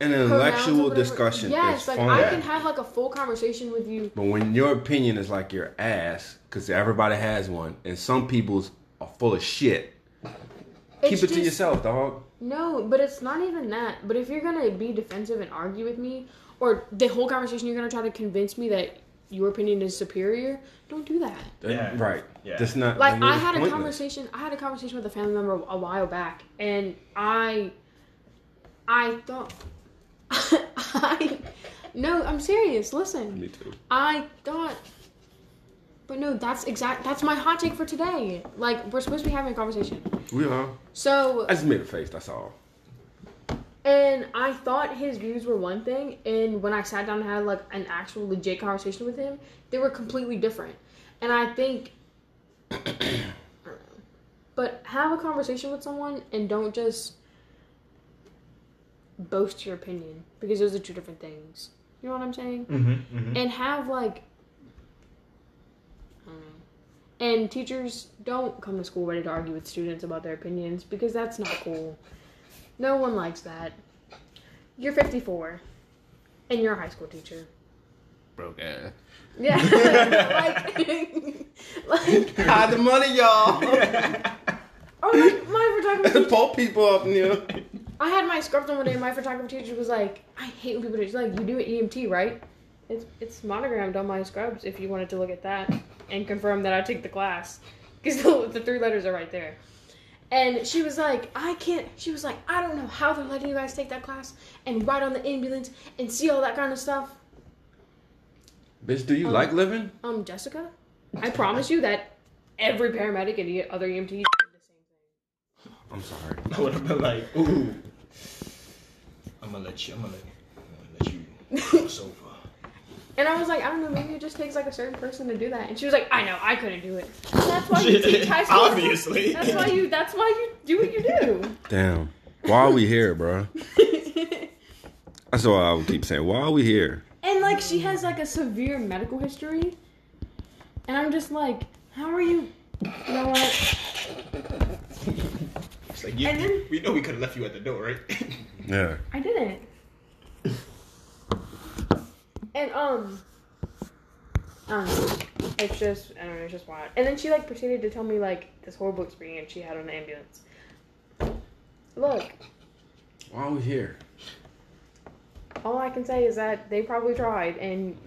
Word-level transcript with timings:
An 0.00 0.12
intellectual 0.12 0.90
discussion 0.90 1.50
Yes, 1.50 1.82
is 1.82 1.88
like 1.88 1.96
fun. 1.98 2.08
I 2.10 2.28
can 2.30 2.42
have 2.42 2.64
like 2.64 2.78
a 2.78 2.84
full 2.84 3.08
conversation 3.08 3.72
with 3.72 3.86
you. 3.88 4.10
But 4.14 4.24
when 4.24 4.54
your 4.54 4.72
opinion 4.72 5.16
is 5.18 5.30
like 5.30 5.52
your 5.52 5.72
ass, 5.78 6.38
because 6.48 6.68
everybody 6.70 7.16
has 7.16 7.48
one, 7.50 7.76
and 7.84 7.98
some 7.98 8.26
people's 8.28 8.70
are 9.00 9.08
full 9.18 9.34
of 9.34 9.42
shit, 9.42 9.94
It's 10.22 10.30
keep 11.02 11.12
it 11.18 11.20
to 11.20 11.26
just- 11.26 11.38
yourself, 11.44 11.82
dog. 11.82 12.22
No, 12.40 12.82
but 12.82 13.00
it's 13.00 13.22
not 13.22 13.40
even 13.40 13.70
that. 13.70 14.06
But 14.06 14.16
if 14.16 14.28
you're 14.28 14.40
gonna 14.42 14.70
be 14.70 14.92
defensive 14.92 15.40
and 15.40 15.50
argue 15.50 15.84
with 15.86 15.98
me, 15.98 16.26
or 16.60 16.84
the 16.92 17.06
whole 17.06 17.28
conversation 17.28 17.66
you're 17.66 17.76
gonna 17.76 17.90
try 17.90 18.02
to 18.02 18.10
convince 18.10 18.56
me 18.58 18.68
that 18.70 18.98
your 19.30 19.48
opinion 19.48 19.82
is 19.82 19.96
superior, 19.96 20.60
don't 20.88 21.06
do 21.06 21.18
that. 21.18 21.38
Yeah. 21.62 21.92
Right. 21.96 22.24
Yeah. 22.44 22.56
That's 22.58 22.76
not 22.76 22.98
Like 22.98 23.20
I 23.20 23.34
it's 23.34 23.42
had 23.42 23.56
a 23.56 23.68
conversation. 23.70 24.28
I 24.32 24.38
had 24.38 24.52
a 24.52 24.56
conversation 24.56 24.96
with 24.96 25.06
a 25.06 25.10
family 25.10 25.34
member 25.34 25.54
a 25.68 25.76
while 25.76 26.06
back, 26.06 26.44
and 26.58 26.94
I, 27.16 27.72
I 28.86 29.16
thought, 29.26 29.52
I, 30.30 31.38
no, 31.94 32.22
I'm 32.22 32.38
serious. 32.40 32.92
Listen, 32.92 33.40
Me 33.40 33.48
too. 33.48 33.72
I 33.90 34.26
thought, 34.44 34.76
but 36.06 36.18
no, 36.18 36.34
that's 36.34 36.64
exact. 36.64 37.02
That's 37.02 37.22
my 37.22 37.34
hot 37.34 37.58
take 37.58 37.74
for 37.74 37.84
today. 37.84 38.44
Like 38.56 38.92
we're 38.92 39.00
supposed 39.00 39.24
to 39.24 39.30
be 39.30 39.34
having 39.34 39.52
a 39.52 39.56
conversation. 39.56 40.02
We 40.32 40.44
are. 40.44 40.68
So 40.92 41.46
I 41.48 41.54
just 41.54 41.66
made 41.66 41.80
a 41.80 41.84
face. 41.84 42.10
That's 42.10 42.28
all. 42.28 42.54
And 43.86 44.26
I 44.34 44.52
thought 44.52 44.96
his 44.96 45.16
views 45.16 45.46
were 45.46 45.56
one 45.56 45.84
thing, 45.84 46.18
and 46.26 46.60
when 46.60 46.72
I 46.72 46.82
sat 46.82 47.06
down 47.06 47.20
and 47.20 47.30
had 47.30 47.46
like 47.46 47.62
an 47.72 47.86
actual 47.88 48.28
legit 48.28 48.58
conversation 48.58 49.06
with 49.06 49.16
him, 49.16 49.38
they 49.70 49.78
were 49.78 49.90
completely 49.90 50.36
different. 50.36 50.74
And 51.20 51.32
I 51.32 51.54
think, 51.54 51.92
I 52.72 52.76
know. 53.64 53.72
but 54.56 54.82
have 54.86 55.12
a 55.12 55.16
conversation 55.16 55.70
with 55.70 55.84
someone 55.84 56.22
and 56.32 56.48
don't 56.48 56.74
just 56.74 57.12
boast 59.20 59.64
your 59.64 59.76
opinion 59.76 60.24
because 60.40 60.58
those 60.58 60.74
are 60.74 60.80
two 60.80 60.92
different 60.92 61.20
things. 61.20 61.70
You 62.02 62.08
know 62.08 62.16
what 62.16 62.22
I'm 62.22 62.34
saying? 62.34 62.66
Mm-hmm, 62.66 63.18
mm-hmm. 63.18 63.36
And 63.36 63.50
have 63.52 63.86
like, 63.86 64.24
I 66.26 66.30
don't 66.30 66.40
know. 66.40 67.26
and 67.40 67.50
teachers 67.52 68.08
don't 68.24 68.60
come 68.60 68.78
to 68.78 68.84
school 68.84 69.06
ready 69.06 69.22
to 69.22 69.30
argue 69.30 69.54
with 69.54 69.64
students 69.64 70.02
about 70.02 70.24
their 70.24 70.34
opinions 70.34 70.82
because 70.82 71.12
that's 71.12 71.38
not 71.38 71.50
cool. 71.62 71.96
No 72.78 72.96
one 72.96 73.14
likes 73.16 73.40
that. 73.42 73.72
You're 74.78 74.92
54, 74.92 75.60
and 76.50 76.60
you're 76.60 76.74
a 76.74 76.78
high 76.78 76.88
school 76.90 77.06
teacher. 77.06 77.46
Broke 78.36 78.60
ass. 78.60 78.92
Yeah, 79.38 79.56
like, 80.76 81.46
like, 81.88 82.36
Hide 82.36 82.70
the 82.72 82.78
money, 82.78 83.16
y'all. 83.16 83.58
oh, 85.02 85.10
like 85.12 85.48
my 85.48 85.78
photography. 85.80 86.18
teacher- 86.18 86.28
Pull 86.28 86.48
people 86.50 86.84
up 86.86 87.06
near. 87.06 87.42
I 87.98 88.10
had 88.10 88.26
my 88.26 88.40
script 88.40 88.68
on 88.68 88.76
one 88.76 88.84
day. 88.86 88.92
and 88.92 89.00
My 89.00 89.12
photography 89.12 89.58
teacher 89.58 89.74
was 89.74 89.88
like, 89.88 90.22
"I 90.38 90.46
hate 90.46 90.74
when 90.78 90.90
people 90.92 91.04
do." 91.06 91.12
Like, 91.18 91.38
"You 91.38 91.46
do 91.46 91.58
it 91.58 91.66
EMT, 91.68 92.10
right?" 92.10 92.42
It's 92.90 93.06
it's 93.20 93.42
monogrammed 93.42 93.96
on 93.96 94.06
my 94.06 94.22
scrubs. 94.22 94.64
If 94.64 94.78
you 94.78 94.88
wanted 94.90 95.08
to 95.10 95.16
look 95.16 95.30
at 95.30 95.42
that 95.42 95.72
and 96.10 96.26
confirm 96.26 96.62
that 96.64 96.74
I 96.74 96.82
took 96.82 97.02
the 97.02 97.08
class, 97.08 97.60
because 98.02 98.22
the, 98.22 98.48
the 98.52 98.60
three 98.60 98.78
letters 98.78 99.06
are 99.06 99.12
right 99.14 99.32
there. 99.32 99.56
And 100.30 100.66
she 100.66 100.82
was 100.82 100.98
like, 100.98 101.30
"I 101.36 101.54
can't." 101.54 101.86
She 101.96 102.10
was 102.10 102.24
like, 102.24 102.36
"I 102.48 102.60
don't 102.60 102.76
know 102.76 102.86
how 102.86 103.12
they're 103.12 103.24
letting 103.24 103.48
you 103.48 103.54
guys 103.54 103.74
take 103.74 103.88
that 103.90 104.02
class 104.02 104.34
and 104.66 104.86
ride 104.86 105.02
on 105.02 105.12
the 105.12 105.24
ambulance 105.24 105.70
and 105.98 106.10
see 106.10 106.30
all 106.30 106.40
that 106.40 106.56
kind 106.56 106.72
of 106.72 106.78
stuff." 106.78 107.14
Bitch, 108.84 109.06
do 109.06 109.14
you 109.14 109.28
like 109.28 109.52
living? 109.52 109.90
Um, 110.04 110.24
Jessica, 110.24 110.68
I 111.20 111.30
promise 111.30 111.70
you 111.70 111.80
that 111.80 112.16
every 112.58 112.90
paramedic 112.90 113.38
and 113.38 113.48
the 113.48 113.68
other 113.70 113.88
EMT 113.88 114.08
did 114.08 114.24
the 114.24 114.60
same 114.60 114.76
thing. 115.64 115.72
I'm 115.92 116.02
sorry. 116.02 116.38
I 116.56 116.60
would 116.60 116.72
have 116.72 116.86
been 116.86 117.00
like, 117.00 117.36
ooh. 117.36 117.74
I'm 119.42 119.52
gonna 119.52 119.64
let 119.64 119.86
you. 119.86 119.94
I'm 119.94 120.02
gonna 120.02 120.12
let, 120.12 120.22
I'm 120.56 120.64
gonna 120.72 120.98
let 121.00 121.12
you 121.12 121.80
cross 121.80 122.00
over. 122.00 122.25
And 123.18 123.26
I 123.26 123.36
was 123.38 123.48
like, 123.48 123.62
I 123.64 123.68
don't 123.70 123.82
know, 123.82 123.88
maybe 123.88 124.14
it 124.14 124.20
just 124.20 124.36
takes 124.36 124.54
like 124.54 124.66
a 124.66 124.72
certain 124.72 124.98
person 124.98 125.26
to 125.28 125.36
do 125.38 125.48
that. 125.50 125.68
And 125.70 125.78
she 125.78 125.86
was 125.86 125.94
like, 125.94 126.06
I 126.12 126.22
know, 126.24 126.36
I 126.42 126.54
couldn't 126.56 126.80
do 126.80 126.96
it. 126.96 127.08
That's 127.32 127.68
why 127.70 127.80
you 127.80 128.00
teach 128.02 128.26
high 128.28 128.44
school. 128.44 128.60
Obviously. 128.60 129.32
That's 129.32 129.54
why 129.54 129.66
you. 129.66 129.88
That's 129.88 130.14
why 130.14 130.28
you 130.28 130.56
do 130.66 130.78
what 130.80 130.92
you 130.92 131.00
do. 131.20 131.56
Damn. 131.68 132.10
Why 132.42 132.58
are 132.60 132.70
we 132.70 132.86
here, 132.86 133.14
bro? 133.14 133.46
That's 135.30 135.44
what 135.44 135.62
I 135.62 135.72
would 135.72 135.86
keep 135.86 136.04
saying. 136.04 136.24
Why 136.24 136.40
are 136.40 136.50
we 136.50 136.62
here? 136.64 137.02
and 137.22 137.40
like, 137.40 137.60
she 137.60 137.80
has 137.80 138.02
like 138.04 138.18
a 138.20 138.26
severe 138.26 138.78
medical 138.78 139.18
history. 139.18 139.76
And 140.86 140.96
I'm 140.96 141.10
just 141.10 141.30
like, 141.32 141.62
How 141.92 142.08
are 142.14 142.20
you? 142.22 142.52
You 142.82 143.14
know 143.14 143.28
what? 143.28 143.76
It's 145.88 146.04
like, 146.04 146.18
you, 146.18 146.28
And 146.28 146.40
then- 146.40 146.62
we 146.70 146.80
know 146.80 146.92
we 146.92 147.00
could 147.00 147.14
have 147.14 147.20
left 147.20 147.36
you 147.36 147.44
at 147.44 147.52
the 147.54 147.60
door, 147.60 147.82
right? 147.82 147.96
Yeah. 148.66 148.96
I 149.12 149.20
didn't. 149.20 149.60
And 152.56 152.72
um, 152.72 153.20
I. 154.68 155.18
It's 155.58 155.78
just 155.78 156.12
I 156.20 156.24
don't 156.24 156.36
know. 156.36 156.42
It's 156.42 156.52
just 156.52 156.66
wild. 156.66 156.88
And 156.96 157.06
then 157.06 157.16
she 157.18 157.30
like 157.30 157.46
proceeded 157.46 157.82
to 157.82 157.90
tell 157.90 158.02
me 158.02 158.18
like 158.18 158.48
this 158.62 158.74
horrible 158.74 159.04
experience 159.04 159.52
she 159.52 159.60
had 159.60 159.76
on 159.76 159.86
the 159.86 159.94
ambulance. 159.94 160.40
Look, 161.96 162.32
Why 163.30 163.42
are 163.42 163.50
we 163.50 163.60
here? 163.60 163.98
all 165.64 165.78
I 165.78 165.90
can 165.90 166.04
say 166.04 166.24
is 166.24 166.36
that 166.36 166.70
they 166.70 166.82
probably 166.82 167.14
tried, 167.14 167.56
and 167.58 167.96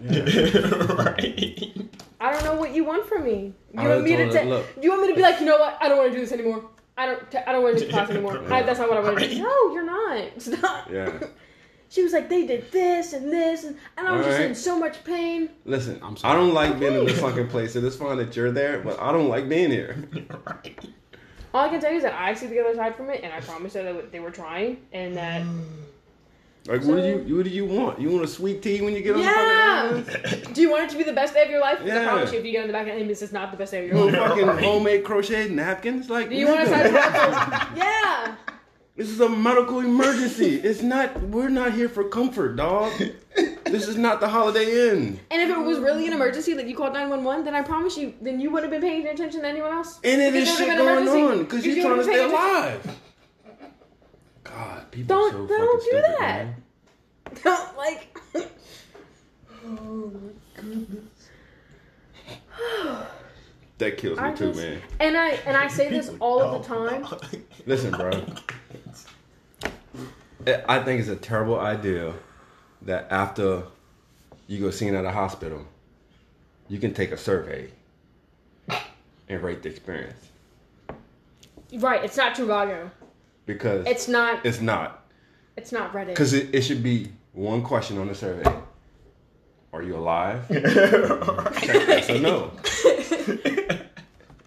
right. 0.98 1.72
I 2.20 2.32
don't 2.32 2.44
know 2.44 2.54
what 2.54 2.74
you 2.74 2.84
want 2.84 3.06
from 3.06 3.24
me. 3.24 3.52
You 3.72 3.80
I 3.80 3.88
want 3.88 4.04
me 4.04 4.16
to 4.16 4.24
told 4.24 4.36
ta- 4.36 4.42
look. 4.48 4.74
Do 4.74 4.80
you 4.82 4.90
want 4.90 5.02
me 5.02 5.08
to 5.08 5.14
be 5.14 5.22
like, 5.22 5.40
you 5.40 5.46
know 5.46 5.58
what? 5.58 5.78
I 5.80 5.88
don't 5.88 5.98
want 5.98 6.10
to 6.10 6.16
do 6.16 6.22
this 6.22 6.32
anymore. 6.32 6.64
I 6.96 7.06
don't. 7.06 7.34
I 7.34 7.44
I 7.46 7.52
don't 7.52 7.62
want 7.62 7.78
to 7.78 7.84
do 7.84 7.90
class 7.90 8.10
anymore. 8.10 8.42
I, 8.50 8.62
that's 8.62 8.78
not 8.80 8.88
what 8.88 8.98
I 8.98 9.00
want 9.00 9.18
to 9.18 9.28
do. 9.28 9.42
No, 9.42 9.72
you're 9.72 9.84
not. 9.84 10.42
Stop. 10.42 10.90
Yeah. 10.92 11.12
She 11.90 12.02
was 12.04 12.12
like, 12.12 12.28
they 12.28 12.46
did 12.46 12.70
this 12.70 13.12
and 13.14 13.32
this, 13.32 13.64
and, 13.64 13.76
and 13.98 14.06
I 14.06 14.12
was 14.12 14.24
just 14.24 14.34
Alright. 14.36 14.48
in 14.50 14.54
so 14.54 14.78
much 14.78 15.02
pain. 15.02 15.50
Listen, 15.64 15.98
I'm 16.02 16.16
sorry. 16.16 16.34
I 16.34 16.36
don't 16.40 16.54
like 16.54 16.78
being 16.78 16.94
in 16.94 17.04
this 17.04 17.20
fucking 17.20 17.48
place. 17.48 17.74
It 17.74 17.82
is 17.82 17.96
fine 17.96 18.16
that 18.18 18.34
you're 18.36 18.52
there, 18.52 18.78
but 18.80 18.98
I 19.00 19.10
don't 19.10 19.28
like 19.28 19.48
being 19.48 19.70
here. 19.72 20.08
right. 20.46 20.78
All 21.52 21.64
I 21.66 21.68
can 21.68 21.80
tell 21.80 21.90
you 21.90 21.96
is 21.96 22.04
that 22.04 22.14
I 22.14 22.32
see 22.34 22.46
the 22.46 22.60
other 22.60 22.76
side 22.76 22.94
from 22.94 23.10
it, 23.10 23.22
and 23.24 23.32
I 23.32 23.40
promise 23.40 23.74
you 23.74 23.82
that 23.82 24.12
they 24.12 24.20
were 24.20 24.30
trying, 24.30 24.78
and 24.92 25.16
that 25.16 25.44
Like, 26.68 26.84
what 26.84 26.96
do 26.96 27.24
you 27.26 27.36
what 27.36 27.44
do 27.44 27.50
you 27.50 27.64
want? 27.64 28.00
You 28.00 28.10
want 28.10 28.22
a 28.22 28.28
sweet 28.28 28.62
tea 28.62 28.82
when 28.82 28.94
you 28.94 29.00
get 29.02 29.16
on 29.16 29.22
yeah. 29.22 29.88
the 29.92 30.02
fucking 30.02 30.24
ambulance? 30.26 30.48
Do 30.54 30.60
you 30.60 30.70
want 30.70 30.84
it 30.84 30.90
to 30.90 30.96
be 30.98 31.02
the 31.04 31.12
best 31.12 31.32
day 31.34 31.42
of 31.42 31.50
your 31.50 31.58
life? 31.60 31.78
Because 31.78 31.92
I 31.96 32.02
Yeah. 32.02 32.08
promise 32.10 32.32
you, 32.32 32.38
if 32.38 32.44
you 32.44 32.52
get 32.52 32.60
on 32.60 32.66
the 32.66 32.72
back 32.74 32.82
of 32.82 32.86
the 32.88 32.92
ambulance, 32.92 33.22
it's 33.22 33.32
not 33.32 33.50
the 33.50 33.56
best 33.56 33.72
day 33.72 33.82
of 33.82 33.88
your 33.90 33.96
You 33.98 34.04
life. 34.10 34.20
want 34.20 34.40
fucking 34.40 34.64
homemade 34.64 35.02
crocheted 35.02 35.52
napkins? 35.52 36.10
Like, 36.10 36.28
Do 36.28 36.36
you 36.36 36.46
want 36.46 36.60
to 36.60 36.66
nigga, 36.66 36.90
try 36.90 37.72
Yeah. 37.76 38.34
This 39.00 39.08
is 39.08 39.18
a 39.20 39.30
medical 39.30 39.78
emergency. 39.80 40.56
It's 40.56 40.82
not. 40.82 41.18
We're 41.22 41.48
not 41.48 41.72
here 41.72 41.88
for 41.88 42.04
comfort, 42.10 42.56
dog. 42.56 42.92
This 43.64 43.88
is 43.88 43.96
not 43.96 44.20
the 44.20 44.28
Holiday 44.28 44.90
Inn. 44.90 45.18
And 45.30 45.40
if 45.40 45.48
it 45.48 45.58
was 45.58 45.78
really 45.78 46.06
an 46.06 46.12
emergency 46.12 46.52
that 46.52 46.66
you 46.68 46.76
called 46.76 46.92
911, 46.92 47.46
then 47.46 47.54
I 47.54 47.62
promise 47.62 47.96
you, 47.96 48.12
then 48.20 48.40
you 48.40 48.50
wouldn't 48.50 48.70
have 48.70 48.78
been 48.78 48.86
paying 48.90 49.06
attention 49.06 49.40
to 49.40 49.46
anyone 49.46 49.70
else. 49.72 50.00
And 50.04 50.20
it 50.20 50.34
Because 50.34 50.48
is 50.50 50.58
there 50.58 50.66
shit 50.68 50.78
would've 50.78 50.96
been 50.96 51.06
going 51.06 51.08
an 51.08 51.24
emergency. 51.24 51.38
on 51.40 51.44
because 51.44 51.62
Because 51.62 51.66
you're 51.66 51.76
you 51.76 51.82
trying 51.82 51.92
to 51.94 51.98
would've 51.98 52.12
stay 52.12 52.22
been 52.26 52.30
paying 52.30 52.84
alive. 52.84 52.98
God, 54.44 54.90
people 54.90 55.16
Don't- 55.16 55.34
are 55.34 55.38
so 55.38 55.46
don't 55.46 55.66
fucking 55.66 55.78
do 55.78 55.82
stupid, 55.82 56.04
that. 56.18 56.44
man. 56.44 56.54
Don't 57.42 57.76
like. 57.78 58.18
Oh 59.64 60.12
my 60.12 60.60
goodness. 60.60 61.30
that 63.78 63.96
kills 63.96 64.18
me 64.18 64.24
I 64.24 64.32
too, 64.32 64.48
just- 64.48 64.58
man. 64.60 64.82
And 64.98 65.16
I 65.16 65.28
and 65.46 65.56
I 65.56 65.68
say 65.68 65.88
this 65.88 66.10
all 66.20 66.42
of 66.42 66.60
the 66.62 66.68
time. 66.68 67.06
Listen, 67.66 67.92
bro. 67.92 68.10
I- 70.46 70.62
I 70.68 70.82
think 70.84 71.00
it's 71.00 71.08
a 71.08 71.16
terrible 71.16 71.58
idea 71.60 72.14
that 72.82 73.06
after 73.10 73.64
you 74.46 74.60
go 74.60 74.70
seen 74.70 74.94
at 74.94 75.04
a 75.04 75.12
hospital, 75.12 75.66
you 76.68 76.78
can 76.78 76.94
take 76.94 77.12
a 77.12 77.16
survey 77.16 77.70
and 79.28 79.42
rate 79.42 79.62
the 79.62 79.68
experience 79.68 80.28
Right, 81.74 82.02
it's 82.04 82.16
not 82.16 82.34
Trivago. 82.34 82.90
because 83.46 83.86
It's 83.86 84.08
not. 84.08 84.44
it's 84.44 84.60
not 84.60 85.04
It's 85.56 85.70
not 85.72 85.92
Reddit. 85.92 86.06
because 86.08 86.32
it, 86.32 86.52
it 86.54 86.62
should 86.62 86.82
be 86.82 87.12
one 87.32 87.62
question 87.62 87.96
on 87.98 88.08
the 88.08 88.14
survey: 88.14 88.50
Are 89.72 89.82
you 89.82 89.96
alive? 89.96 90.48
Check 90.50 91.88
yes 91.88 92.10
or 92.10 92.18
no. 92.18 92.50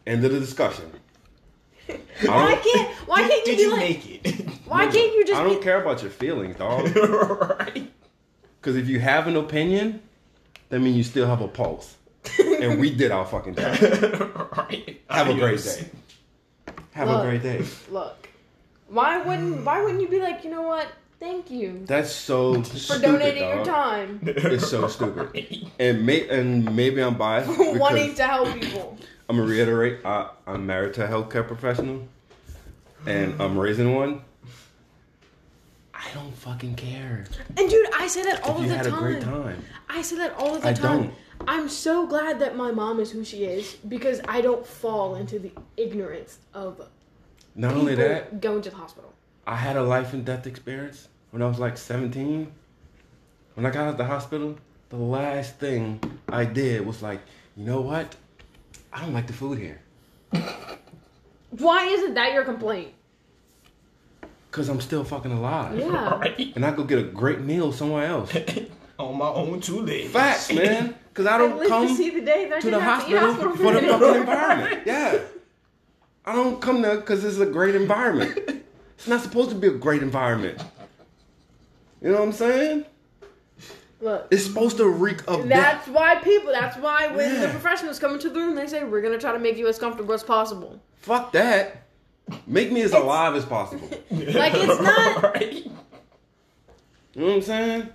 End 0.06 0.26
of 0.26 0.32
the 0.34 0.40
discussion. 0.40 0.92
Why 1.88 2.56
can't? 2.64 2.90
Why 3.08 3.28
can't 3.28 3.46
you 3.48 3.56
Did 3.56 3.58
be 3.58 3.62
you 3.64 3.72
like? 3.72 3.82
make 3.82 4.26
it? 4.26 4.50
Why 4.66 4.84
can't 4.88 5.14
you 5.14 5.26
just? 5.26 5.40
I 5.40 5.44
don't 5.44 5.60
be, 5.60 5.64
care 5.64 5.82
about 5.82 6.02
your 6.02 6.12
feelings, 6.12 6.58
dog. 6.58 6.96
right. 6.96 7.92
Because 8.60 8.76
if 8.76 8.88
you 8.88 9.00
have 9.00 9.28
an 9.28 9.36
opinion, 9.36 10.02
that 10.70 10.80
means 10.80 10.96
you 10.96 11.04
still 11.04 11.28
have 11.28 11.42
a 11.42 11.48
pulse. 11.48 11.98
and 12.40 12.80
we 12.80 12.90
did 12.96 13.12
our 13.12 13.26
fucking 13.26 13.56
job. 13.56 14.48
right. 14.58 15.02
Have 15.10 15.28
a 15.30 15.34
great 15.34 15.62
day. 15.62 15.90
Have 16.92 17.10
Look. 17.10 17.24
a 17.24 17.28
great 17.28 17.44
day. 17.44 17.66
Look, 17.90 18.30
why 18.88 19.18
wouldn't? 19.18 19.66
Why 19.66 19.84
wouldn't 19.84 20.02
you 20.02 20.08
be 20.08 20.20
like? 20.20 20.44
You 20.44 20.52
know 20.52 20.62
what? 20.62 20.88
Thank 21.20 21.50
you 21.52 21.86
That's 21.86 22.12
so 22.12 22.62
for 22.62 22.78
stupid, 22.78 23.02
donating 23.02 23.44
dog. 23.44 23.56
your 23.56 23.66
time, 23.66 24.20
It's 24.24 24.70
so 24.70 24.90
stupid. 24.90 25.68
And 25.80 26.06
may 26.06 26.28
and 26.28 26.76
maybe 26.76 27.02
I'm 27.02 27.16
biased 27.16 27.50
wanting 27.80 28.14
to 28.16 28.24
help 28.28 28.54
people. 28.60 28.98
I'm 29.34 29.40
gonna 29.40 29.52
reiterate. 29.52 30.06
I, 30.06 30.30
I'm 30.46 30.66
married 30.68 30.94
to 30.96 31.06
a 31.06 31.08
healthcare 31.08 31.46
professional, 31.48 32.08
and 33.08 33.42
I'm 33.42 33.58
raising 33.58 33.96
one. 33.96 34.22
I 35.92 36.04
don't 36.14 36.36
fucking 36.36 36.76
care. 36.76 37.26
And 37.58 37.70
dude, 37.70 37.88
I 37.96 38.06
say 38.08 38.22
that 38.24 38.44
all 38.44 38.52
If 38.52 38.58
of 38.58 38.64
you 38.64 38.70
the 38.70 38.76
had 38.78 38.86
time. 38.86 38.94
a 38.94 38.98
great 39.00 39.22
time, 39.24 39.64
I 39.90 40.02
say 40.04 40.18
that 40.18 40.34
all 40.38 40.56
of 40.56 40.62
the 40.62 40.68
I 40.70 40.74
time. 40.74 41.02
don't. 41.02 41.14
I'm 41.48 41.68
so 41.68 42.06
glad 42.06 42.40
that 42.40 42.56
my 42.56 42.70
mom 42.72 43.00
is 43.00 43.10
who 43.12 43.26
she 43.26 43.46
is 43.46 43.74
because 43.88 44.22
I 44.28 44.42
don't 44.42 44.66
fall 44.66 45.16
into 45.16 45.40
the 45.40 45.52
ignorance 45.78 46.38
of 46.54 46.88
not 47.56 47.70
people 47.70 47.82
only 47.82 47.96
that, 47.96 48.40
going 48.40 48.62
to 48.62 48.70
the 48.70 48.76
hospital. 48.76 49.12
I 49.48 49.56
had 49.56 49.76
a 49.78 49.84
life 49.84 50.14
and 50.14 50.24
death 50.24 50.46
experience 50.46 51.08
when 51.32 51.42
I 51.42 51.48
was 51.48 51.58
like 51.58 51.78
17. 51.78 52.52
When 53.56 53.66
I 53.66 53.72
got 53.72 53.84
out 53.86 53.90
of 53.90 53.98
the 53.98 54.06
hospital, 54.06 54.58
the 54.90 54.96
last 54.98 55.58
thing 55.58 56.00
I 56.30 56.46
did 56.46 56.86
was 56.86 57.02
like, 57.02 57.20
you 57.58 57.66
know 57.66 57.82
what? 57.82 58.16
I 58.94 59.02
don't 59.02 59.14
like 59.14 59.28
the 59.28 59.34
food 59.34 59.58
here. 59.58 59.82
Why 61.52 61.86
isn't 61.88 62.14
that 62.14 62.34
your 62.34 62.44
complaint? 62.44 62.94
Cause 64.52 64.70
I'm 64.70 64.82
still 64.82 65.04
fucking 65.04 65.32
alive. 65.32 65.78
Yeah. 65.80 66.20
Right. 66.20 66.56
And 66.56 66.64
I 66.64 66.72
go 66.72 66.84
get 66.84 67.00
a 67.00 67.04
great 67.04 67.40
meal 67.40 67.72
somewhere 67.72 68.06
else. 68.06 68.36
On 69.00 69.18
my 69.18 69.28
own 69.28 69.60
two 69.62 69.82
legs. 69.82 70.12
Facts, 70.12 70.54
man. 70.54 70.96
Cause 71.16 71.26
I 71.26 71.36
I 71.36 71.38
don't 71.40 71.58
live 71.58 71.68
come 71.70 71.88
to 71.88 71.96
see 71.96 72.12
the 72.12 72.22
day 72.22 72.48
that 72.50 72.58
I 72.58 72.60
to 72.60 72.70
didn't 72.70 72.80
the 72.80 72.86
have 72.86 73.08
to 73.08 73.20
hospital 73.20 73.50
hospital 73.50 73.56
for 73.56 73.74
the 73.74 73.88
fucking 73.88 74.16
environment. 74.22 74.84
Yeah. 74.86 75.20
I 76.26 76.34
don't 76.36 76.62
come 76.62 76.82
there 76.84 76.98
because 76.98 77.24
it's 77.26 77.40
a 77.40 77.46
great 77.48 77.74
environment. 77.76 78.38
It's 78.96 79.08
not 79.08 79.22
supposed 79.22 79.50
to 79.50 79.56
be 79.56 79.68
a 79.68 79.72
great 79.72 80.04
environment. 80.04 80.64
You 82.02 82.12
know 82.12 82.20
what 82.20 82.28
I'm 82.28 82.32
saying? 82.34 82.86
Look, 84.04 84.28
It's 84.32 84.46
supposed 84.46 84.78
to 84.78 84.88
reek 84.90 85.22
of 85.30 85.48
death. 85.48 85.50
that's 85.50 85.88
why 85.88 86.16
people. 86.16 86.52
That's 86.52 86.76
why 86.78 87.08
when 87.08 87.40
the 87.40 87.48
professionals 87.48 88.00
come 88.00 88.14
into 88.14 88.30
the 88.30 88.40
room, 88.40 88.56
they 88.56 88.68
say 88.68 88.84
we're 88.84 89.02
gonna 89.02 89.18
try 89.18 89.32
to 89.32 89.40
make 89.40 89.58
you 89.58 89.68
as 89.68 89.80
comfortable 89.80 90.14
as 90.14 90.24
possible. 90.24 90.82
Fuck 90.98 91.32
that. 91.32 91.84
Make 92.46 92.72
me 92.72 92.82
as 92.82 92.92
alive 92.94 93.36
as 93.36 93.46
possible. 93.46 93.90
Like 94.12 94.54
it's 94.56 94.82
not. 94.82 95.24
right. 95.24 95.54
You 95.54 95.72
know 97.16 97.26
what 97.28 97.36
I'm 97.36 97.42
saying? 97.44 97.90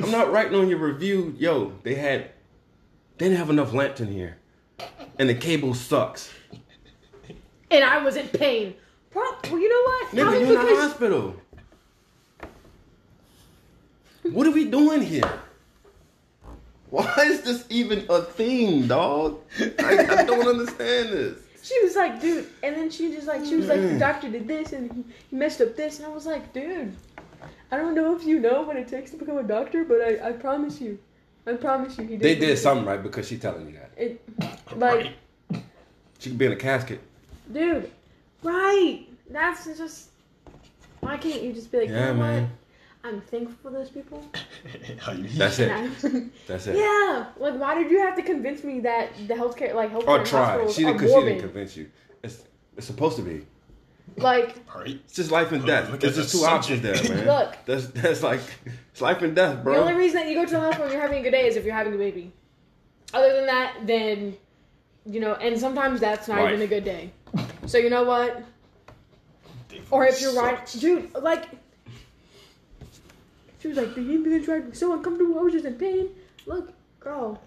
I'm 0.00 0.10
not 0.10 0.32
writing 0.32 0.54
on 0.56 0.68
your 0.68 0.78
review, 0.78 1.34
yo, 1.38 1.72
they 1.84 1.94
had 1.94 2.30
they 3.18 3.26
didn't 3.28 3.38
have 3.38 3.50
enough 3.50 3.72
lamps 3.72 4.00
in 4.00 4.08
here. 4.08 4.38
And 5.18 5.28
the 5.28 5.34
cable 5.34 5.74
sucks. 5.74 6.32
And 7.70 7.84
I 7.84 8.02
was 8.02 8.16
in 8.16 8.26
pain. 8.28 8.74
Pro- 9.10 9.22
well, 9.44 9.58
you 9.60 9.68
know 9.68 9.82
what? 9.84 10.08
Nigga, 10.10 10.40
you're 10.48 10.60
in 10.60 10.66
the 10.66 10.82
hospital. 10.82 11.36
What 14.24 14.46
are 14.46 14.50
we 14.52 14.64
doing 14.64 15.02
here? 15.02 15.30
Why 16.92 17.14
is 17.24 17.40
this 17.40 17.64
even 17.70 18.04
a 18.10 18.20
thing, 18.20 18.86
dog? 18.86 19.40
I, 19.58 20.06
I 20.10 20.24
don't 20.24 20.46
understand 20.46 21.08
this. 21.08 21.38
She 21.64 21.80
was 21.84 21.94
like, 21.94 22.20
dude, 22.20 22.48
and 22.64 22.74
then 22.74 22.90
she 22.90 23.12
just 23.12 23.28
like, 23.28 23.44
she 23.44 23.54
was 23.54 23.68
like, 23.68 23.80
the 23.80 23.94
Mm. 23.94 23.98
doctor 24.00 24.28
did 24.28 24.48
this 24.48 24.72
and 24.72 24.90
he- 24.92 25.04
he 25.30 25.36
messed 25.36 25.60
up 25.60 25.76
this, 25.76 25.98
and 26.00 26.06
I 26.06 26.10
was 26.10 26.26
like, 26.26 26.52
dude, 26.52 26.92
I 27.70 27.76
don't 27.76 27.94
know 27.94 28.16
if 28.16 28.24
you 28.26 28.40
know 28.40 28.62
what 28.62 28.76
it 28.76 28.88
takes 28.88 29.12
to 29.12 29.16
become 29.16 29.38
a 29.38 29.44
doctor, 29.44 29.84
but 29.84 30.00
I, 30.02 30.30
I 30.30 30.32
promise 30.32 30.80
you, 30.80 30.98
I 31.46 31.52
promise 31.52 31.96
you, 31.98 32.04
he 32.04 32.16
did. 32.16 32.20
They 32.22 32.34
did 32.34 32.58
something 32.58 32.84
right 32.84 33.00
because 33.00 33.28
she's 33.28 33.38
telling 33.40 33.64
me 33.64 33.74
that. 33.80 33.90
It, 33.96 34.20
like, 34.76 35.12
She 36.18 36.30
could 36.30 36.38
be 36.38 36.46
in 36.46 36.52
a 36.52 36.56
casket. 36.56 37.00
dude, 37.52 37.88
right? 38.42 39.06
That's 39.30 39.64
just. 39.78 40.08
Why 41.00 41.16
can't 41.16 41.42
you 41.42 41.52
just 41.52 41.70
be 41.70 41.78
like, 41.82 41.88
Yeah, 41.90 42.08
you 42.08 42.14
know 42.14 42.20
man. 42.20 42.42
what? 42.42 42.50
I'm 43.04 43.20
thankful 43.20 43.56
for 43.62 43.70
those 43.70 43.90
people. 43.90 44.24
That's 45.36 45.58
it. 45.58 45.70
And 45.70 46.30
That's 46.46 46.66
it. 46.68 46.76
yeah, 46.76 47.26
like, 47.36 47.58
why 47.58 47.74
did 47.74 47.90
you 47.90 47.98
have 48.00 48.14
to 48.16 48.22
convince 48.22 48.62
me 48.62 48.80
that 48.80 49.10
the 49.26 49.34
healthcare, 49.34 49.74
like, 49.74 49.92
healthcare 49.92 50.08
Or 50.08 50.18
in 50.20 50.24
try. 50.24 50.70
She 50.70 50.84
didn't 50.84 50.98
because 50.98 51.12
she 51.12 51.20
didn't 51.20 51.40
convince 51.40 51.76
you. 51.76 51.90
It's 52.22 52.44
it's 52.76 52.86
supposed 52.86 53.16
to 53.16 53.22
be. 53.22 53.44
Like, 54.16 54.56
Right. 54.74 55.00
It's 55.04 55.14
just 55.14 55.30
life 55.30 55.52
and 55.52 55.64
death. 55.66 55.90
Look 55.90 56.00
There's 56.00 56.16
just 56.16 56.32
the 56.32 56.38
two 56.38 56.44
options 56.44 56.82
there, 56.82 56.94
man. 57.14 57.26
Look. 57.26 57.56
That's 57.66 57.86
that's 57.88 58.22
like 58.22 58.40
it's 58.92 59.00
life 59.00 59.22
and 59.22 59.34
death, 59.34 59.62
bro. 59.64 59.74
The 59.74 59.80
only 59.80 59.94
reason 59.94 60.20
that 60.20 60.28
you 60.28 60.34
go 60.34 60.44
to 60.44 60.50
the 60.50 60.60
hospital 60.60 60.84
and 60.84 60.92
you're 60.92 61.02
having 61.02 61.18
a 61.18 61.22
good 61.22 61.30
day 61.30 61.46
is 61.46 61.56
if 61.56 61.64
you're 61.64 61.74
having 61.74 61.94
a 61.94 61.98
baby. 61.98 62.32
Other 63.14 63.34
than 63.34 63.46
that, 63.46 63.78
then 63.86 64.36
you 65.06 65.20
know, 65.20 65.34
and 65.34 65.58
sometimes 65.58 66.00
that's 66.00 66.28
not 66.28 66.38
Life. 66.38 66.52
even 66.52 66.62
a 66.62 66.66
good 66.66 66.84
day. 66.84 67.12
So 67.66 67.78
you 67.78 67.90
know 67.90 68.04
what? 68.04 68.42
Or 69.90 70.06
if 70.06 70.20
you're 70.20 70.34
right, 70.34 70.64
dude, 70.78 71.12
like 71.14 71.46
she 73.62 73.68
was 73.68 73.76
like, 73.76 73.94
the 73.94 74.00
ambulance 74.00 74.48
ride 74.48 74.68
was 74.68 74.78
so 74.78 74.92
uncomfortable. 74.92 75.38
I 75.38 75.42
was 75.42 75.52
just 75.52 75.64
in 75.64 75.74
pain. 75.74 76.08
Look, 76.46 76.72
girl, 77.00 77.40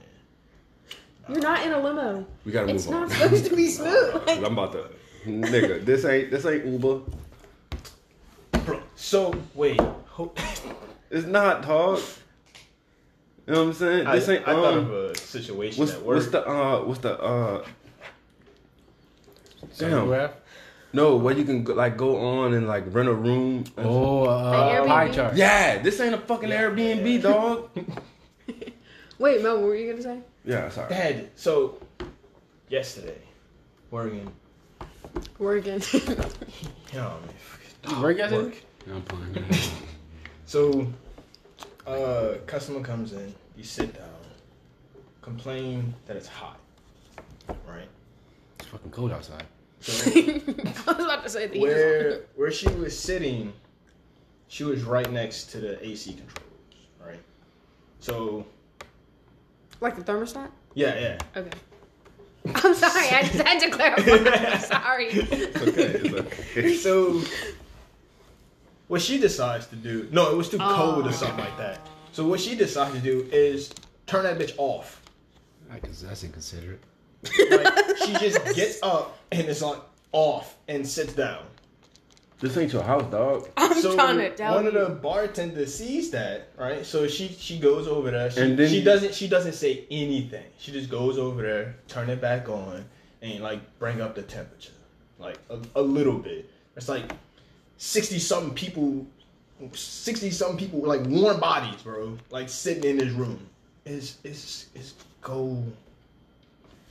You're 1.27 1.39
not 1.41 1.65
in 1.65 1.73
a 1.73 1.79
limo. 1.81 2.25
We 2.45 2.51
gotta 2.53 2.73
It's 2.73 2.85
move 2.87 2.95
on. 2.95 3.03
It's 3.03 3.11
not 3.19 3.21
supposed 3.23 3.45
to 3.49 3.55
be 3.55 3.67
smooth. 3.69 4.13
Like, 4.25 4.37
I'm 4.37 4.45
about 4.57 4.71
to, 4.71 4.89
nigga. 5.27 5.83
This 5.83 6.05
ain't 6.05 6.31
this 6.31 6.45
ain't 6.45 6.65
Uber. 6.65 7.01
Bro, 8.65 8.81
so 8.95 9.35
wait, 9.53 9.79
ho- 10.07 10.33
It's 11.11 11.27
not, 11.27 11.63
dog. 11.63 11.99
You 13.47 13.53
know 13.53 13.59
what 13.61 13.67
I'm 13.67 13.73
saying? 13.73 14.07
I, 14.07 14.15
This 14.15 14.29
ain't 14.29 14.47
I 14.47 14.53
thought 14.53 14.73
um. 14.73 14.79
of 14.85 14.91
a 14.91 15.17
situation 15.17 15.79
What's 15.81 15.93
at 15.93 16.01
work. 16.01 16.15
what's 16.15 16.27
the 16.29 16.47
uh 16.47 16.79
what's 16.83 16.99
the 17.01 17.19
uh 17.21 17.65
damn 19.77 19.91
Photograph? 19.91 20.31
No 20.95 21.17
where 21.17 21.37
you 21.37 21.43
can 21.43 21.65
like 21.65 21.97
go 21.97 22.17
on 22.17 22.53
and 22.53 22.67
like 22.67 22.85
rent 22.87 23.09
a 23.09 23.13
room. 23.13 23.65
Oh, 23.77 24.23
uh, 24.23 24.85
pie 24.87 25.11
chart. 25.11 25.35
Yeah, 25.35 25.81
this 25.81 25.99
ain't 25.99 26.15
a 26.15 26.17
fucking 26.17 26.49
Airbnb, 26.49 27.21
dog. 27.21 27.69
wait, 29.19 29.43
Mel, 29.43 29.57
what 29.57 29.63
were 29.67 29.75
you 29.75 29.91
gonna 29.91 30.01
say? 30.01 30.19
yeah, 30.45 30.69
sorry. 30.69 30.89
Dad, 30.89 31.29
so 31.35 31.77
yesterday, 32.69 33.17
working, 33.91 34.31
Working. 35.37 35.81
you 35.93 36.15
know, 36.93 37.17
You 37.89 38.01
work 38.01 38.17
yesterday? 38.17 38.43
work. 38.43 38.63
No, 38.87 38.95
I'm 38.95 39.01
playing. 39.01 39.45
So, 40.45 40.87
uh, 41.87 42.35
customer 42.45 42.81
comes 42.81 43.11
in, 43.13 43.33
you 43.57 43.63
sit 43.63 43.93
down, 43.93 44.09
complain 45.21 45.93
that 46.05 46.15
it's 46.15 46.27
hot, 46.27 46.59
right? 47.67 47.89
It's 48.59 48.67
fucking 48.69 48.91
cold 48.91 49.11
outside. 49.11 49.43
So 49.85 50.11
I 50.87 50.93
was 50.93 51.05
about 51.05 51.23
to 51.23 51.29
say 51.29 51.45
the 51.45 51.59
where 51.59 52.21
where 52.35 52.51
she 52.51 52.67
was 52.69 52.97
sitting, 52.97 53.53
she 54.47 54.63
was 54.63 54.83
right 54.83 55.11
next 55.11 55.51
to 55.51 55.59
the 55.59 55.85
AC 55.85 56.13
controls, 56.13 56.49
right? 57.05 57.19
So 57.99 58.47
Like 59.81 59.95
the 59.95 60.01
thermostat? 60.01 60.49
yeah, 60.73 60.99
yeah. 60.99 61.39
Okay. 61.39 61.57
I'm 62.55 62.73
sorry, 62.73 63.09
I 63.09 63.21
just 63.21 63.35
had 63.35 63.59
to 63.59 63.69
clarify. 63.69 64.53
I'm 64.53 64.61
sorry. 64.61 65.09
It's 65.11 65.61
okay. 65.61 65.83
It's 65.83 66.13
okay. 66.57 66.77
So 66.77 67.21
what 68.87 69.03
she 69.03 69.19
decides 69.19 69.67
to 69.67 69.75
do? 69.75 70.07
No, 70.11 70.31
it 70.31 70.35
was 70.35 70.49
too 70.49 70.57
cold 70.57 71.05
or 71.05 71.09
oh. 71.09 71.11
something 71.11 71.45
like 71.45 71.57
that. 71.59 71.87
So 72.11 72.25
what 72.25 72.39
she 72.39 72.55
decides 72.55 72.95
to 72.95 72.99
do 72.99 73.29
is 73.31 73.71
turn 74.07 74.23
that 74.23 74.39
bitch 74.39 74.55
off. 74.57 75.03
I 75.71 75.77
guess 75.77 76.01
that's 76.01 76.23
inconsiderate. 76.23 76.81
Like 77.51 77.97
she 77.97 78.13
just 78.19 78.55
gets 78.55 78.79
up 78.83 79.17
and 79.31 79.47
is 79.47 79.61
like 79.61 79.79
off 80.11 80.55
and 80.67 80.87
sits 80.87 81.13
down. 81.13 81.43
This 82.39 82.57
ain't 82.57 82.73
your 82.73 82.83
house, 82.83 83.09
dog. 83.09 83.47
I'm 83.55 83.73
so 83.81 83.95
trying 83.95 84.17
to 84.17 84.29
tell 84.35 84.55
one 84.55 84.65
you. 84.65 84.71
of 84.71 84.89
the 84.89 84.95
bartenders 84.95 85.73
sees 85.73 86.11
that, 86.11 86.49
right? 86.57 86.85
So 86.85 87.07
she 87.07 87.29
she 87.29 87.59
goes 87.59 87.87
over 87.87 88.11
there. 88.11 88.29
She, 88.29 88.41
And 88.41 88.57
then- 88.59 88.69
she 88.69 88.83
doesn't 88.83 89.13
she 89.15 89.27
doesn't 89.27 89.53
say 89.53 89.85
anything. 89.89 90.43
She 90.57 90.71
just 90.71 90.89
goes 90.89 91.17
over 91.17 91.41
there, 91.41 91.75
turn 91.87 92.09
it 92.09 92.19
back 92.21 92.49
on, 92.49 92.85
and 93.21 93.41
like 93.41 93.61
bring 93.79 94.01
up 94.01 94.15
the 94.15 94.21
temperature, 94.21 94.73
like 95.17 95.37
a, 95.49 95.59
a 95.75 95.81
little 95.81 96.17
bit. 96.17 96.49
It's 96.75 96.89
like 96.89 97.09
sixty 97.77 98.19
something 98.19 98.53
people, 98.53 99.07
sixty 99.73 100.29
something 100.29 100.57
people 100.57 100.81
like 100.81 101.01
warm 101.05 101.39
bodies, 101.39 101.81
bro, 101.83 102.17
like 102.31 102.49
sitting 102.49 102.83
in 102.83 102.97
this 102.97 103.11
room. 103.13 103.39
It's 103.85 104.17
it's 104.25 104.67
it's 104.75 104.93
go 105.21 105.63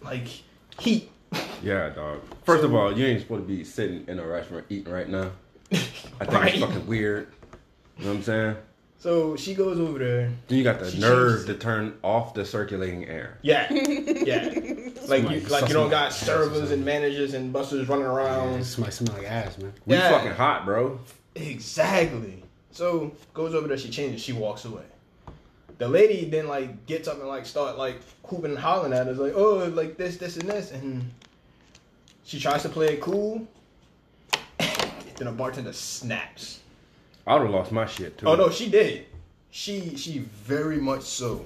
like 0.05 0.29
heat. 0.79 1.11
Yeah, 1.63 1.89
dog. 1.91 2.21
First 2.45 2.63
of 2.65 2.75
all, 2.75 2.97
you 2.97 3.07
ain't 3.07 3.21
supposed 3.23 3.43
to 3.43 3.49
be 3.49 3.65
sitting 3.65 4.05
in 4.07 4.19
a 4.19 4.27
restaurant 4.27 4.67
eating 4.69 4.93
right 4.93 5.09
now. 5.09 5.31
I 5.73 5.77
think 5.77 6.33
Right. 6.33 6.55
it's 6.55 6.63
fucking 6.65 6.87
weird. 6.87 7.29
You 7.99 8.05
know 8.05 8.11
what 8.11 8.17
I'm 8.19 8.23
saying? 8.23 8.57
So 8.99 9.37
she 9.37 9.55
goes 9.55 9.79
over 9.79 9.99
there. 9.99 10.31
Then 10.49 10.59
you 10.59 10.65
got 10.65 10.79
the 10.81 10.91
She 10.91 10.99
nerve 10.99 11.31
changes 11.41 11.47
to 11.47 11.55
turn 11.55 11.95
off 12.03 12.33
the 12.35 12.45
circulating 12.45 13.05
air. 13.07 13.39
Yeah, 13.43 13.67
yeah. 13.73 14.45
Like 14.47 15.29
you, 15.29 15.41
Somebody 15.41 15.41
like 15.49 15.69
you 15.69 15.75
don't 15.75 15.91
got 15.91 16.13
servers 16.13 16.71
and 16.71 16.85
managers 16.85 17.35
and 17.35 17.53
busters 17.53 17.87
running 17.89 18.07
It 18.07 18.09
around. 18.09 18.65
smell, 18.65 18.91
smell 18.91 19.15
like 19.17 19.27
ass, 19.31 19.59
man. 19.59 19.73
We 19.87 19.97
Yeah. 19.97 20.11
fucking 20.11 20.33
hot, 20.33 20.65
bro. 20.65 20.99
Exactly. 21.35 22.43
So 22.71 23.13
goes 23.35 23.55
over 23.55 23.69
there, 23.69 23.77
she 23.79 23.91
changes, 23.91 24.21
she 24.23 24.33
walks 24.33 24.65
away. 24.65 24.83
The 25.79 25.89
lady 25.89 26.29
then 26.29 26.47
like 26.47 26.87
gets 26.87 27.09
up 27.09 27.19
and 27.19 27.29
like 27.29 27.47
start 27.47 27.79
like 27.79 28.01
hooping 28.25 28.53
and 28.53 28.59
hollering 28.59 28.93
at 28.93 29.09
us 29.09 29.19
like, 29.19 29.35
oh, 29.35 29.67
like 29.75 29.97
this, 29.97 30.17
this, 30.17 30.37
and 30.37 30.49
this, 30.49 30.71
and 30.71 31.11
she 32.25 32.39
tries 32.39 32.63
to 32.63 32.69
play 32.69 32.95
it 32.95 33.01
cool. 33.01 33.47
then 34.59 35.27
a 35.27 35.33
bartender 35.33 35.73
snaps. 35.73 36.61
I 37.27 37.35
would 37.35 37.43
have 37.43 37.51
lost 37.51 37.73
my 37.73 37.87
shit 37.87 38.19
too. 38.19 38.27
Oh 38.27 38.37
no, 38.37 38.51
she 38.51 38.69
did. 38.69 39.07
She 39.51 39.97
she 39.97 40.19
very 40.19 40.79
much 40.79 41.03
so. 41.03 41.45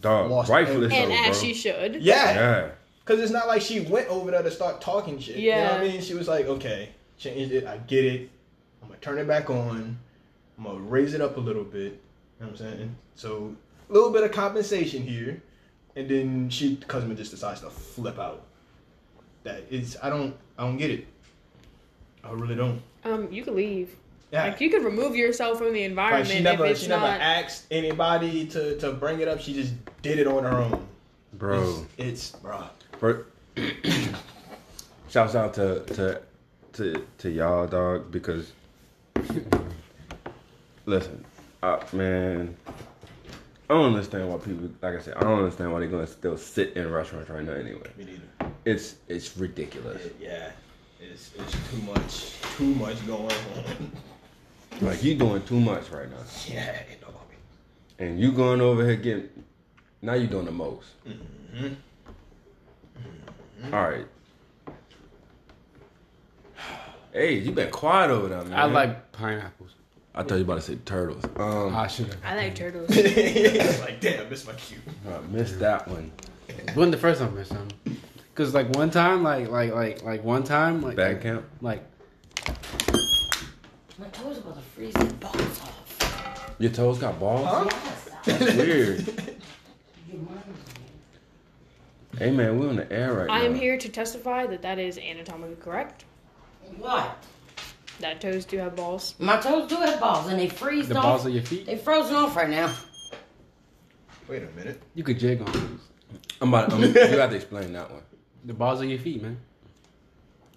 dog. 0.00 0.30
lost 0.30 0.50
Rightfully 0.50 0.90
so, 0.90 0.96
and 0.96 1.12
as 1.12 1.40
she 1.40 1.54
should. 1.54 1.96
Yeah. 1.96 2.34
yeah. 2.34 2.70
Cause 3.04 3.20
it's 3.20 3.32
not 3.32 3.48
like 3.48 3.62
she 3.62 3.80
went 3.80 4.06
over 4.08 4.30
there 4.30 4.42
to 4.42 4.50
start 4.50 4.82
talking 4.82 5.18
shit. 5.18 5.36
You 5.36 5.52
know 5.52 5.62
what 5.62 5.72
I 5.72 5.84
mean? 5.84 6.02
She 6.02 6.12
was 6.12 6.28
like, 6.28 6.44
okay, 6.44 6.90
changed 7.16 7.54
it. 7.54 7.66
I 7.66 7.78
get 7.78 8.04
it. 8.04 8.30
I'm 8.82 8.88
gonna 8.88 9.00
turn 9.00 9.18
it 9.18 9.26
back 9.26 9.48
on. 9.48 9.98
I'm 10.58 10.64
gonna 10.64 10.78
raise 10.78 11.14
it 11.14 11.22
up 11.22 11.36
a 11.38 11.40
little 11.40 11.64
bit. 11.64 12.02
You 12.38 12.46
know 12.46 12.52
what 12.52 12.60
I'm 12.60 12.68
saying? 12.70 12.96
So 13.14 13.54
a 13.88 13.92
little 13.92 14.10
bit 14.10 14.22
of 14.24 14.32
compensation 14.32 15.02
here. 15.02 15.42
And 15.96 16.08
then 16.08 16.48
she 16.50 16.76
the 16.76 16.86
customer 16.86 17.14
just 17.14 17.32
decides 17.32 17.60
to 17.62 17.70
flip 17.70 18.18
out. 18.18 18.44
That 19.42 19.64
is 19.70 19.96
I 20.02 20.10
don't 20.10 20.36
I 20.56 20.62
don't 20.64 20.76
get 20.76 20.90
it. 20.90 21.06
I 22.22 22.30
really 22.32 22.54
don't. 22.54 22.80
Um, 23.04 23.32
you 23.32 23.42
could 23.42 23.54
leave. 23.54 23.96
Yeah. 24.30 24.44
Like 24.44 24.60
you 24.60 24.70
could 24.70 24.84
remove 24.84 25.16
yourself 25.16 25.58
from 25.58 25.72
the 25.72 25.80
Like 25.80 25.90
environment 25.90 26.28
she 26.28 26.40
never 26.40 26.66
if 26.66 26.72
it's 26.72 26.80
she 26.82 26.88
not. 26.88 27.00
never 27.00 27.22
asked 27.22 27.64
anybody 27.70 28.46
to, 28.48 28.78
to 28.78 28.92
bring 28.92 29.20
it 29.20 29.28
up. 29.28 29.40
She 29.40 29.54
just 29.54 29.72
did 30.02 30.18
it 30.18 30.26
on 30.26 30.44
her 30.44 30.58
own. 30.58 30.86
Bro. 31.32 31.86
It's, 31.96 32.32
it's 32.32 32.44
bruh. 32.44 32.68
For, 32.98 33.26
shouts 35.08 35.34
out 35.34 35.54
to 35.54 35.80
to 35.94 36.20
to 36.74 37.06
to 37.18 37.30
y'all, 37.30 37.66
dog, 37.66 38.10
because 38.10 38.52
listen, 40.86 41.24
uh, 41.62 41.80
man, 41.92 42.56
I 43.70 43.74
don't 43.74 43.86
understand 43.94 44.28
why 44.28 44.38
people, 44.38 44.70
like 44.80 44.96
I 44.96 45.00
said, 45.00 45.14
I 45.16 45.20
don't 45.20 45.38
understand 45.38 45.72
why 45.72 45.80
they're 45.80 45.88
gonna 45.88 46.06
still 46.06 46.36
sit 46.36 46.76
in 46.76 46.90
restaurants 46.90 47.30
right 47.30 47.44
now. 47.44 47.52
Anyway, 47.52 47.90
Me 47.96 48.04
neither. 48.04 48.52
it's 48.64 48.96
it's 49.08 49.36
ridiculous. 49.36 50.02
Yeah, 50.20 50.50
it's 51.00 51.30
it's 51.38 51.52
too 51.70 51.82
much, 51.82 52.32
too 52.56 52.74
much 52.74 53.06
going 53.06 53.22
on. 53.24 53.92
Like 54.80 55.02
you 55.02 55.16
doing 55.16 55.42
too 55.42 55.58
much 55.58 55.90
right 55.90 56.08
now, 56.08 56.18
Yeah, 56.46 56.70
it 56.70 57.00
don't 57.00 57.12
and 57.98 58.20
you 58.20 58.32
going 58.32 58.60
over 58.60 58.84
here 58.86 58.96
getting. 58.96 59.28
Now 60.00 60.14
you 60.14 60.28
doing 60.28 60.44
the 60.44 60.52
most. 60.52 60.86
Mm-hmm. 61.06 61.74
All 63.74 63.88
right. 63.88 64.06
Hey, 67.10 67.38
you 67.38 67.52
been 67.52 67.70
quiet 67.70 68.10
over 68.10 68.28
there, 68.28 68.44
man. 68.44 68.58
I 68.58 68.64
like 68.66 69.10
pineapples. 69.12 69.70
I 70.14 70.22
thought 70.22 70.36
you 70.36 70.44
were 70.44 70.52
about 70.54 70.62
to 70.62 70.72
say 70.72 70.78
turtles. 70.84 71.24
Um, 71.36 71.76
I 71.76 71.86
should. 71.86 72.14
I 72.24 72.34
like 72.36 72.54
turtles. 72.54 72.90
like, 73.80 74.00
damn, 74.00 74.28
missed 74.28 74.46
my 74.46 74.54
cue. 74.54 74.78
I 75.08 75.20
missed 75.30 75.58
that 75.60 75.86
one. 75.86 76.10
Wasn't 76.74 76.92
the 76.92 76.98
first 76.98 77.20
time 77.20 77.32
I 77.32 77.38
missed 77.38 77.52
them. 77.52 77.68
Cause 78.34 78.54
like 78.54 78.68
one 78.76 78.90
time, 78.90 79.24
like 79.24 79.48
like 79.48 79.74
like 79.74 80.04
like 80.04 80.22
one 80.22 80.44
time, 80.44 80.80
like 80.80 80.94
Bad 80.96 81.20
camp. 81.20 81.44
like 81.60 81.82
My 83.98 84.06
toes 84.12 84.38
about 84.38 84.54
to 84.54 84.60
freeze 84.60 84.94
the 84.94 85.12
balls 85.14 85.60
off. 85.60 86.54
Your 86.60 86.70
toes 86.70 86.98
got 86.98 87.18
balls. 87.18 87.72
Yes. 87.72 88.10
That's 88.24 88.54
weird. 88.54 89.00
hey 92.18 92.30
man, 92.30 92.60
we're 92.60 92.68
on 92.68 92.76
the 92.76 92.92
air 92.92 93.12
right 93.12 93.26
now. 93.26 93.34
I 93.34 93.40
am 93.40 93.56
here 93.56 93.76
to 93.76 93.88
testify 93.88 94.46
that 94.46 94.62
that 94.62 94.78
is 94.78 94.98
anatomically 94.98 95.56
correct. 95.56 96.04
What? 96.76 97.24
That 98.00 98.20
toes 98.20 98.44
do 98.44 98.58
have 98.58 98.76
balls. 98.76 99.14
My 99.18 99.38
toes 99.38 99.68
do 99.68 99.76
have 99.76 99.98
balls 99.98 100.28
and 100.28 100.38
they 100.38 100.48
freeze 100.48 100.88
the 100.88 100.96
off. 100.96 101.02
balls 101.02 101.26
of 101.26 101.32
your 101.34 101.42
feet. 101.42 101.66
They 101.66 101.76
frozen 101.76 102.14
off 102.14 102.36
right 102.36 102.48
now. 102.48 102.72
Wait 104.28 104.42
a 104.42 104.46
minute. 104.56 104.80
You 104.94 105.02
could 105.02 105.18
jig 105.18 105.40
on 105.40 105.46
those. 105.52 105.80
I'm 106.40 106.48
about. 106.48 106.72
I'm, 106.72 106.82
you 106.82 106.92
have 106.92 107.30
to 107.30 107.36
explain 107.36 107.72
that 107.72 107.90
one. 107.90 108.02
The 108.44 108.54
balls 108.54 108.80
of 108.80 108.88
your 108.88 109.00
feet, 109.00 109.20
man. 109.20 109.36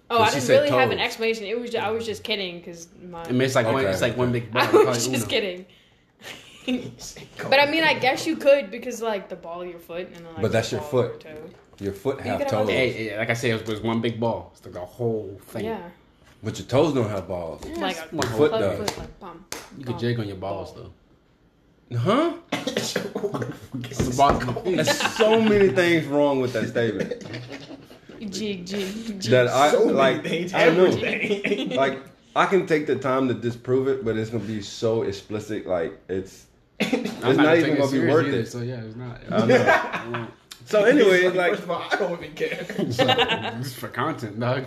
Oh, 0.09 0.21
I 0.21 0.29
didn't 0.29 0.43
said 0.43 0.53
really 0.61 0.69
have 0.69 0.91
an 0.91 0.99
explanation. 0.99 1.45
It 1.45 1.59
was 1.59 1.71
just, 1.71 1.83
I 1.83 1.89
was 1.89 2.05
just 2.05 2.23
kidding 2.23 2.59
because 2.59 2.87
my. 3.01 3.23
I 3.23 3.31
mean, 3.31 3.41
it's 3.41 3.55
like 3.55 3.65
one. 3.65 3.85
It's 3.85 4.01
like 4.01 4.15
one 4.15 4.31
big 4.31 4.51
ball. 4.53 4.61
I 4.61 4.71
was 4.91 5.07
just 5.07 5.23
Uno. 5.23 5.25
kidding. 5.25 5.65
but 7.49 7.59
I 7.59 7.69
mean, 7.71 7.83
I 7.83 7.95
guess 7.95 8.27
you 8.27 8.35
could 8.37 8.69
because 8.69 9.01
like 9.01 9.29
the 9.29 9.35
ball 9.35 9.63
of 9.63 9.67
your 9.67 9.79
foot 9.79 10.07
and 10.07 10.17
then 10.17 10.33
like. 10.33 10.41
But 10.43 10.51
that's 10.51 10.69
the 10.69 10.75
your 10.77 10.85
ball 10.91 10.99
of 10.99 11.11
foot. 11.11 11.19
toe. 11.21 11.49
Your 11.79 11.93
foot 11.93 12.17
You 12.17 12.25
have 12.25 12.39
could 12.39 12.51
have 12.51 12.59
toes, 12.67 12.69
Hey, 12.69 12.91
hey, 12.91 13.17
like 13.17 13.31
I 13.31 13.33
said, 13.33 13.59
it 13.59 13.67
was 13.67 13.81
one 13.81 13.99
big 13.99 14.19
ball. 14.19 14.51
It's 14.53 14.63
like 14.63 14.75
a 14.75 14.85
whole 14.85 15.39
thing. 15.47 15.65
Yeah. 15.65 15.89
But 16.43 16.57
your 16.57 16.67
toes 16.67 16.93
don't 16.93 17.09
have 17.09 17.27
balls. 17.27 17.63
Like 17.65 17.97
a 17.97 18.15
Your 18.15 18.23
foot 18.23 18.49
club 18.51 18.61
does. 18.61 18.77
foot, 18.89 18.97
like, 18.97 19.19
bum, 19.19 19.45
You 19.77 19.85
could 19.85 19.93
bum, 19.93 19.99
jig 19.99 20.19
on 20.19 20.27
your 20.27 20.37
balls 20.37 20.71
ball. 20.71 20.91
though. 21.89 21.97
Huh? 21.97 22.33
The 22.51 24.13
balls 24.17 24.47
of 24.47 24.63
feet. 24.63 24.75
There's 24.77 25.01
so 25.17 25.41
many 25.41 25.69
things 25.69 26.05
wrong 26.07 26.39
with 26.41 26.53
that 26.53 26.67
statement 26.69 27.23
Jig, 28.19 28.65
jig, 28.65 29.19
jig. 29.19 29.21
that 29.31 29.47
I 29.47 29.71
So 29.71 29.83
like. 29.87 30.23
things, 30.23 30.53
I 30.53 30.65
don't 30.65 30.77
know. 30.77 30.85
everything. 30.85 31.69
Like 31.75 31.99
I 32.35 32.45
can 32.45 32.65
take 32.67 32.87
the 32.87 32.95
time 32.95 33.27
to 33.27 33.33
disprove 33.33 33.87
it, 33.87 34.05
but 34.05 34.15
it's 34.15 34.29
gonna 34.29 34.43
be 34.43 34.61
so 34.61 35.01
explicit. 35.03 35.65
Like 35.67 35.99
it's. 36.07 36.45
It's 36.79 37.11
I'm 37.23 37.35
not 37.37 37.43
gonna 37.45 37.55
even 37.57 37.77
gonna 37.77 37.91
be 37.91 37.99
worth 38.07 38.27
either, 38.27 38.39
it. 38.39 38.47
So 38.47 38.61
yeah, 38.61 38.81
it's 38.81 38.95
not. 38.95 39.19
I 39.31 39.45
know. 39.45 40.27
So 40.65 40.83
anyway, 40.83 41.23
it's 41.23 41.35
like 41.35 41.51
First 41.51 41.63
of 41.63 41.71
all, 41.71 41.83
I 41.91 41.95
don't 41.95 42.23
even 42.23 42.35
care. 42.35 42.63
Just 43.57 43.75
for 43.77 43.87
content, 43.89 44.39
dog. 44.39 44.65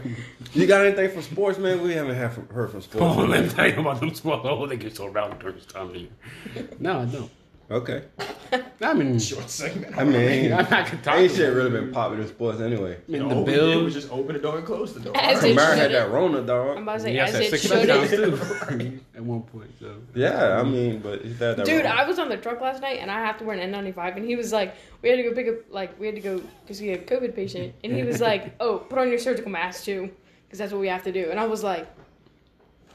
you 0.52 0.66
got 0.66 0.84
anything 0.84 1.10
from 1.10 1.22
sports, 1.22 1.58
man? 1.58 1.82
We 1.82 1.94
haven't 1.94 2.14
had 2.16 2.32
from, 2.32 2.48
heard 2.48 2.70
from 2.70 2.82
sports. 2.82 3.04
Oh, 3.18 3.24
let 3.24 3.44
me 3.44 3.48
tell 3.50 3.68
you 3.68 3.80
about 3.80 4.00
them 4.00 4.14
sports. 4.14 4.42
Oh, 4.44 4.66
they 4.66 4.76
get 4.76 4.96
so 4.96 5.06
rowdy 5.08 5.36
during 5.38 5.56
this 5.56 5.66
time 5.66 5.90
of 5.90 5.96
year. 5.96 6.08
No, 6.78 7.00
I 7.00 7.04
don't. 7.06 7.30
Okay. 7.74 8.04
I 8.80 8.94
mean, 8.94 9.18
Short 9.30 9.50
segment. 9.50 9.98
I 9.98 10.04
mean, 10.04 10.52
I'm 10.58 10.58
not 10.70 10.70
gonna 10.70 11.02
talk 11.02 11.14
ain't 11.16 11.26
about 11.26 11.30
shit 11.36 11.40
it. 11.40 11.52
really 11.52 11.70
been 11.70 11.90
popular 11.92 12.22
in 12.22 12.28
sports 12.28 12.60
anyway. 12.60 12.96
I 13.08 13.10
mean, 13.10 13.28
the 13.28 13.34
the 13.34 13.42
Bills 13.42 13.84
was 13.84 13.94
just 13.94 14.10
open 14.12 14.34
the 14.34 14.38
door 14.38 14.58
and 14.58 14.66
close 14.66 14.94
the 14.94 15.00
door. 15.00 15.16
As 15.16 15.42
Right. 15.42 15.50
it 15.50 15.56
Kamara 15.56 15.76
had 15.76 15.90
that 15.92 16.10
Rona, 16.12 16.42
dog. 16.42 16.68
I'm 16.68 16.74
dog. 16.76 16.82
about 16.84 16.92
to 16.94 17.00
say, 17.00 17.12
He 17.12 17.18
as 17.18 17.32
that 17.32 17.42
it 17.42 17.50
six 17.50 17.62
should 17.62 17.70
touchdowns 17.88 18.10
have. 18.10 18.68
too. 18.78 19.00
At 19.16 19.24
one 19.24 19.42
point, 19.42 19.70
so 19.80 19.96
Yeah, 20.14 20.60
I 20.60 20.62
mean, 20.62 21.00
but 21.00 21.22
he 21.22 21.30
had 21.30 21.56
that. 21.56 21.64
Dude, 21.66 21.84
Rona. 21.84 21.96
I 21.96 22.06
was 22.06 22.18
on 22.20 22.28
the 22.28 22.36
truck 22.36 22.60
last 22.60 22.80
night 22.80 22.98
and 23.00 23.10
I 23.10 23.18
have 23.26 23.38
to 23.38 23.44
wear 23.44 23.58
an 23.58 23.72
N95, 23.72 24.16
and 24.18 24.24
he 24.24 24.36
was 24.36 24.52
like, 24.52 24.74
we 25.02 25.08
had 25.08 25.16
to 25.16 25.22
go 25.24 25.32
pick 25.32 25.48
up, 25.48 25.54
like, 25.70 25.98
we 25.98 26.06
had 26.06 26.14
to 26.14 26.20
go 26.20 26.40
because 26.62 26.80
we 26.80 26.88
had 26.88 27.00
a 27.00 27.04
COVID 27.04 27.34
patient, 27.34 27.74
and 27.82 27.92
he 27.92 28.04
was 28.04 28.20
like, 28.20 28.54
oh, 28.60 28.78
put 28.78 28.98
on 29.00 29.08
your 29.08 29.18
surgical 29.18 29.50
mask 29.50 29.84
too, 29.84 30.10
because 30.46 30.60
that's 30.60 30.70
what 30.72 30.80
we 30.80 30.86
have 30.88 31.02
to 31.04 31.12
do. 31.12 31.30
And 31.30 31.40
I 31.40 31.46
was 31.46 31.64
like, 31.64 31.88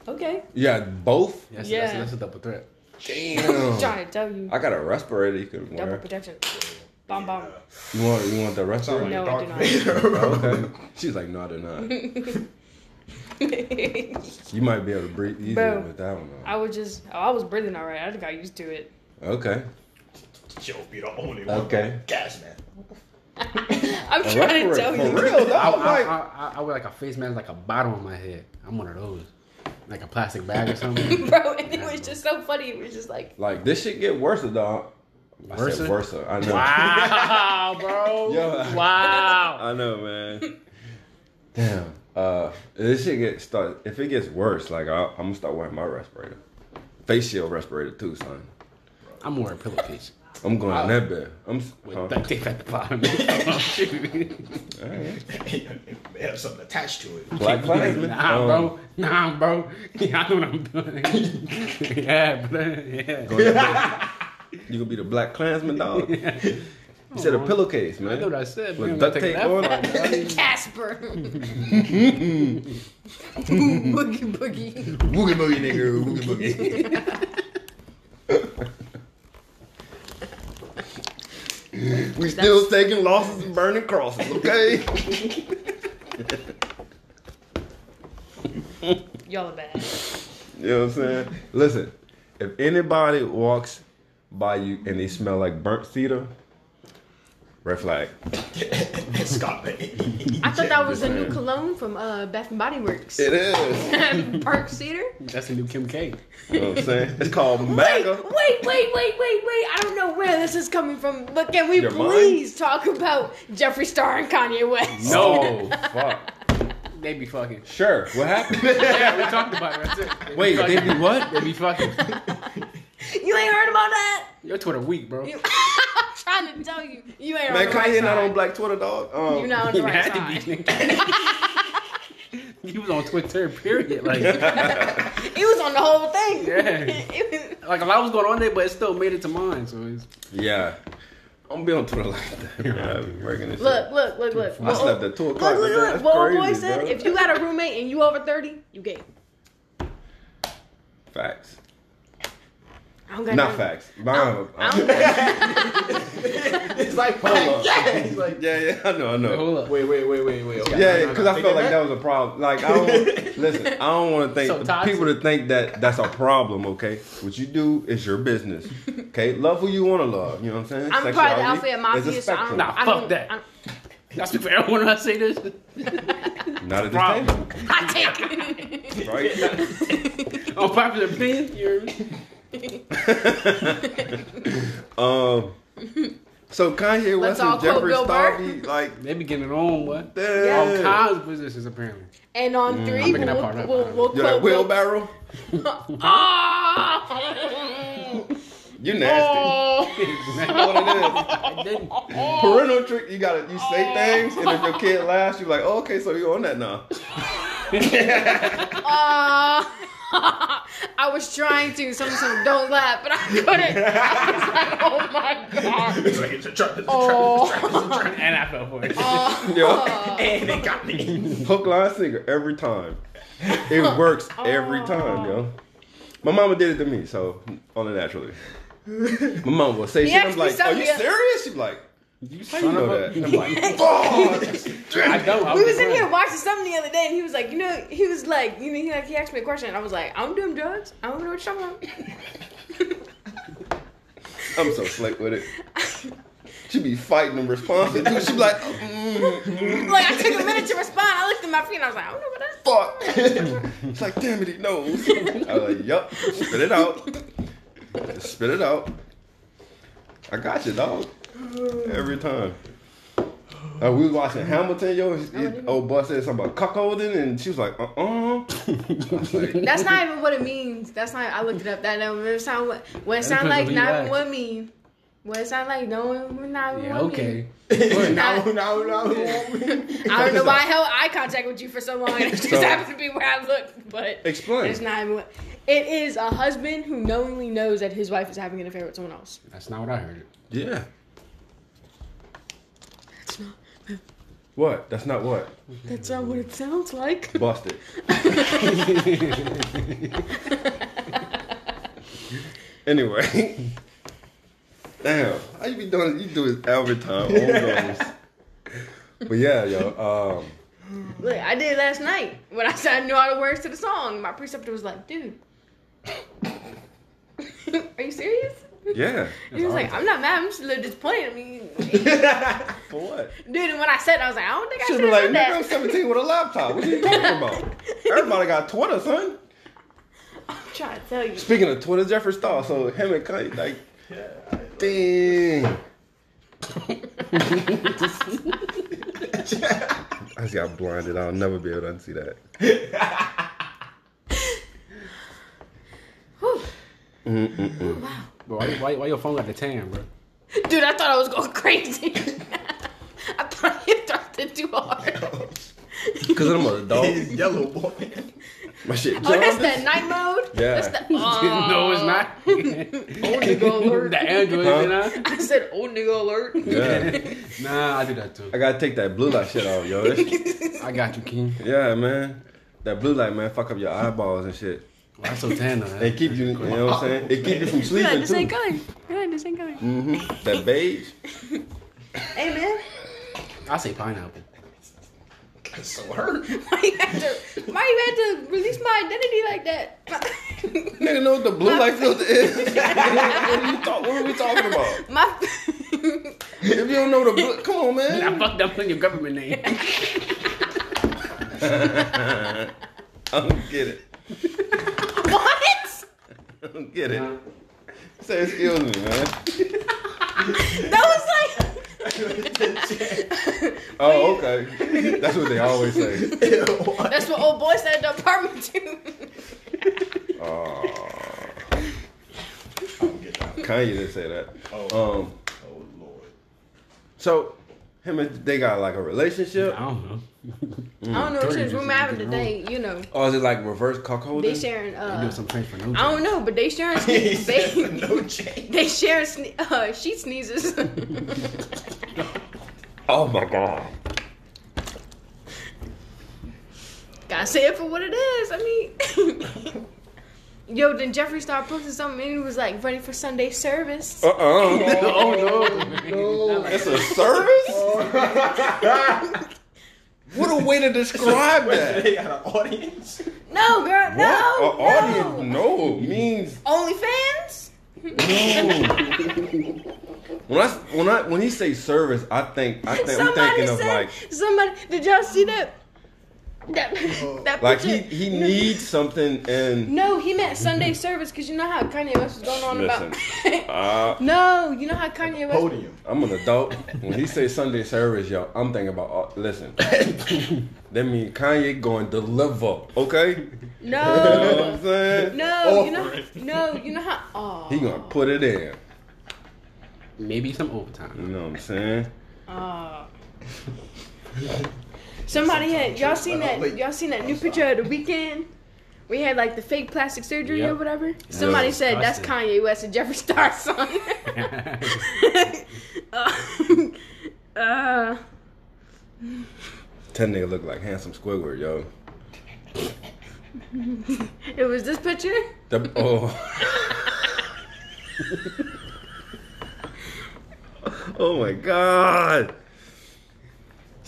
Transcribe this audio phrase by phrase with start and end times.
[0.08, 1.46] okay, Yeah, both.
[1.52, 1.80] yes, Yeah.
[1.80, 2.64] that's, that's a double threat.
[3.06, 3.78] Damn.
[3.78, 5.98] trying to I got a respirator you can double wear.
[5.98, 6.34] protection,
[7.06, 7.46] bomb bomb.
[7.94, 9.24] You want you want the Sound respirator?
[9.24, 10.14] like No, I do not.
[10.22, 10.70] Oh, okay.
[10.96, 12.46] She's like, no, I do not.
[13.40, 16.28] You might be able to breathe easier Bro, with that one.
[16.44, 18.02] I was just, oh, I was breathing alright.
[18.02, 18.92] I just got used to it.
[19.20, 19.28] Though.
[19.32, 19.62] Okay.
[20.60, 21.60] Joe be the only one.
[21.62, 22.00] Okay.
[22.06, 22.56] Gas man.
[24.10, 25.22] I'm A trying to respirator, tell for you.
[25.22, 25.74] real, I, dog.
[25.74, 28.16] I, Like, I, I, I wear like a face mask, like a bottom on my
[28.16, 28.44] head.
[28.66, 29.22] I'm one of those,
[29.90, 31.26] like a plastic bag or something.
[31.28, 32.68] Bro, and it was just so funny.
[32.70, 34.92] It was just like, like this shit get worse, dog.
[35.50, 35.78] I Worse?
[35.78, 36.12] said worse.
[36.14, 36.52] I know.
[36.54, 38.30] Wow, bro.
[38.34, 38.74] Yo.
[38.76, 39.56] Wow.
[39.58, 40.56] I know, man.
[41.54, 41.92] Damn.
[42.14, 43.80] Uh, this shit get start.
[43.86, 46.36] If it gets worse, like I, I'm gonna start wearing my respirator,
[47.06, 48.42] face shield respirator too, son.
[49.22, 50.12] I'm wearing pillowcase
[50.44, 51.30] I'm going in that bed.
[51.46, 51.58] I'm.
[51.58, 52.06] s- with huh?
[52.06, 53.00] duct tape at the bottom.
[55.52, 57.28] It may have something attached to it.
[57.30, 58.10] Black Klansman.
[58.10, 58.78] nah, Um, bro.
[58.96, 59.68] Nah, bro.
[59.98, 61.04] Yeah, I know what I'm doing.
[62.04, 63.24] yeah, but yeah.
[63.26, 64.10] go in that
[64.52, 64.60] bed.
[64.68, 66.08] You gonna be the Black Klansman, dog?
[66.10, 66.62] You
[67.16, 68.12] said a pillowcase, man.
[68.12, 68.78] I know what I said.
[68.78, 68.98] With man.
[68.98, 70.28] duct tape that on part, dog.
[70.30, 70.98] Casper.
[71.02, 72.62] boogie
[74.32, 74.74] boogie.
[74.96, 77.26] Woogie boogie nigga, woogie boogie.
[82.18, 84.84] We still taking losses and burning crosses, okay?
[89.28, 89.80] Y'all are bad.
[90.58, 91.28] you know what I'm saying?
[91.52, 91.92] Listen,
[92.40, 93.82] if anybody walks
[94.32, 96.26] by you and they smell like burnt cedar,
[97.64, 98.08] red flag.
[99.24, 99.94] Scott Bay.
[100.42, 103.18] I thought that was a new cologne from uh, Bath and Body Works.
[103.20, 104.42] It is.
[104.44, 105.02] Park Cedar.
[105.20, 106.14] That's a new Kim K.
[106.50, 107.16] You know what I'm saying?
[107.20, 108.12] It's called Wait, MAGA.
[108.24, 109.66] wait, wait, wait, wait, wait.
[109.72, 112.10] I don't know where this is coming from, but can we Your mind?
[112.12, 115.10] please talk about Jeffree Star and Kanye West?
[115.12, 115.68] No.
[115.92, 116.18] Fuck.
[117.00, 117.62] They be fucking.
[117.64, 118.06] Sure.
[118.14, 118.62] What happened?
[118.62, 119.84] Yeah, we talked about it.
[119.84, 120.36] That's it.
[120.36, 121.30] Wait, fucking- they be what?
[121.32, 121.90] They be fucking.
[123.24, 124.26] You ain't heard about that?
[124.44, 125.24] Your Twitter weak, bro.
[125.26, 125.42] You- I'm
[126.46, 127.02] trying to tell you.
[127.18, 128.24] You ain't Man, on the right Kanye not side.
[128.24, 129.10] on Black Twitter, dog.
[129.14, 130.64] Um, You're not on the You right had to side.
[132.32, 132.70] be.
[132.72, 134.04] He was on Twitter, period.
[134.04, 134.18] Like,
[135.36, 136.46] He was on the whole thing.
[136.46, 136.84] Yeah.
[136.84, 139.66] Was- like a lot was going on there, but it still made it to mine.
[139.66, 140.74] So it's Yeah.
[141.50, 142.64] I'm gonna be on Twitter like that.
[142.64, 142.78] man.
[142.78, 143.92] I be working this look, shit.
[143.94, 144.60] look, look, look.
[144.62, 145.80] I slept at 2 o'clock Look, look, look.
[145.92, 146.88] That's What old boy said, bro.
[146.88, 148.98] if you got a roommate and you over 30, you gay.
[151.12, 151.56] Facts.
[153.10, 153.90] I don't got Not nothing- facts.
[153.98, 154.16] Mine,
[154.56, 156.02] I don't got
[156.80, 157.64] It's like, hold up.
[157.66, 157.98] yeah.
[157.98, 159.36] He's like, yeah, yeah, I know, I know.
[159.36, 159.68] hold up.
[159.68, 160.60] wait, wait, wait, wait, wait.
[160.62, 160.78] Okay.
[160.80, 161.70] Yeah, because I felt like back.
[161.72, 162.40] that was a problem.
[162.40, 162.86] Like I don't
[163.38, 163.66] listen.
[163.66, 166.66] I don't want to think So people to think that that's a problem.
[166.66, 168.66] Okay, what you do is your business.
[169.08, 170.42] Okay, love who you want to love.
[170.44, 170.92] You know what I'm saying?
[170.92, 172.56] I'm part of the Sexuality Alpha is a Mafia, so I don't.
[172.56, 173.30] Nah, I fuck don't, that.
[173.30, 173.44] I don't-
[174.18, 175.36] I speak for everyone when I say this.
[175.36, 177.26] Not at this Problem.
[177.48, 179.06] table, I take it.
[179.06, 180.56] right?
[180.58, 181.56] Unpopular opinion.
[181.56, 181.82] You're,
[184.98, 185.52] um.
[186.52, 189.52] So Kanye Let's West all and quote Jeffree Star be like, they be getting it
[189.52, 190.14] on, what?
[190.16, 190.68] damn.
[190.68, 192.04] All kinds of positions, apparently.
[192.34, 193.68] And on 3 I'm making that we'll, part up.
[193.68, 195.08] we'll, we'll You're that quote Bill- wheelbarrow.
[196.02, 197.06] Ah!
[198.82, 199.38] You nasty.
[199.38, 199.84] Oh.
[200.46, 201.88] What it is.
[202.40, 203.10] Parental trick.
[203.10, 206.12] You gotta you say things, and if your kid laughs, you're like, oh, okay, so
[206.12, 206.84] you're on that now.
[208.86, 209.70] Ah.
[210.12, 211.92] I was trying to.
[211.92, 213.84] Some some don't laugh, but I couldn't.
[213.86, 216.06] I was like, oh my god.
[216.06, 217.44] It's like, it's a trap, it's a trap, Oh.
[217.44, 218.18] it's a trap, it's a trap.
[218.20, 218.92] And I fell for it.
[218.96, 219.52] Oh.
[219.56, 220.16] Yeah.
[220.16, 221.44] And it got me.
[221.44, 222.96] Hook, line, sinker every time.
[223.70, 224.86] It works every oh.
[224.86, 225.52] time, yo.
[226.22, 227.40] My mama did it to me, so
[227.76, 228.32] only naturally.
[228.86, 230.24] My mom will say He shit.
[230.24, 231.78] I'm like, "Are you serious?" She's like,
[232.22, 233.56] You "How you know that?" I'm like,
[234.92, 235.08] Fuck.
[235.08, 235.46] I don't.
[235.46, 237.56] I We was in here watching something the other day, and he was like, you
[237.56, 239.80] know, he was like, you know, he like he asked me a question, and I
[239.80, 240.92] was like, I don't do drugs.
[241.02, 241.88] I don't know what you're talking
[242.78, 242.98] about.
[244.58, 245.44] I'm so slick with it.
[246.68, 248.04] She be fighting them responses.
[248.04, 248.20] too.
[248.20, 251.08] She be like, mm, like I took a minute to respond.
[251.10, 253.62] I looked at my feet, and I was like, I don't know what that.
[253.62, 253.82] fuck.
[253.90, 255.08] It's like, damn it, he knows.
[255.48, 257.08] I was like, yup, spit it out.
[258.18, 258.92] Spit it out.
[260.30, 261.06] I got you, dog.
[261.92, 262.54] Every time.
[263.82, 265.16] Uh, we was watching Hamilton, yo.
[265.16, 268.44] His, his old boy said something about cuckolding, and she was like, uh uh
[269.64, 270.92] That's not even what it means.
[270.92, 271.32] That's not.
[271.32, 271.82] I looked it up.
[271.82, 272.86] That never sound what.
[273.04, 273.60] What it sound like?
[273.60, 274.10] on who you Not ask.
[274.10, 274.70] what mean.
[275.22, 275.88] What it sound like?
[275.88, 276.52] No one.
[276.52, 277.46] Not Yeah, what okay.
[277.70, 278.14] Mean.
[278.14, 281.96] now, now, now, I don't know why I held eye contact with you for so
[281.96, 282.10] long.
[282.20, 284.66] It just So- happened to be where I looked, but Explain.
[284.70, 285.14] it's not even.
[285.14, 285.32] What,
[285.66, 288.94] it is a husband who knowingly knows that his wife is having an affair with
[288.96, 289.40] someone else.
[289.52, 290.26] That's not what I heard.
[290.50, 290.84] Yeah.
[293.30, 293.54] That's not.
[294.56, 294.90] What?
[294.90, 295.48] That's not what?
[295.84, 297.32] That's not what it sounds like.
[297.38, 297.78] Busted.
[302.86, 303.70] anyway.
[305.02, 305.40] Damn.
[305.58, 307.30] How you be doing you do this every time.
[307.32, 308.14] Oh,
[309.20, 310.44] but yeah, yo, um,
[311.20, 313.68] Look, I did it last night when I said I knew all the words to
[313.68, 314.20] the song.
[314.20, 315.38] My preceptor was like, "Dude,
[316.46, 318.59] are you serious?"
[318.94, 319.28] yeah.
[319.54, 320.38] He was like, "I'm not mad.
[320.38, 321.68] I'm just a little disappointed." I mean,
[322.88, 323.30] For what?
[323.50, 325.02] dude, and when I said, it, I was like, "I don't think I Should should
[325.02, 326.74] be have like, said nigga, I'm that." 17 with a laptop.
[326.74, 327.74] What are you talking about?
[328.10, 329.36] Everybody got Twitter, son.
[330.48, 331.36] I'm trying to tell you.
[331.38, 333.76] Speaking of Twitter, Jeffree Star, so him and Kanye, like,
[334.78, 335.66] dang.
[340.36, 341.16] I just got blinded.
[341.16, 342.36] I'll never be able to unsee that.
[346.40, 346.62] Whew.
[348.50, 350.02] Bro, why, why, why your phone got the tan, bro?
[350.68, 352.12] Dude, I thought I was going crazy.
[353.38, 355.14] I thought you thrust it too hard.
[356.26, 357.04] Because I'm a dog.
[357.14, 357.92] He's yellow boy.
[358.86, 359.62] My shit Oh, that's jumped.
[359.62, 360.50] that night mode.
[360.54, 360.80] Yeah.
[360.80, 362.30] That's the, oh, no, it's not.
[362.46, 364.10] Oh, nigga alert.
[364.12, 364.80] the Android, Huh?
[364.80, 365.12] you know?
[365.26, 367.34] I said, "Oh, nigga alert." Yeah.
[367.62, 368.50] Nah, I do that too.
[368.54, 370.02] I gotta take that blue light shit off, yo.
[370.82, 371.54] I got you, King.
[371.62, 372.42] yeah, man.
[372.84, 374.88] That blue light, man, fuck up your eyeballs and shit.
[375.20, 375.86] Well, I'm so tan though.
[376.00, 377.26] It keep you, you know what I'm saying?
[377.30, 378.54] It keep you from We like sleeping the same too.
[378.56, 378.78] color.
[379.08, 379.72] We like the same color.
[379.72, 380.14] hmm
[380.44, 381.10] That beige.
[382.34, 382.78] Hey, man.
[383.68, 384.42] I say pineapple.
[385.82, 386.46] so hurt.
[386.68, 387.36] Why you had to?
[387.70, 390.06] Why you had to release my identity like that?
[391.00, 392.56] Nigga know what the blue light filter is.
[392.74, 395.10] what, are you talk, what are we talking about?
[395.10, 395.38] my.
[396.62, 398.22] If you don't know the blue, come on, man.
[398.22, 399.60] I fucked up on your government name.
[401.62, 402.70] I
[403.32, 404.00] don't get it.
[406.60, 406.70] What?
[406.70, 407.22] I don't get it.
[408.20, 409.26] Say excuse me, man.
[410.90, 411.40] That was like.
[414.00, 414.64] Oh, okay.
[415.18, 416.16] That's what they always say.
[416.16, 418.98] That's what old boy said at the apartment too.
[420.40, 420.82] Oh,
[423.02, 423.56] I'll get that.
[423.56, 424.48] Kanye didn't say that.
[424.72, 425.20] Oh.
[425.20, 425.32] Um,
[425.66, 426.30] Oh lord.
[427.18, 427.54] so
[428.04, 430.20] him and they got like a relationship, I don't know.
[430.42, 430.46] I
[431.02, 431.50] don't know.
[431.50, 434.40] Since we're having today, you know, or is it like reverse cuckolding?
[434.42, 434.92] they sharing.
[434.92, 436.96] They Uh, do some things for no I don't know, but they sharing.
[436.98, 438.70] Sne- said they, no change.
[438.76, 440.74] they sharing sne- uh, sheet sneezes.
[443.12, 443.82] Oh my god.
[447.28, 448.52] Gotta say it for what it is.
[448.52, 448.92] I mean,
[450.68, 454.22] yo, then Jeffrey started posting something and he was like, ready for Sunday service.
[454.22, 455.66] Uh uh Oh
[456.08, 456.64] no.
[456.66, 457.68] It's a service?
[460.34, 462.02] What a way to describe that.
[462.04, 463.22] They got an audience.
[463.52, 464.74] No, girl, no, What?
[464.74, 464.84] A no.
[464.86, 465.52] audience?
[465.52, 467.70] No, means OnlyFans?
[470.46, 473.68] when I when I when he say service, I think I think I'm Somebody thinking
[473.70, 475.74] of said, like somebody, did y'all see that?
[476.74, 476.94] That,
[477.44, 478.14] that like he picture?
[478.16, 482.40] he needs something and No, he meant Sunday service because you know how Kanye West
[482.40, 483.68] was going on Listen, about.
[483.68, 485.60] uh, no, you know how Kanye West.
[485.60, 485.96] Podium.
[486.06, 486.74] I'm an adult.
[487.00, 489.74] When he say Sunday service, yo, I'm thinking about uh, listen.
[490.92, 493.46] that mean Kanye going deliver, okay?
[493.80, 495.36] no You know what No, I'm saying?
[495.36, 496.36] no, you know, it.
[496.36, 497.20] no, you know how.
[497.34, 498.74] Oh, He gonna put it in.
[500.18, 502.06] Maybe some overtime You know what I'm saying?
[502.48, 503.06] Oh.
[505.26, 508.46] Somebody had y'all seen that y'all seen that new picture of the Weeknd?
[509.08, 510.78] We had like the fake plastic surgery or Yep.
[510.78, 511.14] whatever.
[511.30, 511.74] Somebody Yeah.
[511.74, 513.88] said that's Kanye West and Jeffree Star's son.
[516.12, 516.32] uh,
[517.60, 518.16] uh,
[520.14, 521.84] That nigga look like handsome Squidward, yo.
[524.56, 525.34] it was this picture.
[525.70, 526.30] The, oh.
[531.18, 532.54] oh my god.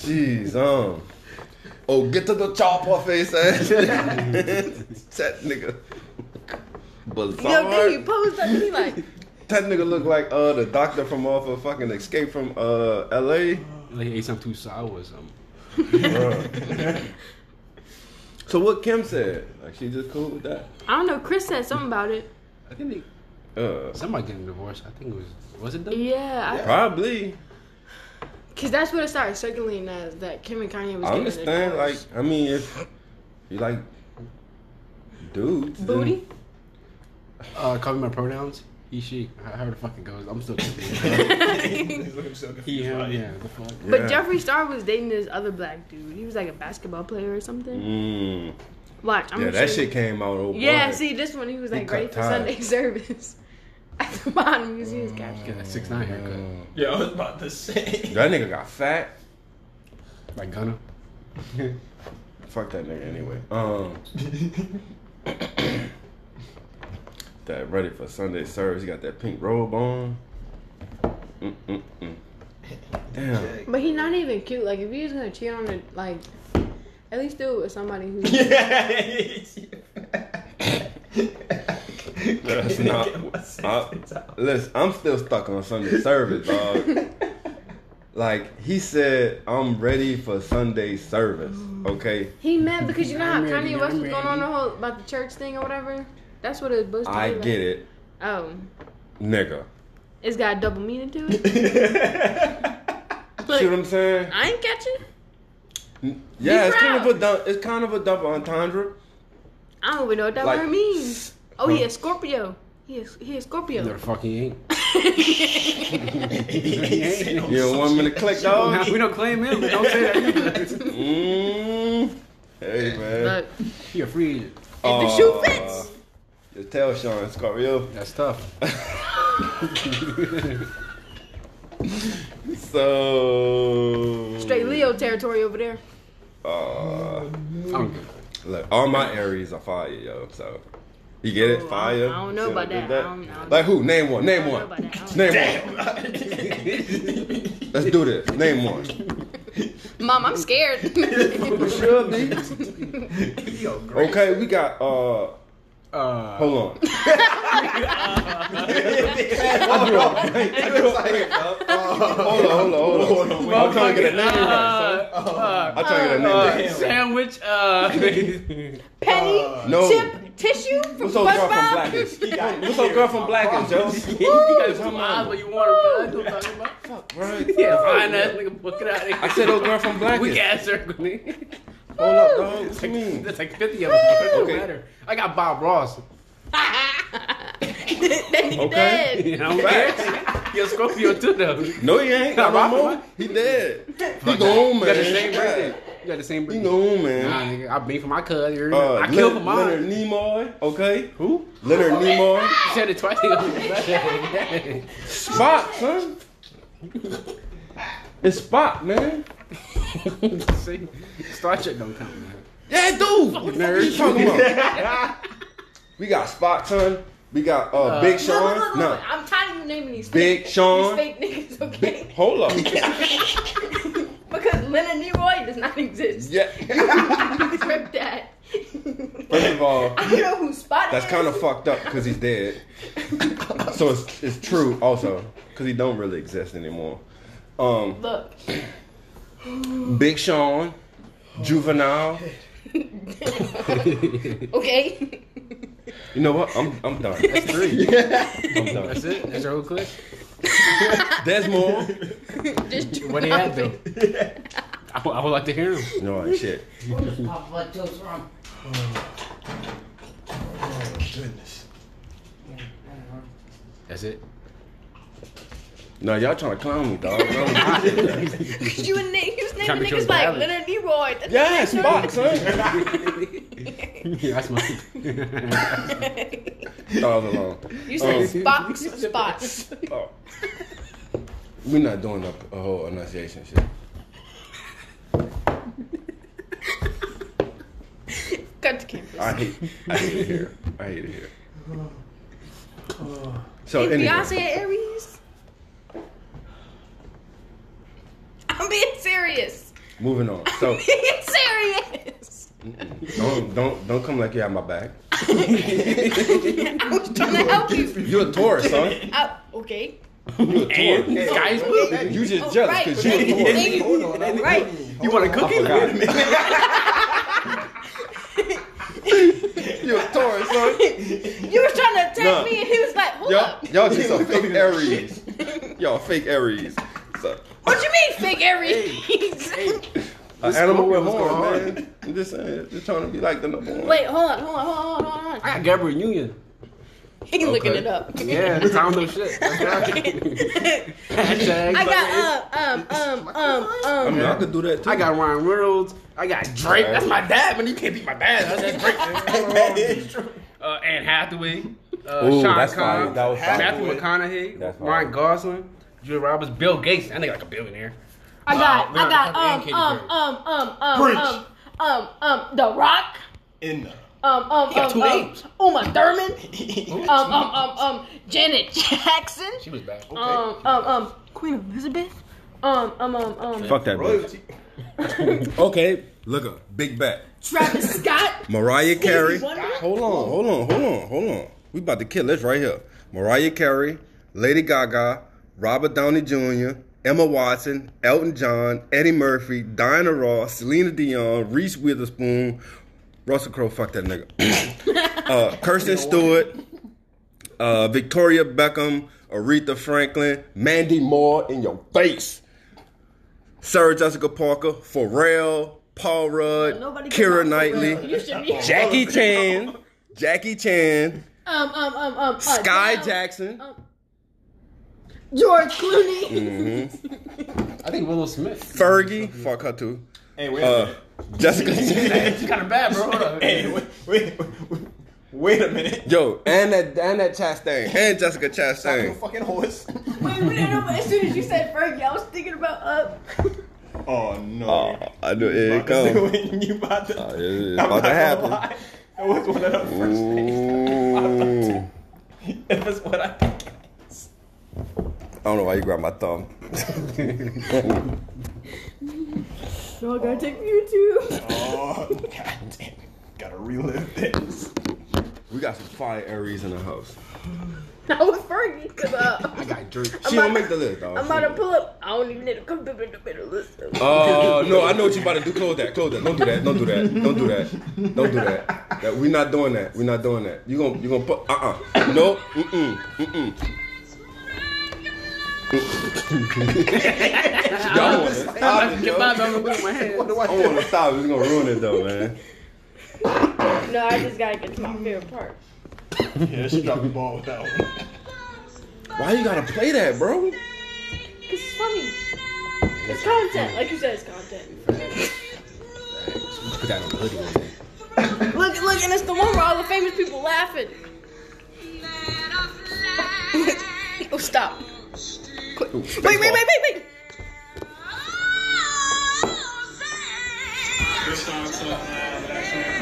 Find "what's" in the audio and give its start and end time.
170.99-171.15, 172.69-172.79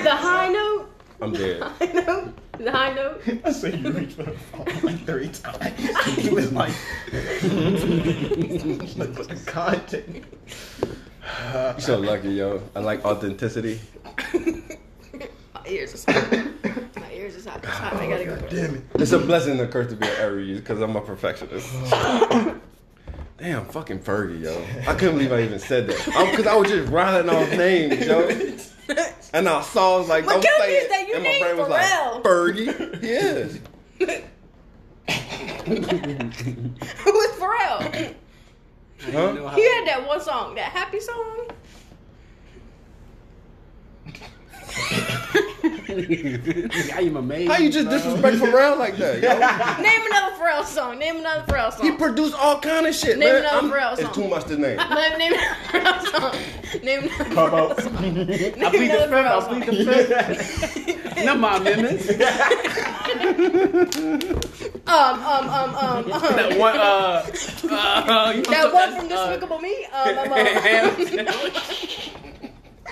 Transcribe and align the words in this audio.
The 0.03 0.17
high 0.17 0.49
note. 0.49 0.91
I'm 1.21 1.33
dead. 1.33 1.61
The 1.61 1.69
High 1.79 1.93
note. 1.93 2.35
The 2.59 2.73
high 2.73 2.95
note. 2.95 3.23
I 3.45 3.53
said 3.53 3.81
you 3.81 3.91
reached 3.91 4.17
for 4.17 4.23
the 4.25 4.33
phone 4.33 4.67
like 4.83 5.05
three 5.05 5.29
times. 5.29 6.17
He 6.17 6.31
was 6.31 6.53
like, 6.53 6.73
look 8.97 9.21
at 9.21 9.29
the 9.29 9.43
content. 9.47 10.25
You 11.77 11.81
so 11.81 11.99
lucky, 11.99 12.31
yo. 12.31 12.63
I 12.75 12.81
like 12.81 13.05
authenticity. 13.05 13.81
My 15.55 15.67
ears 15.67 16.07
are 16.09 16.13
hot. 17.47 17.63
My 17.63 17.71
ears 17.71 17.91
is 17.91 17.93
hot. 17.93 17.93
It's 17.93 17.95
hot. 17.95 17.95
I 17.95 18.09
gotta 18.09 18.25
go. 18.25 18.37
Damn 18.49 18.75
it. 18.77 18.83
It's 18.95 19.13
a 19.13 19.19
blessing 19.19 19.53
and 19.53 19.61
a 19.63 19.69
curse 19.69 19.91
to 19.91 19.97
be 19.97 20.07
an 20.07 20.13
Aries 20.19 20.61
because 20.61 20.81
I'm 20.81 20.97
a 20.97 21.01
perfectionist. 21.01 21.69
Damn, 23.39 23.65
fucking 23.67 24.01
Fergie, 24.01 24.43
yo. 24.43 24.63
I 24.87 24.95
couldn't 24.95 25.15
believe 25.15 25.33
I 25.33 25.41
even 25.43 25.59
said 25.59 25.87
that. 25.89 25.97
Because 26.31 26.47
I 26.47 26.55
was 26.55 26.69
just 26.69 26.91
rattling 26.93 27.35
off 27.35 27.51
names, 27.53 28.07
yo. 28.07 28.29
And 29.33 29.49
I 29.49 29.63
saw, 29.63 29.95
I 29.95 29.99
was 30.01 30.09
like, 30.09 30.27
What 30.27 30.43
don't 30.43 30.61
say 30.61 30.77
is 30.77 30.85
it. 30.85 30.89
that 30.91 31.07
you 31.07 31.15
and 31.15 31.23
my 31.23 31.39
brain 31.39 31.57
was 31.57 31.69
like, 31.69 31.87
Fergie? 32.25 33.01
Yes. 33.01 33.59
Who 37.05 37.21
is 37.21 37.31
Pharrell? 37.39 38.15
Huh? 39.01 39.55
He 39.55 39.63
had 39.63 39.87
that 39.87 40.05
one 40.09 40.21
song, 40.21 40.57
that 40.57 40.73
happy 40.73 40.99
song. 40.99 41.47
I 45.91 47.01
am 47.03 47.17
amazed. 47.17 47.51
How 47.51 47.59
you 47.59 47.71
just 47.71 47.89
disrespect 47.89 48.37
Pharrell 48.37 48.79
like 48.79 48.97
that, 48.99 49.21
yo? 49.23 49.29
Name 49.83 50.01
another 50.07 50.37
Pharrell 50.37 50.65
song. 50.65 50.99
Name 50.99 51.17
another 51.17 51.43
Pharrell 51.53 51.73
song. 51.73 51.87
He 51.87 51.93
produced 51.93 52.35
all 52.35 52.61
kind 52.61 52.87
of 52.87 52.95
shit, 52.95 53.19
Name 53.19 53.29
man. 53.35 53.37
another 53.45 53.57
I'm- 53.57 53.71
Pharrell 53.71 53.99
It's 53.99 54.15
too 54.15 54.29
much 54.29 54.45
to 54.47 54.57
name. 54.57 54.77
Name, 54.91 55.19
name 55.19 55.33
another 55.35 55.57
Pharrell 55.67 56.07
song. 56.11 56.37
Name 56.85 57.03
another 57.05 57.25
How 57.35 57.49
Pharrell 57.49 57.81
song. 57.83 57.95
Name 58.03 58.65
I 58.65 58.71
plead 58.71 58.91
the 58.91 58.99
fifth. 59.09 59.13
I 59.13 59.41
plead 59.49 59.67
the 59.67 59.75
fifth. 59.85 61.25
No, 61.25 61.35
my 61.37 61.57
amendments. 61.57 62.09
Um, 64.87 64.97
um, 64.97 65.49
um, 65.49 65.75
um, 65.75 65.75
um. 65.75 66.09
That 66.11 66.59
one, 66.59 66.77
uh, 66.77 66.81
uh, 66.81 68.33
you 68.35 68.43
That 68.43 68.65
know, 68.65 68.75
one 68.75 68.91
from 68.97 69.05
uh, 69.07 69.09
Despicable 69.09 69.59
Me. 69.61 69.85
Um, 69.93 70.19
um, 70.19 70.33
um. 70.33 72.30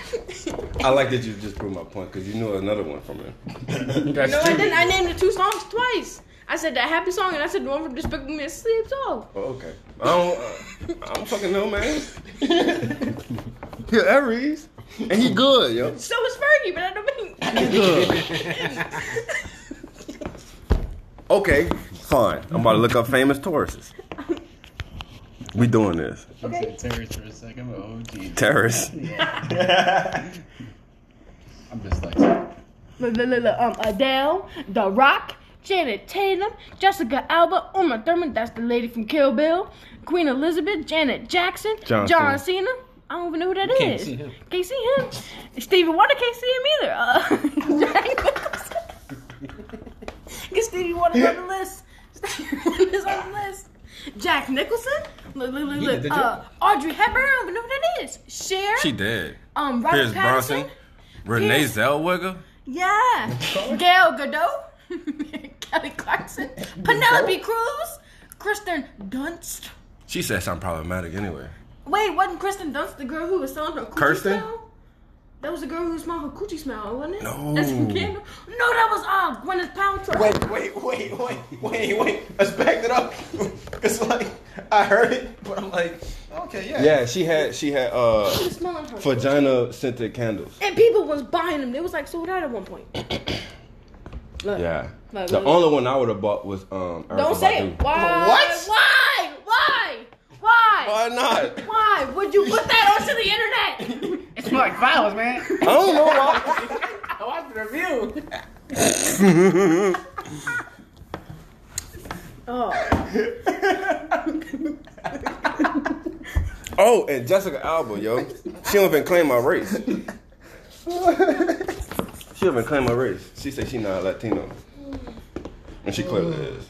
Sandwich. 0.08 0.48
I 0.84 0.88
like 0.90 1.10
that 1.10 1.22
you 1.24 1.34
just 1.34 1.56
proved 1.56 1.74
my 1.74 1.84
point 1.84 2.12
because 2.12 2.26
you 2.28 2.34
knew 2.34 2.54
another 2.56 2.82
one 2.82 3.00
from 3.00 3.18
him. 3.18 3.34
That's 4.14 4.32
No, 4.32 4.40
I 4.40 4.44
true. 4.48 4.56
didn't. 4.56 4.76
I 4.78 4.84
named 4.84 5.08
the 5.14 5.18
two 5.18 5.32
songs 5.32 5.64
twice. 5.64 6.22
I 6.50 6.56
said 6.56 6.74
that 6.76 6.88
happy 6.88 7.10
song, 7.10 7.34
and 7.34 7.42
I 7.42 7.46
said 7.46 7.64
the 7.64 7.68
one 7.70 7.82
from 7.84 7.94
Despicable 7.94 8.34
Me, 8.34 8.44
a 8.44 8.48
sleep 8.48 8.88
song. 8.88 9.26
Oh, 9.34 9.40
okay. 9.56 9.74
I 10.00 10.04
don't, 10.06 10.38
uh, 10.38 11.06
I 11.10 11.14
don't 11.14 11.28
fucking 11.28 11.52
know, 11.52 11.68
man. 11.68 12.00
yeah, 13.92 14.02
Aries. 14.14 14.68
And 14.98 15.12
he 15.12 15.28
good, 15.34 15.76
yo. 15.76 15.94
So 15.98 16.14
is 16.26 16.36
Fergie, 16.36 16.74
but 16.74 16.84
I 16.84 16.92
don't 16.94 17.06
mean. 17.16 17.34
Okay, 21.30 21.68
fine. 21.92 22.42
I'm 22.50 22.62
about 22.62 22.72
to 22.72 22.78
look 22.78 22.96
up 22.96 23.06
famous 23.06 23.38
Tauruses. 23.38 23.92
We 25.54 25.66
doing 25.66 25.96
this. 25.96 26.26
Okay. 26.44 26.74
Terrorist 26.78 27.18
for 27.18 27.24
a 27.26 27.32
second, 27.32 27.70
but 27.70 27.78
oh 27.80 28.00
geez. 28.06 28.34
Terrorists. 28.34 28.90
I'm 31.70 31.82
just 31.82 32.04
like, 32.04 32.18
Look, 32.18 33.16
look, 33.16 33.28
look, 33.28 33.42
look, 33.42 33.58
Um, 33.60 33.74
Adele, 33.80 34.48
The 34.68 34.90
Rock, 34.90 35.36
Janet 35.62 36.08
Tatum, 36.08 36.50
Jessica 36.78 37.30
Alba, 37.30 37.70
Uma 37.76 38.02
Thurman, 38.04 38.32
that's 38.32 38.50
the 38.52 38.62
lady 38.62 38.88
from 38.88 39.04
Kill 39.06 39.32
Bill, 39.32 39.70
Queen 40.04 40.26
Elizabeth, 40.28 40.86
Janet 40.86 41.28
Jackson, 41.28 41.76
John 41.84 42.06
John, 42.08 42.38
Cena. 42.38 42.66
Cena. 42.66 42.70
I 43.10 43.14
don't 43.14 43.28
even 43.28 43.40
know 43.40 43.46
who 43.48 43.54
that 43.54 43.70
is. 43.70 43.78
Can't 43.78 44.00
see 44.00 44.16
him. 44.16 44.30
Can't 44.50 44.66
see 44.66 44.86
him. 44.98 45.10
Stevie 45.62 45.88
Wonder 45.90 46.14
can't 46.14 46.36
see 46.36 46.52
him 46.56 46.62
either. 46.82 46.92
Uh, 46.98 47.28
Jack 47.92 48.04
Nicholson. 48.04 48.76
Get 50.52 50.64
Stevie 50.64 50.92
Wonder 50.94 51.28
on 51.28 51.36
the 51.36 51.46
list. 51.46 51.84
Stevie 52.12 52.56
Wonder's 52.66 53.04
on 53.04 53.32
the 53.32 53.38
list. 53.38 53.68
Jack 54.18 54.48
Nicholson. 54.48 54.92
Look, 55.34 55.52
look, 55.52 55.64
look, 55.68 55.80
look. 55.80 56.02
did 56.02 56.10
Uh, 56.12 56.42
Audrey 56.60 56.92
Hepburn. 56.92 57.22
I 57.22 57.26
don't 57.26 57.42
even 57.44 57.54
know 57.54 57.62
who 57.62 57.68
that 57.68 58.04
is. 58.04 58.18
Cher. 58.28 58.78
She 58.80 58.92
did. 58.92 59.36
um, 59.56 59.82
Robert 59.82 59.96
Pierce. 59.96 60.12
Bronson. 60.12 60.70
Renee 61.24 61.58
Pierce- 61.58 61.76
Zellweger. 61.76 62.36
Yeah. 62.64 63.76
Gail 63.76 64.12
Godot. 64.16 64.64
Kelly 65.60 65.90
Clarkson. 65.90 66.50
Penelope 66.84 67.38
Cruz. 67.38 67.98
Kristen 68.38 68.84
Dunst. 69.08 69.68
She 70.06 70.22
said 70.22 70.42
something 70.42 70.60
problematic 70.62 71.14
anyway. 71.14 71.48
Wait, 71.86 72.10
wasn't 72.10 72.40
Kristen 72.40 72.72
Dunst 72.72 72.96
the 72.96 73.04
girl 73.04 73.26
who 73.26 73.40
was 73.40 73.52
selling 73.52 73.76
her 73.76 73.84
Kirsten? 73.86 74.38
smell? 74.40 74.67
That 75.40 75.52
was 75.52 75.60
the 75.60 75.68
girl 75.68 75.84
who 75.84 75.96
smelled 76.00 76.22
her 76.22 76.28
coochie 76.30 76.58
smell, 76.58 76.96
wasn't 76.96 77.16
it? 77.16 77.22
No. 77.22 77.54
That's 77.54 77.70
from 77.70 77.94
Candle. 77.94 78.24
No, 78.48 78.72
that 78.72 78.88
was 78.90 79.04
uh, 79.06 79.40
Gwyneth 79.42 79.74
Paltrow. 79.74 80.20
Wait, 80.20 80.50
wait, 80.50 80.82
wait, 80.82 81.16
wait, 81.16 81.62
wait, 81.62 81.98
wait. 81.98 82.22
Let's 82.38 82.50
back 82.52 82.82
it 82.84 82.90
up. 82.90 83.14
Cause 83.80 84.02
like 84.02 84.26
I 84.72 84.84
heard 84.84 85.12
it, 85.12 85.28
but 85.44 85.58
I'm 85.58 85.70
like, 85.70 86.02
okay, 86.32 86.68
yeah. 86.68 86.82
Yeah, 86.82 87.06
she 87.06 87.22
had 87.24 87.54
she 87.54 87.70
had 87.70 87.92
uh 87.92 88.28
She 88.32 88.44
was 88.46 88.56
smelling 88.56 88.84
her 88.88 88.96
vagina 88.96 89.72
scented 89.72 90.12
candles. 90.12 90.58
And 90.60 90.74
people 90.74 91.04
was 91.04 91.22
buying 91.22 91.60
them. 91.60 91.70
They 91.70 91.80
was 91.80 91.92
like 91.92 92.08
sold 92.08 92.28
out 92.28 92.42
at 92.42 92.50
one 92.50 92.64
point. 92.64 92.86
Look. 92.94 93.04
Yeah. 94.60 94.88
Look, 95.12 95.28
The 95.28 95.38
look. 95.38 95.46
only 95.46 95.72
one 95.72 95.86
I 95.86 95.96
would 95.96 96.08
have 96.08 96.20
bought 96.20 96.44
was 96.46 96.62
um. 96.72 97.04
Erykah 97.04 97.16
Don't 97.16 97.34
say 97.36 97.60
Badu. 97.60 97.72
it. 97.74 97.82
Why? 97.82 98.28
What? 98.28 98.64
Why? 98.68 99.30
Why? 100.40 100.84
Why? 100.86 101.08
Why 101.08 101.14
not? 101.14 101.58
Why 101.66 102.04
would 102.14 102.32
you 102.34 102.44
put 102.46 102.64
that 102.64 102.98
onto 103.00 103.14
the 103.14 103.28
internet? 103.28 103.80
It's 104.36 104.48
smell 104.48 104.60
like 104.60 104.76
flowers, 104.78 105.14
man. 105.14 105.40
I 105.62 105.64
don't 105.64 105.94
know 105.94 106.04
why. 106.04 106.88
Oh, 107.20 107.30
I 107.30 107.40
watched 107.40 107.52
the 107.52 107.60
review. 107.64 108.14
oh, 112.48 112.72
Oh, 116.80 117.06
and 117.08 117.26
Jessica 117.26 117.64
Alba, 117.66 117.98
yo, 117.98 118.24
she 118.70 118.74
don't 118.74 118.84
even 118.90 119.02
claim 119.02 119.26
my 119.26 119.38
race. 119.38 119.76
she 119.84 120.04
don't 122.44 122.52
even 122.54 122.64
claim 122.64 122.84
my 122.84 122.92
race. 122.92 123.32
She 123.36 123.50
said 123.50 123.68
she 123.68 123.78
not 123.78 124.04
Latino, 124.04 124.48
and 125.84 125.92
she 125.92 126.04
clearly 126.04 126.36
is. 126.36 126.68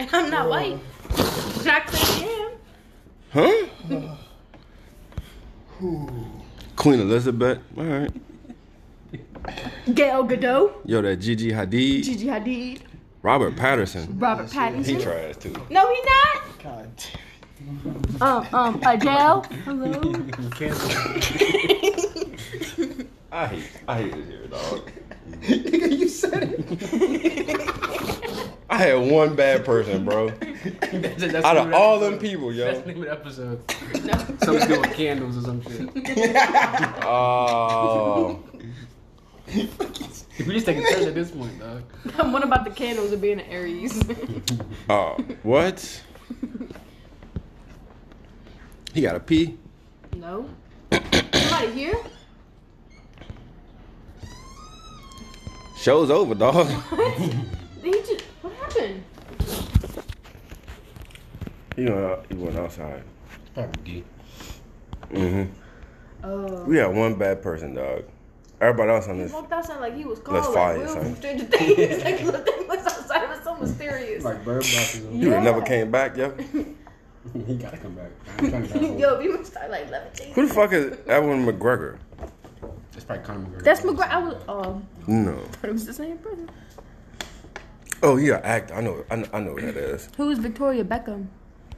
and 0.00 0.10
I'm 0.12 0.28
not 0.28 0.48
white. 0.48 0.80
Not 1.64 1.88
saying 1.88 2.28
I 2.28 2.50
am. 2.50 2.53
Huh? 3.34 3.50
Queen 6.76 7.00
Elizabeth. 7.00 7.58
All 7.76 7.82
right. 7.82 8.10
Gal 9.92 10.24
Gadot, 10.24 10.72
Yo, 10.86 11.02
that 11.02 11.16
Gigi 11.16 11.50
Hadid, 11.50 12.04
Gigi 12.04 12.26
Hadid, 12.26 12.80
Robert 13.22 13.56
Pattinson. 13.56 14.06
Robert 14.22 14.48
Pattinson. 14.50 14.86
He 14.86 14.96
trash 15.02 15.36
too. 15.36 15.52
No, 15.68 15.92
he 15.92 16.00
not. 16.06 16.42
God 16.62 16.88
Um, 18.22 18.46
um, 18.54 18.80
Adele. 18.86 19.42
Hello. 19.64 20.00
I 23.32 23.46
hate, 23.48 23.64
I 23.88 23.96
hate 24.00 24.14
it 24.14 24.24
here, 24.26 24.46
dog. 24.46 24.90
damn. 25.42 25.92
you 25.92 26.08
said 26.08 26.54
it. 26.56 28.23
I 28.70 28.78
had 28.78 29.10
one 29.10 29.36
bad 29.36 29.64
person, 29.64 30.04
bro. 30.04 30.30
That's, 30.90 31.20
that's 31.20 31.44
Out 31.44 31.56
of 31.58 31.72
all 31.74 31.98
the 32.00 32.06
them 32.06 32.14
episode. 32.14 32.30
people, 32.30 32.48
That's 32.52 32.78
yo. 32.78 32.80
the 32.80 32.86
name 32.86 32.96
of 32.96 33.04
the 33.04 33.12
episode. 33.12 33.70
Something 34.42 34.68
to 34.68 34.74
do 34.76 34.82
candles 34.94 35.36
or 35.36 35.42
some 35.42 35.60
shit. 35.62 35.88
Oh, 37.04 38.42
We 40.46 40.46
just 40.54 40.66
take 40.66 40.78
a 40.78 40.82
turn 40.82 41.06
at 41.06 41.14
this 41.14 41.30
point, 41.30 41.60
dog. 41.60 41.82
what 42.32 42.42
about 42.42 42.64
the 42.64 42.70
candles 42.70 43.12
of 43.12 43.20
being 43.20 43.38
an 43.40 43.46
Aries? 43.46 44.02
oh, 44.88 45.16
what? 45.42 46.02
He 48.94 49.02
got 49.02 49.14
a 49.16 49.20
pee. 49.20 49.58
no. 50.16 50.48
Somebody 50.90 51.72
here? 51.72 51.94
Show's 55.76 56.10
over, 56.10 56.34
dog. 56.34 56.66
Did 56.66 57.14
he 57.82 57.92
just, 57.92 58.10
what 58.10 58.33
happened? 58.74 59.04
He 61.76 61.84
went, 61.84 61.96
out, 62.04 62.26
he 62.28 62.34
went 62.36 62.56
outside. 62.56 63.02
Probably 63.54 63.82
D. 63.82 64.04
Mm-hmm. 65.10 65.52
Oh. 66.22 66.64
We 66.64 66.76
had 66.76 66.94
one 66.94 67.16
bad 67.16 67.42
person, 67.42 67.74
dog. 67.74 68.04
Everybody 68.60 68.90
else 68.92 69.08
on 69.08 69.16
He 69.16 69.22
this. 69.22 69.32
walked 69.32 69.52
outside 69.52 69.80
like 69.80 69.94
he 69.96 70.04
was 70.04 70.20
Let's 70.26 70.46
called. 70.46 70.54
fire 70.54 70.78
Like, 70.78 70.86
Will 70.86 70.94
son. 70.94 71.02
from 71.04 71.16
Stranger 71.16 71.44
Things. 71.46 71.78
like, 72.04 72.18
the 72.24 72.38
thing 72.38 72.68
was 72.68 72.78
outside. 72.86 73.22
It 73.24 73.28
was 73.28 73.40
so 73.42 73.56
mysterious. 73.56 74.24
Like 74.24 74.44
bird 74.44 74.62
box 74.62 74.94
or 74.94 74.98
something. 74.98 75.12
He 75.20 75.26
would 75.26 75.32
Yeah. 75.34 75.42
never 75.42 75.60
came 75.62 75.90
back, 75.90 76.16
yo. 76.16 76.32
He 77.46 77.54
gotta 77.56 77.78
come 77.78 77.94
back. 77.94 78.10
I'm 78.38 78.50
trying 78.50 78.68
to 78.68 78.78
grab 78.78 78.98
Yo, 78.98 79.14
if 79.16 79.24
you 79.24 79.30
would 79.32 79.46
start 79.46 79.70
like 79.70 79.90
levitating. 79.90 80.34
Who 80.34 80.46
the 80.46 80.54
fuck 80.54 80.72
is 80.72 80.96
Evan 81.06 81.44
McGregor? 81.46 81.96
That's 82.92 83.04
probably 83.04 83.24
Conor 83.24 83.40
McGregor. 83.48 83.62
That's 83.64 83.80
McGregor. 83.80 84.08
I 84.10 84.18
was, 84.18 84.36
um, 84.48 84.86
No. 85.08 85.38
but 85.60 85.70
it 85.70 85.72
was 85.72 85.86
the 85.86 85.92
same 85.94 86.18
person. 86.18 86.48
Oh, 88.04 88.16
he 88.16 88.28
an 88.28 88.40
actor. 88.44 88.74
I 88.74 88.82
know. 88.82 89.02
I 89.10 89.16
know, 89.16 89.26
I 89.32 89.40
know 89.40 89.54
who 89.54 89.62
that 89.62 89.78
is. 89.78 90.10
Who 90.18 90.28
is 90.28 90.38
Victoria 90.38 90.84
Beckham? 90.84 91.28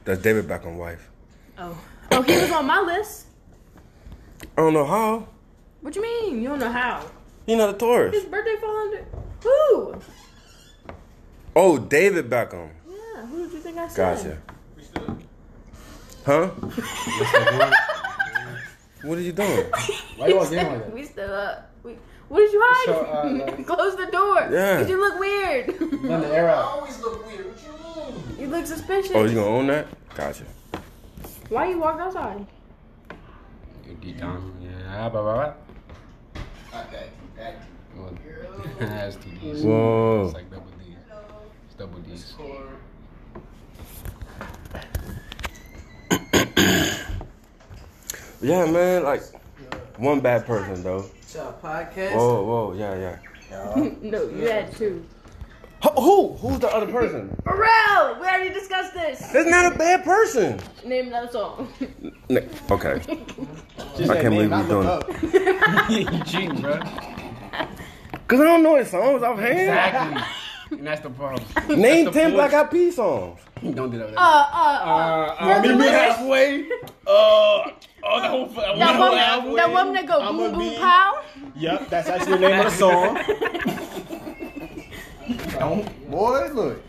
That's 0.03 0.21
David 0.21 0.45
Beckham's 0.45 0.77
wife. 0.77 1.09
Oh. 1.57 1.77
Oh, 2.11 2.21
he 2.21 2.33
was 2.33 2.51
on 2.51 2.65
my 2.65 2.81
list. 2.81 3.27
I 4.41 4.61
don't 4.61 4.73
know 4.73 4.85
how. 4.85 5.25
What 5.79 5.95
you 5.95 6.01
mean? 6.01 6.41
You 6.41 6.49
don't 6.49 6.59
know 6.59 6.69
how? 6.69 7.05
He 7.45 7.55
not 7.55 7.69
a 7.69 7.71
His 7.71 7.79
tourist. 7.79 8.29
birthday 8.29 8.57
fall 8.59 8.77
under 8.77 9.05
who? 9.41 9.95
Oh, 11.55 11.77
David 11.77 12.29
Beckham. 12.29 12.71
Yeah, 12.89 13.25
who 13.25 13.43
did 13.43 13.53
you 13.53 13.59
think 13.59 13.77
I 13.77 13.87
said? 13.87 14.17
Gotcha. 14.17 14.37
Huh? 16.25 16.47
what 19.03 19.17
are 19.17 19.21
you 19.21 19.31
doing? 19.31 19.65
Why 20.17 20.27
you 20.27 20.39
all 20.39 20.49
getting 20.49 20.73
like 20.73 20.83
that? 20.85 20.93
We 20.93 21.05
still 21.05 21.33
up. 21.33 21.71
We, 21.83 21.95
what 22.29 22.39
did 22.39 22.51
you 22.53 22.61
hide? 22.63 22.85
So, 22.85 22.93
uh, 23.05 23.45
like- 23.57 23.65
Close 23.67 23.95
the 23.95 24.05
door. 24.11 24.47
Yeah. 24.51 24.77
Cause 24.79 24.89
you 24.89 24.99
look 24.99 25.19
weird. 25.19 25.67
Let 26.03 26.21
the 26.21 26.27
air 26.35 26.49
out. 26.49 26.65
always 26.65 26.99
look 27.01 27.25
weird. 27.27 27.45
What 27.47 27.59
you 27.63 28.13
mean? 28.37 28.39
you 28.39 28.47
look 28.47 28.65
suspicious. 28.65 29.11
Oh, 29.13 29.23
you 29.25 29.35
gonna 29.35 29.47
own 29.47 29.67
that? 29.67 29.87
Gotcha. 30.15 30.43
Why 31.49 31.69
you 31.69 31.79
walked 31.79 31.99
outside? 32.01 32.45
Deep 34.01 34.19
down. 34.19 34.53
Yeah, 34.61 35.09
blah, 35.09 35.21
blah, 35.21 35.33
blah. 35.33 35.53
Okay, 36.81 37.07
that 37.35 37.55
Well, 37.95 38.13
That's 38.79 39.15
two 39.17 39.31
D's. 39.31 39.63
Whoa. 39.63 40.25
It's 40.25 40.33
like 40.35 40.49
double 40.51 40.71
D's. 40.79 40.95
It's 41.67 41.75
double 41.75 41.99
D's. 41.99 42.35
Yeah, 48.41 48.65
man. 48.65 49.03
Like 49.03 49.23
one 49.97 50.19
bad 50.19 50.45
person 50.45 50.83
though. 50.83 51.05
Podcast. 51.35 52.15
Whoa, 52.15 52.43
whoa, 52.43 52.73
yeah, 52.73 52.95
yeah. 53.51 53.91
no, 54.01 54.23
you 54.29 54.47
had 54.47 54.71
two. 54.75 55.05
Who? 55.83 55.89
who? 56.01 56.33
Who's 56.37 56.59
the 56.59 56.69
other 56.73 56.91
person? 56.91 57.35
Pharrell, 57.43 58.19
we 58.19 58.25
already 58.25 58.49
discussed 58.53 58.93
this. 58.93 59.19
That's 59.31 59.47
not 59.49 59.73
a 59.73 59.77
bad 59.77 60.03
person. 60.03 60.59
Name 60.85 61.09
that 61.11 61.31
song. 61.31 61.71
N- 62.29 62.49
Okay. 62.71 62.99
Just 63.97 64.09
I 64.11 64.21
can't 64.21 64.33
believe 64.33 64.49
name, 64.49 64.53
I 64.53 64.59
he's 64.61 64.67
doing 64.69 64.87
it. 64.87 64.91
up. 64.91 65.89
you 65.89 66.23
cheating, 66.23 66.61
bro. 66.61 66.79
Cause 68.27 68.39
I 68.41 68.43
don't 68.43 68.63
know 68.63 68.75
his 68.75 68.89
songs 68.89 69.23
offhand. 69.23 69.59
Exactly. 69.59 70.23
And 70.71 70.85
that's 70.85 71.01
the 71.01 71.09
problem. 71.09 71.43
Name 71.81 72.05
the 72.05 72.11
ten. 72.11 72.31
Black 72.31 72.53
Eyed 72.53 72.69
Peas 72.71 72.95
songs. 72.95 73.39
Don't 73.61 73.91
do 73.91 73.97
that. 73.99 74.17
Uh, 74.17 74.19
uh, 74.19 74.19
uh. 74.19 75.35
uh, 75.39 75.61
meet 75.61 75.75
me 75.75 75.87
halfway. 75.87 76.63
Uh, 76.63 76.67
oh, 77.07 77.71
the 78.03 78.27
whole, 78.27 78.45
that 78.47 78.77
that, 78.77 78.95
whole 78.95 79.09
one, 79.09 79.17
halfway. 79.17 79.55
that 79.55 79.71
one 79.71 79.93
that 79.93 80.05
go 80.05 80.19
I'ma 80.21 80.31
boom 80.31 80.51
boom 80.51 80.59
be- 80.69 80.77
pow. 80.77 81.23
Yep, 81.55 81.89
that's 81.89 82.09
actually 82.09 82.33
the 82.33 82.39
name 82.39 82.59
of 82.59 82.65
the 82.65 82.71
song. 82.71 83.17
Don't, 85.59 86.09
boy, 86.11 86.47
look. 86.53 86.83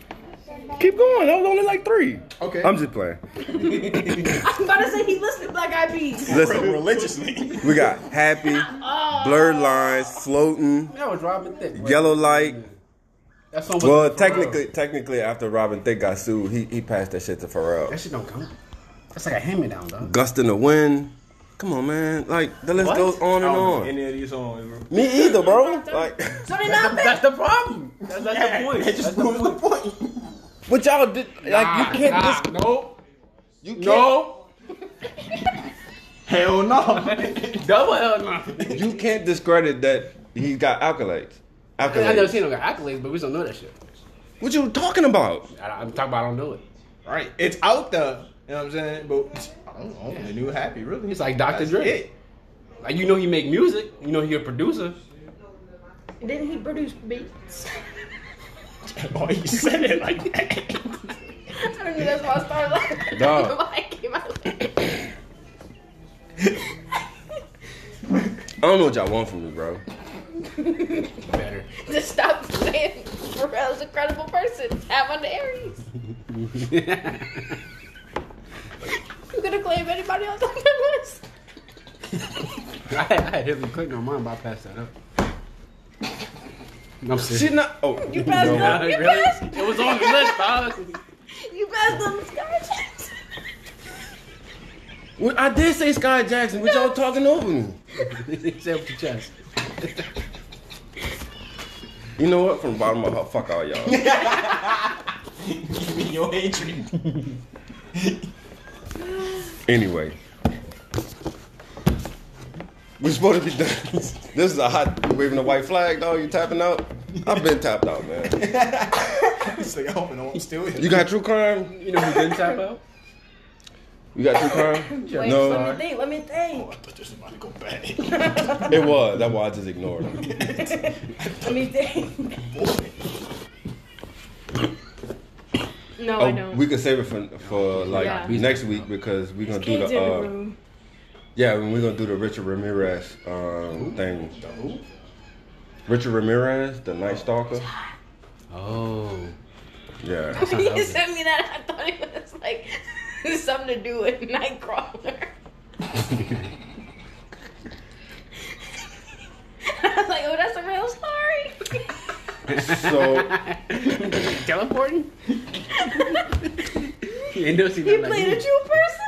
Keep 0.79 0.97
going. 0.97 1.27
That 1.27 1.39
was 1.39 1.47
only 1.47 1.63
like 1.63 1.83
three. 1.83 2.19
Okay. 2.41 2.61
I'm 2.63 2.77
just 2.77 2.91
playing. 2.91 3.17
I'm 3.37 4.63
about 4.63 4.77
to 4.81 4.91
say 4.91 5.03
he 5.03 5.19
listened 5.19 5.47
to 5.47 5.51
Black 5.51 5.73
Eyed 5.73 5.91
Peas. 5.91 6.29
Listen, 6.29 6.71
religiously. 6.71 7.59
we 7.65 7.73
got 7.73 7.99
Happy, 8.13 8.51
Blurred 9.27 9.55
Lines, 9.57 10.07
Floating, 10.23 10.87
That 10.89 11.09
was 11.09 11.21
Robin 11.21 11.55
Thicke. 11.55 11.89
Yellow 11.89 12.13
Light. 12.13 12.55
That 13.51 13.63
song 13.65 13.75
was 13.75 13.83
Well, 13.83 14.13
technically, 14.13 14.65
Pharrell. 14.65 14.73
technically, 14.73 15.21
after 15.21 15.49
Robin 15.49 15.81
Thicke 15.81 15.99
got 16.01 16.17
sued, 16.19 16.51
he, 16.51 16.65
he 16.65 16.81
passed 16.81 17.11
that 17.11 17.21
shit 17.23 17.39
to 17.39 17.47
Pharrell. 17.47 17.89
that 17.89 17.99
shit 17.99 18.11
don't 18.11 18.27
count. 18.27 18.47
That's 19.09 19.25
like 19.25 19.35
a 19.35 19.39
hand 19.39 19.59
me 19.61 19.67
down, 19.67 19.87
dog. 19.87 20.11
Gust 20.11 20.37
in 20.37 20.45
the 20.47 20.55
Wind. 20.55 21.11
Come 21.57 21.73
on, 21.73 21.87
man. 21.87 22.25
Like 22.27 22.51
the 22.61 22.73
list 22.73 22.87
What? 22.87 22.97
goes 22.97 23.19
on 23.19 23.41
and 23.43 23.45
I 23.51 23.53
don't 23.53 23.55
know 23.55 23.73
on. 23.81 23.87
Any 23.87 24.03
of 24.05 24.13
these 24.13 24.29
songs, 24.29 24.65
bro. 24.65 24.79
Me 24.97 25.25
either, 25.25 25.41
bro. 25.41 25.83
Like, 25.91 26.21
So 26.21 26.55
they 26.57 26.67
not 26.69 26.95
That's 26.95 27.21
the 27.21 27.31
problem. 27.31 27.91
That's, 27.99 28.23
that's 28.23 28.59
the 28.59 28.65
point. 28.65 28.87
It 28.87 28.95
just 28.95 29.03
That's 29.03 29.15
the 29.15 29.21
proves 29.21 29.43
the 29.43 29.51
point. 29.55 29.99
point. 29.99 30.13
but 30.69 30.85
y'all 30.85 31.05
did 31.11 31.27
like 31.45 31.77
you 31.93 31.99
can't 31.99 32.11
nah, 32.13 32.21
just 32.21 32.51
no, 32.51 32.97
you 33.63 33.73
can't, 33.73 33.85
no, 33.85 34.45
Hell 36.27 36.61
no. 36.63 36.79
double 37.65 37.93
hell 37.93 38.19
no. 38.21 38.43
you 38.75 38.93
can't 38.93 39.25
discredit 39.25 39.81
that 39.81 40.13
he 40.35 40.55
got 40.55 40.79
accolades. 40.81 41.33
I 41.79 42.13
never 42.13 42.27
seen 42.27 42.43
him 42.43 42.49
got 42.49 42.61
accolades, 42.61 43.01
but 43.01 43.11
we 43.11 43.19
don't 43.19 43.33
know 43.33 43.43
that 43.43 43.55
shit. 43.55 43.73
What 44.39 44.53
you 44.53 44.69
talking 44.69 45.05
about? 45.05 45.49
I, 45.61 45.69
I'm 45.81 45.91
talking 45.91 46.09
about 46.09 46.23
I 46.23 46.27
don't 46.27 46.37
know 46.37 46.53
it. 46.53 46.59
right. 47.07 47.31
It's 47.37 47.57
out 47.61 47.91
there. 47.91 48.25
You 48.47 48.55
know 48.55 48.57
what 48.57 48.65
I'm 48.65 48.71
saying? 48.71 49.07
But 49.07 49.53
I 49.67 49.79
don't 49.79 50.03
know. 50.03 50.23
The 50.27 50.33
new 50.33 50.47
happy, 50.47 50.83
really. 50.83 51.09
It's 51.11 51.19
like 51.19 51.37
Dr. 51.37 51.59
That's 51.59 51.71
Dre. 51.71 51.87
it. 51.87 52.11
Like 52.81 52.95
you 52.95 53.05
know 53.05 53.15
he 53.15 53.27
make 53.27 53.47
music, 53.47 53.91
you 54.01 54.07
know 54.11 54.21
he 54.21 54.33
a 54.35 54.39
producer. 54.39 54.93
Didn't 56.25 56.49
he 56.49 56.57
produce 56.57 56.93
beats? 56.93 57.67
Oh, 59.15 59.29
you 59.29 59.45
said 59.45 59.83
it 59.83 60.01
like 60.01 60.23
that. 60.33 60.51
I 60.51 61.83
don't 61.83 61.97
know. 61.99 62.05
That's 62.05 62.23
why 62.23 62.33
I 62.33 62.43
started 62.43 62.71
laughing. 62.71 63.17
Dog. 63.19 63.57
Why 63.59 63.75
I 63.75 63.81
came 63.95 64.15
out. 64.15 64.39
I 68.57 68.61
don't 68.61 68.79
know 68.79 68.85
what 68.85 68.95
y'all 68.95 69.09
want 69.11 69.29
from 69.29 69.45
me, 69.45 69.51
bro. 69.51 69.77
Better. 70.57 71.63
Just 71.87 72.09
stop 72.11 72.45
saying 72.51 73.03
Pharrell's 73.05 73.81
a 73.81 73.85
credible 73.87 74.25
person. 74.25 74.79
Have 74.89 75.09
on 75.11 75.21
the 75.21 75.33
Aries. 75.33 75.79
You 79.35 79.43
gonna 79.43 79.61
claim 79.61 79.87
anybody 79.87 80.25
else 80.25 80.41
on 80.41 80.53
the 80.55 80.61
list? 80.97 81.27
I, 82.91 82.95
had- 83.03 83.11
I 83.19 83.29
had 83.37 83.45
Hillary 83.45 83.69
Clinton 83.69 83.97
on 83.99 84.03
mine, 84.05 84.23
but 84.23 84.31
I 84.31 84.35
passed 84.37 84.63
that 84.63 84.77
up. 84.77 84.89
No, 87.01 87.13
I'm 87.13 87.19
serious. 87.19 87.39
She's 87.41 87.51
not. 87.51 87.77
Oh, 87.83 88.01
You 88.11 88.23
passed 88.23 88.51
no. 88.51 88.57
up. 88.65 88.81
You 88.83 88.97
really? 88.97 89.23
passed. 89.23 89.43
It 89.55 89.65
was 89.67 89.79
on 89.79 89.97
the 89.99 90.05
list, 90.05 90.37
dog. 90.37 90.95
You 91.53 91.67
passed 91.67 92.03
on 92.05 92.19
Skai 92.21 92.67
Jackson. 92.67 93.17
Well, 95.19 95.35
I 95.37 95.49
did 95.49 95.75
say 95.75 95.89
Skai 95.91 96.27
Jackson, 96.27 96.61
but 96.61 96.73
y'all 96.73 96.91
talking 96.93 97.27
over 97.27 97.47
me. 97.47 97.73
Say 98.59 98.71
it 98.71 98.89
with 98.89 98.97
chest. 98.97 99.31
You 102.19 102.27
know 102.27 102.43
what? 102.43 102.61
From 102.61 102.73
the 102.73 102.79
bottom 102.79 103.03
of 103.05 103.13
my 103.13 103.17
heart, 103.17 103.31
fuck 103.31 103.49
all 103.49 103.65
y'all. 103.65 103.85
Give 105.47 105.95
me 105.95 106.03
your 106.11 106.31
hatred. 106.33 106.85
Anyway, 109.69 110.11
we're 112.99 113.11
supposed 113.11 113.43
to 113.43 113.49
be 113.49 113.55
done. 113.55 113.69
This 114.35 114.51
is 114.51 114.57
a 114.57 114.69
hot 114.69 114.99
you 115.09 115.17
waving 115.17 115.37
a 115.37 115.41
white 115.41 115.65
flag, 115.65 116.01
dog. 116.01 116.19
You 116.19 116.27
tapping 116.27 116.61
out? 116.61 116.85
I've 117.25 117.43
been 117.43 117.59
tapped 117.59 117.85
out, 117.87 118.05
man. 118.07 118.29
It's 119.57 119.75
like, 119.75 119.87
I 119.87 119.91
hope 119.91 120.13
no 120.13 120.25
one's 120.25 120.43
still 120.43 120.65
here. 120.65 120.79
You 120.79 120.89
got 120.89 121.07
true 121.07 121.21
crime? 121.21 121.81
You 121.81 121.93
know 121.93 122.01
who 122.01 122.21
didn't 122.21 122.37
tap 122.37 122.59
out? 122.59 122.79
You 124.15 124.23
got 124.23 124.41
two 124.41 124.49
crime? 124.49 125.07
Wait, 125.11 125.29
No. 125.29 125.49
let 125.49 125.77
me 125.77 125.85
think. 125.85 125.99
Let 125.99 126.09
me 126.09 126.19
think. 126.19 126.31
Oh, 126.31 126.71
think. 126.71 126.71
I 126.71 126.75
thought 126.75 126.95
this 126.95 127.09
was 127.09 127.13
about 127.13 127.31
to 127.31 127.37
go 127.37 127.49
bad. 127.59 128.73
It 128.73 128.83
was. 128.83 129.19
That's 129.19 129.33
why 129.33 129.45
I 129.45 129.49
just 129.49 129.67
ignored 129.67 130.03
him. 130.03 130.15
Let 131.43 131.53
me 131.53 131.65
think. 131.67 132.37
No, 135.99 136.19
I 136.21 136.31
Oh, 136.31 136.35
don't. 136.35 136.57
we 136.57 136.65
could 136.65 136.79
save 136.79 136.99
it 136.99 137.03
for 137.03 137.27
for 137.49 137.85
like 137.85 138.05
Yeah. 138.05 138.25
next 138.29 138.63
week 138.63 138.87
because 138.87 139.33
we're 139.33 139.47
gonna 139.47 139.59
do 139.59 139.77
the 139.77 139.85
in 139.85 139.91
the 139.91 139.99
uh, 140.01 140.19
room. 140.21 140.57
yeah 141.35 141.55
we're 141.57 141.81
gonna 141.81 141.97
do 141.97 142.05
the 142.05 142.15
Richard 142.15 142.45
Ramirez 142.45 143.17
um, 143.27 143.93
thing. 143.95 144.29
The 144.41 144.47
who? 144.47 144.79
Richard 145.87 146.11
Ramirez, 146.11 146.79
the 146.81 146.93
Night 146.93 147.17
Stalker. 147.19 147.59
Oh. 148.53 149.19
Yeah. 150.03 150.39
you 150.57 150.83
sent 150.85 151.13
me 151.13 151.23
that. 151.23 151.59
I 151.59 151.61
thought 151.71 151.87
it 151.89 151.99
was 152.23 152.33
like 152.41 152.65
something 153.43 153.67
to 153.67 153.79
do 153.81 154.01
with 154.01 154.21
Nightcrawler. 154.21 155.27
I 159.81 159.95
was 159.95 160.09
like, 160.09 160.23
oh, 160.25 160.35
that's 160.37 160.57
a 160.57 160.63
real 160.65 160.87
story. 160.87 161.53
So 162.89 163.27
Teleporting? 164.45 165.11
you 167.35 167.45
ain't 167.45 167.57
never 167.57 167.69
seen 167.69 167.85
he 167.85 167.91
that 167.91 168.01
like 168.01 168.11
played 168.11 168.27
a 168.27 168.35
me. 168.35 168.41
true 168.41 168.61
person. 168.65 169.05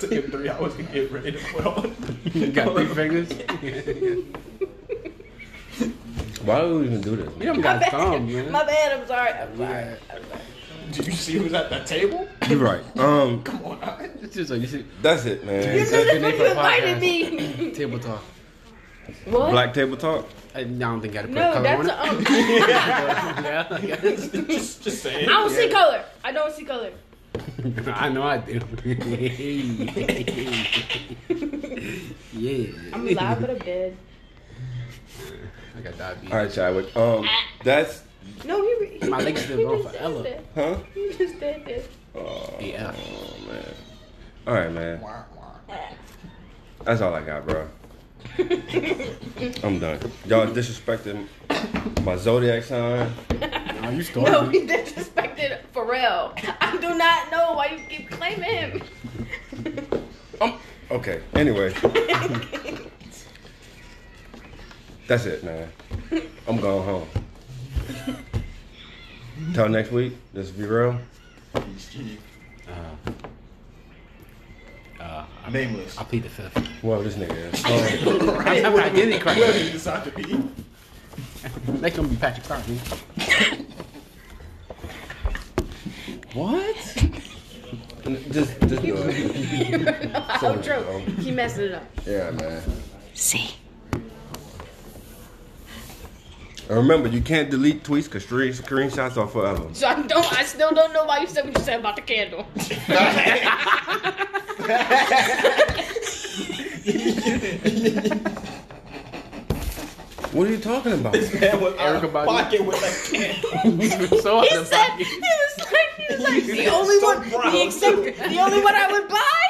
Took 0.00 0.10
him 0.12 0.30
three 0.30 0.48
hours 0.48 0.74
to 0.76 0.82
get 0.82 1.12
ready 1.12 1.32
to 1.32 1.38
put 1.52 1.66
on. 1.66 1.94
You 2.34 2.48
got 2.48 2.74
three 2.74 2.86
fingers? 2.86 3.30
why 6.42 6.60
do 6.62 6.78
we 6.80 6.86
even 6.86 7.00
do 7.00 7.16
this? 7.16 7.28
You 7.38 7.44
don't 7.46 7.56
My 7.58 7.62
got 7.62 7.80
bad. 7.80 7.90
thumb, 7.92 8.26
man. 8.32 8.50
My 8.50 8.64
bad. 8.64 9.00
I'm 9.00 9.06
sorry. 9.06 9.30
I'm 9.32 9.56
sorry. 9.56 9.70
Yeah. 9.70 9.96
I'm 10.12 10.24
sorry. 10.24 10.40
Did 10.94 11.06
you 11.06 11.12
see 11.12 11.34
who's 11.38 11.52
at 11.54 11.70
that 11.70 11.86
table? 11.86 12.28
You're 12.48 12.58
right. 12.58 12.82
Um, 12.98 13.42
Come 13.44 13.64
on, 13.64 13.80
now. 13.80 13.96
It's 14.22 14.34
just 14.34 14.50
like 14.50 14.60
you 14.60 14.66
see 14.66 14.84
that's 15.02 15.24
it, 15.24 15.44
man. 15.44 15.62
You 15.62 15.68
man. 15.68 15.72
knew 15.72 15.78
That's 15.78 15.90
this 15.90 16.12
been 16.12 16.24
you 16.24 16.36
for 16.38 16.44
a 16.44 16.50
invited 16.50 16.96
podcast. 16.96 17.58
me. 17.58 17.70
table 17.72 17.98
talk. 17.98 18.22
What? 19.26 19.50
Black 19.50 19.74
table 19.74 19.96
talk. 19.96 20.28
I 20.54 20.64
don't 20.64 21.00
think 21.00 21.16
I 21.16 21.22
got 21.22 21.22
to 21.22 21.28
put 21.28 21.34
no, 21.36 21.52
color 21.52 21.62
that's 21.62 21.88
on 21.90 22.16
a, 22.16 22.18
it. 22.18 22.18
um, 22.18 22.24
yeah, 23.44 23.66
I 23.70 23.80
guess. 23.80 24.28
just, 24.30 24.82
just 24.82 25.02
saying. 25.02 25.28
I 25.28 25.32
don't 25.32 25.50
see 25.50 25.68
color. 25.68 26.04
I 26.24 26.32
don't 26.32 26.52
see 26.54 26.64
color. 26.64 26.92
I 27.86 28.08
know 28.08 28.22
I 28.22 28.38
do. 28.38 28.60
yeah. 32.32 32.66
I'm 32.92 33.06
alive 33.08 33.40
but 33.40 33.50
a 33.50 33.54
bed. 33.54 33.96
I 35.76 35.80
got 35.80 35.98
diabetes. 35.98 36.32
All 36.32 36.38
right, 36.38 36.50
Chadwick. 36.52 36.96
Um, 36.96 37.28
that's 37.64 38.02
No, 38.44 38.62
he. 38.62 38.98
he 38.98 39.08
My 39.08 39.20
legs 39.20 39.42
still 39.42 39.58
he 39.58 39.64
going 39.64 39.82
just 39.82 39.94
forever. 39.96 40.22
did 40.22 40.44
huh. 40.54 40.76
He 40.94 41.12
just 41.16 41.40
did 41.40 41.64
this. 41.64 41.88
Yeah. 42.60 42.94
Oh 42.96 43.46
man. 43.46 43.74
All 44.46 44.54
right, 44.54 44.72
man. 44.72 45.00
Wah, 45.00 45.22
wah. 45.36 45.76
That's 46.84 47.00
all 47.02 47.14
I 47.14 47.22
got, 47.22 47.46
bro. 47.46 47.68
I'm 48.38 49.78
done. 49.78 49.98
Y'all 50.26 50.46
disrespecting 50.46 51.26
my 52.02 52.16
zodiac 52.16 52.62
sign. 52.64 53.12
Oh, 53.82 53.90
you 53.90 54.02
started. 54.02 54.30
No, 54.32 54.44
he 54.46 54.66
disrespected 54.66 55.58
Pharrell. 55.74 56.32
I 56.60 56.76
do 56.80 56.94
not 56.96 57.30
know 57.30 57.52
why 57.54 57.66
you 57.66 57.80
keep 57.88 58.10
claiming 58.10 58.42
him. 58.44 58.82
Um, 60.40 60.58
okay. 60.90 61.20
Anyway, 61.34 61.70
that's 65.06 65.26
it, 65.26 65.44
man. 65.44 65.70
I'm 66.48 66.56
going 66.58 66.82
home. 66.82 67.06
Till 69.54 69.68
next 69.68 69.90
week. 69.90 70.14
This 70.32 70.46
is 70.46 70.52
be 70.52 70.66
real. 70.66 70.98
Uh, 75.00 75.24
I, 75.44 75.50
Nameless. 75.50 75.96
I 75.98 76.04
plead 76.04 76.24
the 76.24 76.28
fifth. 76.28 76.82
Well, 76.82 77.02
this 77.02 77.14
nigga 77.14 77.52
is. 77.52 77.64
I'm, 78.64 78.66
I'm 78.66 78.78
identity 78.78 79.18
Whoever 79.18 79.34
crisis. 79.40 79.64
you 79.64 79.70
decide 79.70 80.04
to 80.04 80.10
be. 80.12 81.80
Next 81.80 81.96
gonna 81.96 82.08
be 82.08 82.16
Patrick 82.16 82.46
Clark. 82.46 82.68
man. 82.68 82.78
What? 86.34 86.76
Just, 88.30 88.60
just 88.60 88.82
do 88.82 88.96
it. 88.96 90.12
Outro. 90.12 91.18
He 91.18 91.30
messed 91.30 91.58
it 91.58 91.74
up. 91.74 91.84
Yeah, 92.06 92.30
man. 92.32 92.62
See. 93.14 93.54
And 96.70 96.78
remember, 96.78 97.08
you 97.08 97.20
can't 97.20 97.50
delete 97.50 97.82
tweets 97.82 98.04
because 98.04 98.24
screenshots 98.24 99.16
are 99.16 99.26
forever. 99.26 99.66
So 99.72 99.88
I 99.88 100.02
don't. 100.06 100.32
I 100.38 100.44
still 100.44 100.70
don't 100.72 100.92
know 100.92 101.04
why 101.04 101.18
you 101.18 101.26
said 101.26 101.44
what 101.44 101.58
you 101.58 101.64
said 101.64 101.80
about 101.80 101.96
the 101.96 102.02
candle. 102.02 102.46
What 110.32 110.46
are 110.46 110.50
you 110.52 110.58
talking 110.58 110.92
about? 110.92 111.12
This 111.12 111.32
Man 111.40 111.60
was 111.60 111.74
out 111.74 112.00
Erykah 112.00 112.04
of 112.04 112.12
pocket 112.12 112.64
with 112.64 112.80
that 112.80 112.94
candle. 113.10 113.50
so 114.20 114.42
He 114.42 114.48
said 114.64 114.86
pocket. 114.88 115.06
he 115.08 115.20
was 115.20 115.58
like 115.58 115.88
he 115.96 116.06
was 116.14 116.22
like 116.22 116.44
the 116.56 116.68
only 116.68 117.00
so 117.00 117.06
one 117.06 117.28
brown, 117.30 117.52
the 117.52 117.62
accepted, 117.62 118.14
the 118.30 118.38
only 118.38 118.62
one 118.62 118.74
I 118.76 118.92
would 118.92 119.08
buy. 119.08 119.40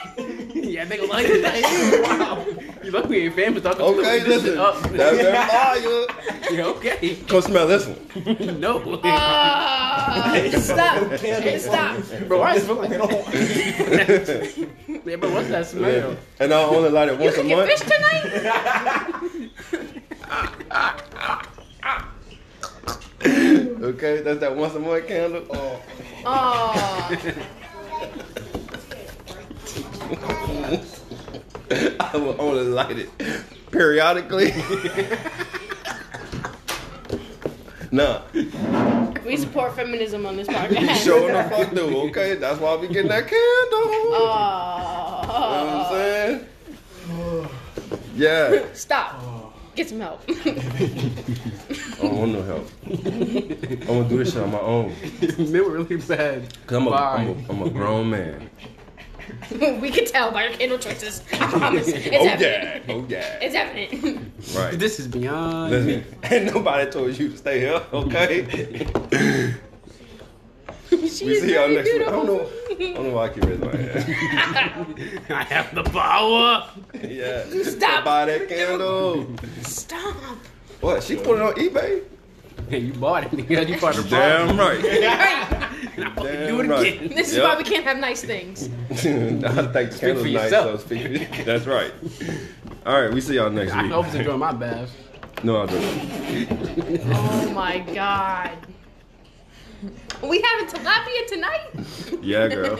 Yeah, 0.54 0.86
they 0.86 0.96
gonna 0.96 1.10
like 1.10 1.26
it. 1.28 2.69
You 2.82 2.90
lucky 2.92 3.08
we 3.08 3.18
ain't 3.26 3.34
famous. 3.34 3.62
Talking 3.62 3.82
Okay, 3.82 4.24
listen. 4.24 4.58
Up. 4.58 4.80
That's 4.90 5.16
their 5.18 5.46
fire. 5.48 6.06
Yeah, 6.50 6.64
okay. 6.66 7.16
Come 7.28 7.42
smell 7.42 7.66
this 7.66 7.86
one. 7.86 8.60
no. 8.60 9.00
Ah, 10.12 10.34
stop! 10.58 11.18
Stop! 11.60 11.96
bro, 12.26 12.40
why 12.40 12.54
is 12.56 12.68
it 12.68 12.72
like 12.72 12.90
Yeah, 15.06 15.16
but 15.16 15.30
what's 15.30 15.48
that 15.48 15.66
smell? 15.68 16.16
And 16.40 16.52
I 16.52 16.62
only 16.62 16.90
light 16.90 17.08
it 17.10 17.18
You 17.18 17.24
once 17.24 17.34
a 17.36 17.42
cooking 17.42 17.56
month. 17.56 17.70
fish 17.70 17.80
tonight? 17.80 19.50
Okay, 23.22 24.22
that's 24.22 24.40
that 24.40 24.56
once 24.56 24.74
a 24.74 24.80
month 24.80 25.06
candle. 25.06 25.44
Oh, 26.24 26.96
I 32.00 32.16
will 32.16 32.36
only 32.40 32.64
light 32.64 32.98
it 32.98 33.10
periodically. 33.70 34.52
nah, 37.92 38.22
We 39.24 39.36
support 39.36 39.74
feminism 39.76 40.26
on 40.26 40.36
this 40.36 40.48
podcast. 40.48 41.04
showing 41.04 41.32
the 41.34 41.44
fuck 41.44 41.70
do, 41.74 41.98
okay? 42.08 42.34
That's 42.34 42.58
why 42.60 42.74
we 42.76 42.88
getting 42.88 43.08
that 43.08 43.28
candle. 43.28 43.92
You 43.92 44.10
know 44.10 44.20
what 44.20 45.30
I'm 45.30 45.86
Oh, 45.86 45.88
saying? 45.92 46.46
Yeah. 48.16 48.64
stop. 48.74 49.20
Get 49.76 49.88
some 49.88 50.00
help. 50.00 50.20
I 50.28 50.32
don't 52.02 52.16
want 52.18 52.32
no 52.32 52.42
help. 52.42 52.66
I'm 52.86 53.86
gonna 53.86 54.08
do 54.08 54.18
this 54.18 54.32
shit 54.32 54.42
on 54.42 54.50
my 54.50 54.58
own. 54.58 54.92
they 55.38 55.60
were 55.60 55.70
really 55.70 55.96
bad. 55.96 56.52
Cause 56.66 56.76
I'm 56.78 56.86
a, 56.88 56.90
Bye. 56.90 57.16
I'm 57.16 57.28
a, 57.28 57.34
I'm 57.52 57.62
a 57.62 57.70
grown 57.70 58.10
man. 58.10 58.50
we 59.80 59.90
can 59.90 60.06
tell 60.06 60.30
by 60.30 60.48
your 60.48 60.56
candle 60.56 60.78
choices. 60.78 61.22
I 61.32 61.36
promise. 61.50 61.88
It's 61.88 62.08
oh 62.16 62.26
evident. 62.26 62.84
yeah, 62.86 62.94
oh 62.94 63.06
yeah. 63.08 63.38
It's 63.40 63.54
evident. 63.54 64.26
Right. 64.56 64.78
This 64.78 64.98
is 64.98 65.06
beyond. 65.06 65.70
Listen, 65.70 66.04
ain't 66.24 66.54
nobody 66.54 66.90
told 66.90 67.16
you 67.16 67.28
to 67.28 67.36
stay 67.36 67.60
here, 67.60 67.82
okay? 67.92 68.46
she 70.88 70.96
we 70.98 71.08
see 71.08 71.54
y'all 71.54 71.68
next 71.68 71.92
week. 71.92 72.02
I 72.02 72.10
don't 72.10 72.26
know. 72.26 72.48
I 72.70 72.74
don't 72.74 73.04
know 73.04 73.14
why 73.14 73.26
I 73.26 73.28
keep 73.28 73.44
raising 73.44 73.66
my 73.66 73.76
hand. 73.76 75.20
I 75.30 75.44
have 75.44 75.74
the 75.74 75.84
power. 75.84 76.68
yeah. 77.02 77.44
Stop. 77.62 78.04
Buy 78.04 78.24
that 78.24 78.48
candle. 78.48 79.36
Stop. 79.62 80.16
What? 80.80 81.02
She 81.02 81.16
put 81.16 81.36
it 81.36 81.42
on 81.42 81.52
eBay? 81.54 82.02
Hey, 82.70 82.78
you 82.86 82.92
bought 82.94 83.24
it. 83.24 83.30
nigga. 83.32 83.68
You 83.68 83.80
bought 83.80 83.98
of 83.98 84.04
the 84.08 84.16
Damn 84.16 84.56
problem. 84.56 84.58
right. 84.58 85.66
Right. 86.00 86.16
Damn 86.16 86.46
Do 86.48 86.60
it 86.60 86.68
right. 86.68 86.94
again. 86.94 87.08
This 87.14 87.28
is 87.30 87.36
Yep. 87.36 87.44
why 87.44 87.56
we 87.58 87.64
can't 87.64 87.84
have 87.84 87.98
nice 87.98 88.22
things. 88.24 88.70
I 88.90 88.94
think 88.94 89.92
Speak 89.92 90.16
for 90.16 90.22
nice, 90.24 90.26
yourself. 90.32 90.80
so 90.80 90.86
speak. 90.86 91.44
That's 91.44 91.66
right. 91.66 91.92
All 92.86 93.02
right, 93.02 93.12
we 93.12 93.20
see 93.20 93.34
y'all 93.34 93.50
next 93.50 93.72
time. 93.72 93.80
I 93.80 93.82
week. 93.88 93.92
always 93.92 94.14
enjoy 94.14 94.36
my 94.38 94.52
bath. 94.52 94.90
No, 95.42 95.62
I 95.62 95.66
don't. 95.66 97.08
Oh 97.12 97.50
my 97.54 97.78
god. 97.80 98.52
We 100.22 100.40
having 100.40 100.66
tilapia 100.68 101.26
tonight? 101.26 101.70
Yeah, 102.22 102.48
girl. 102.48 102.76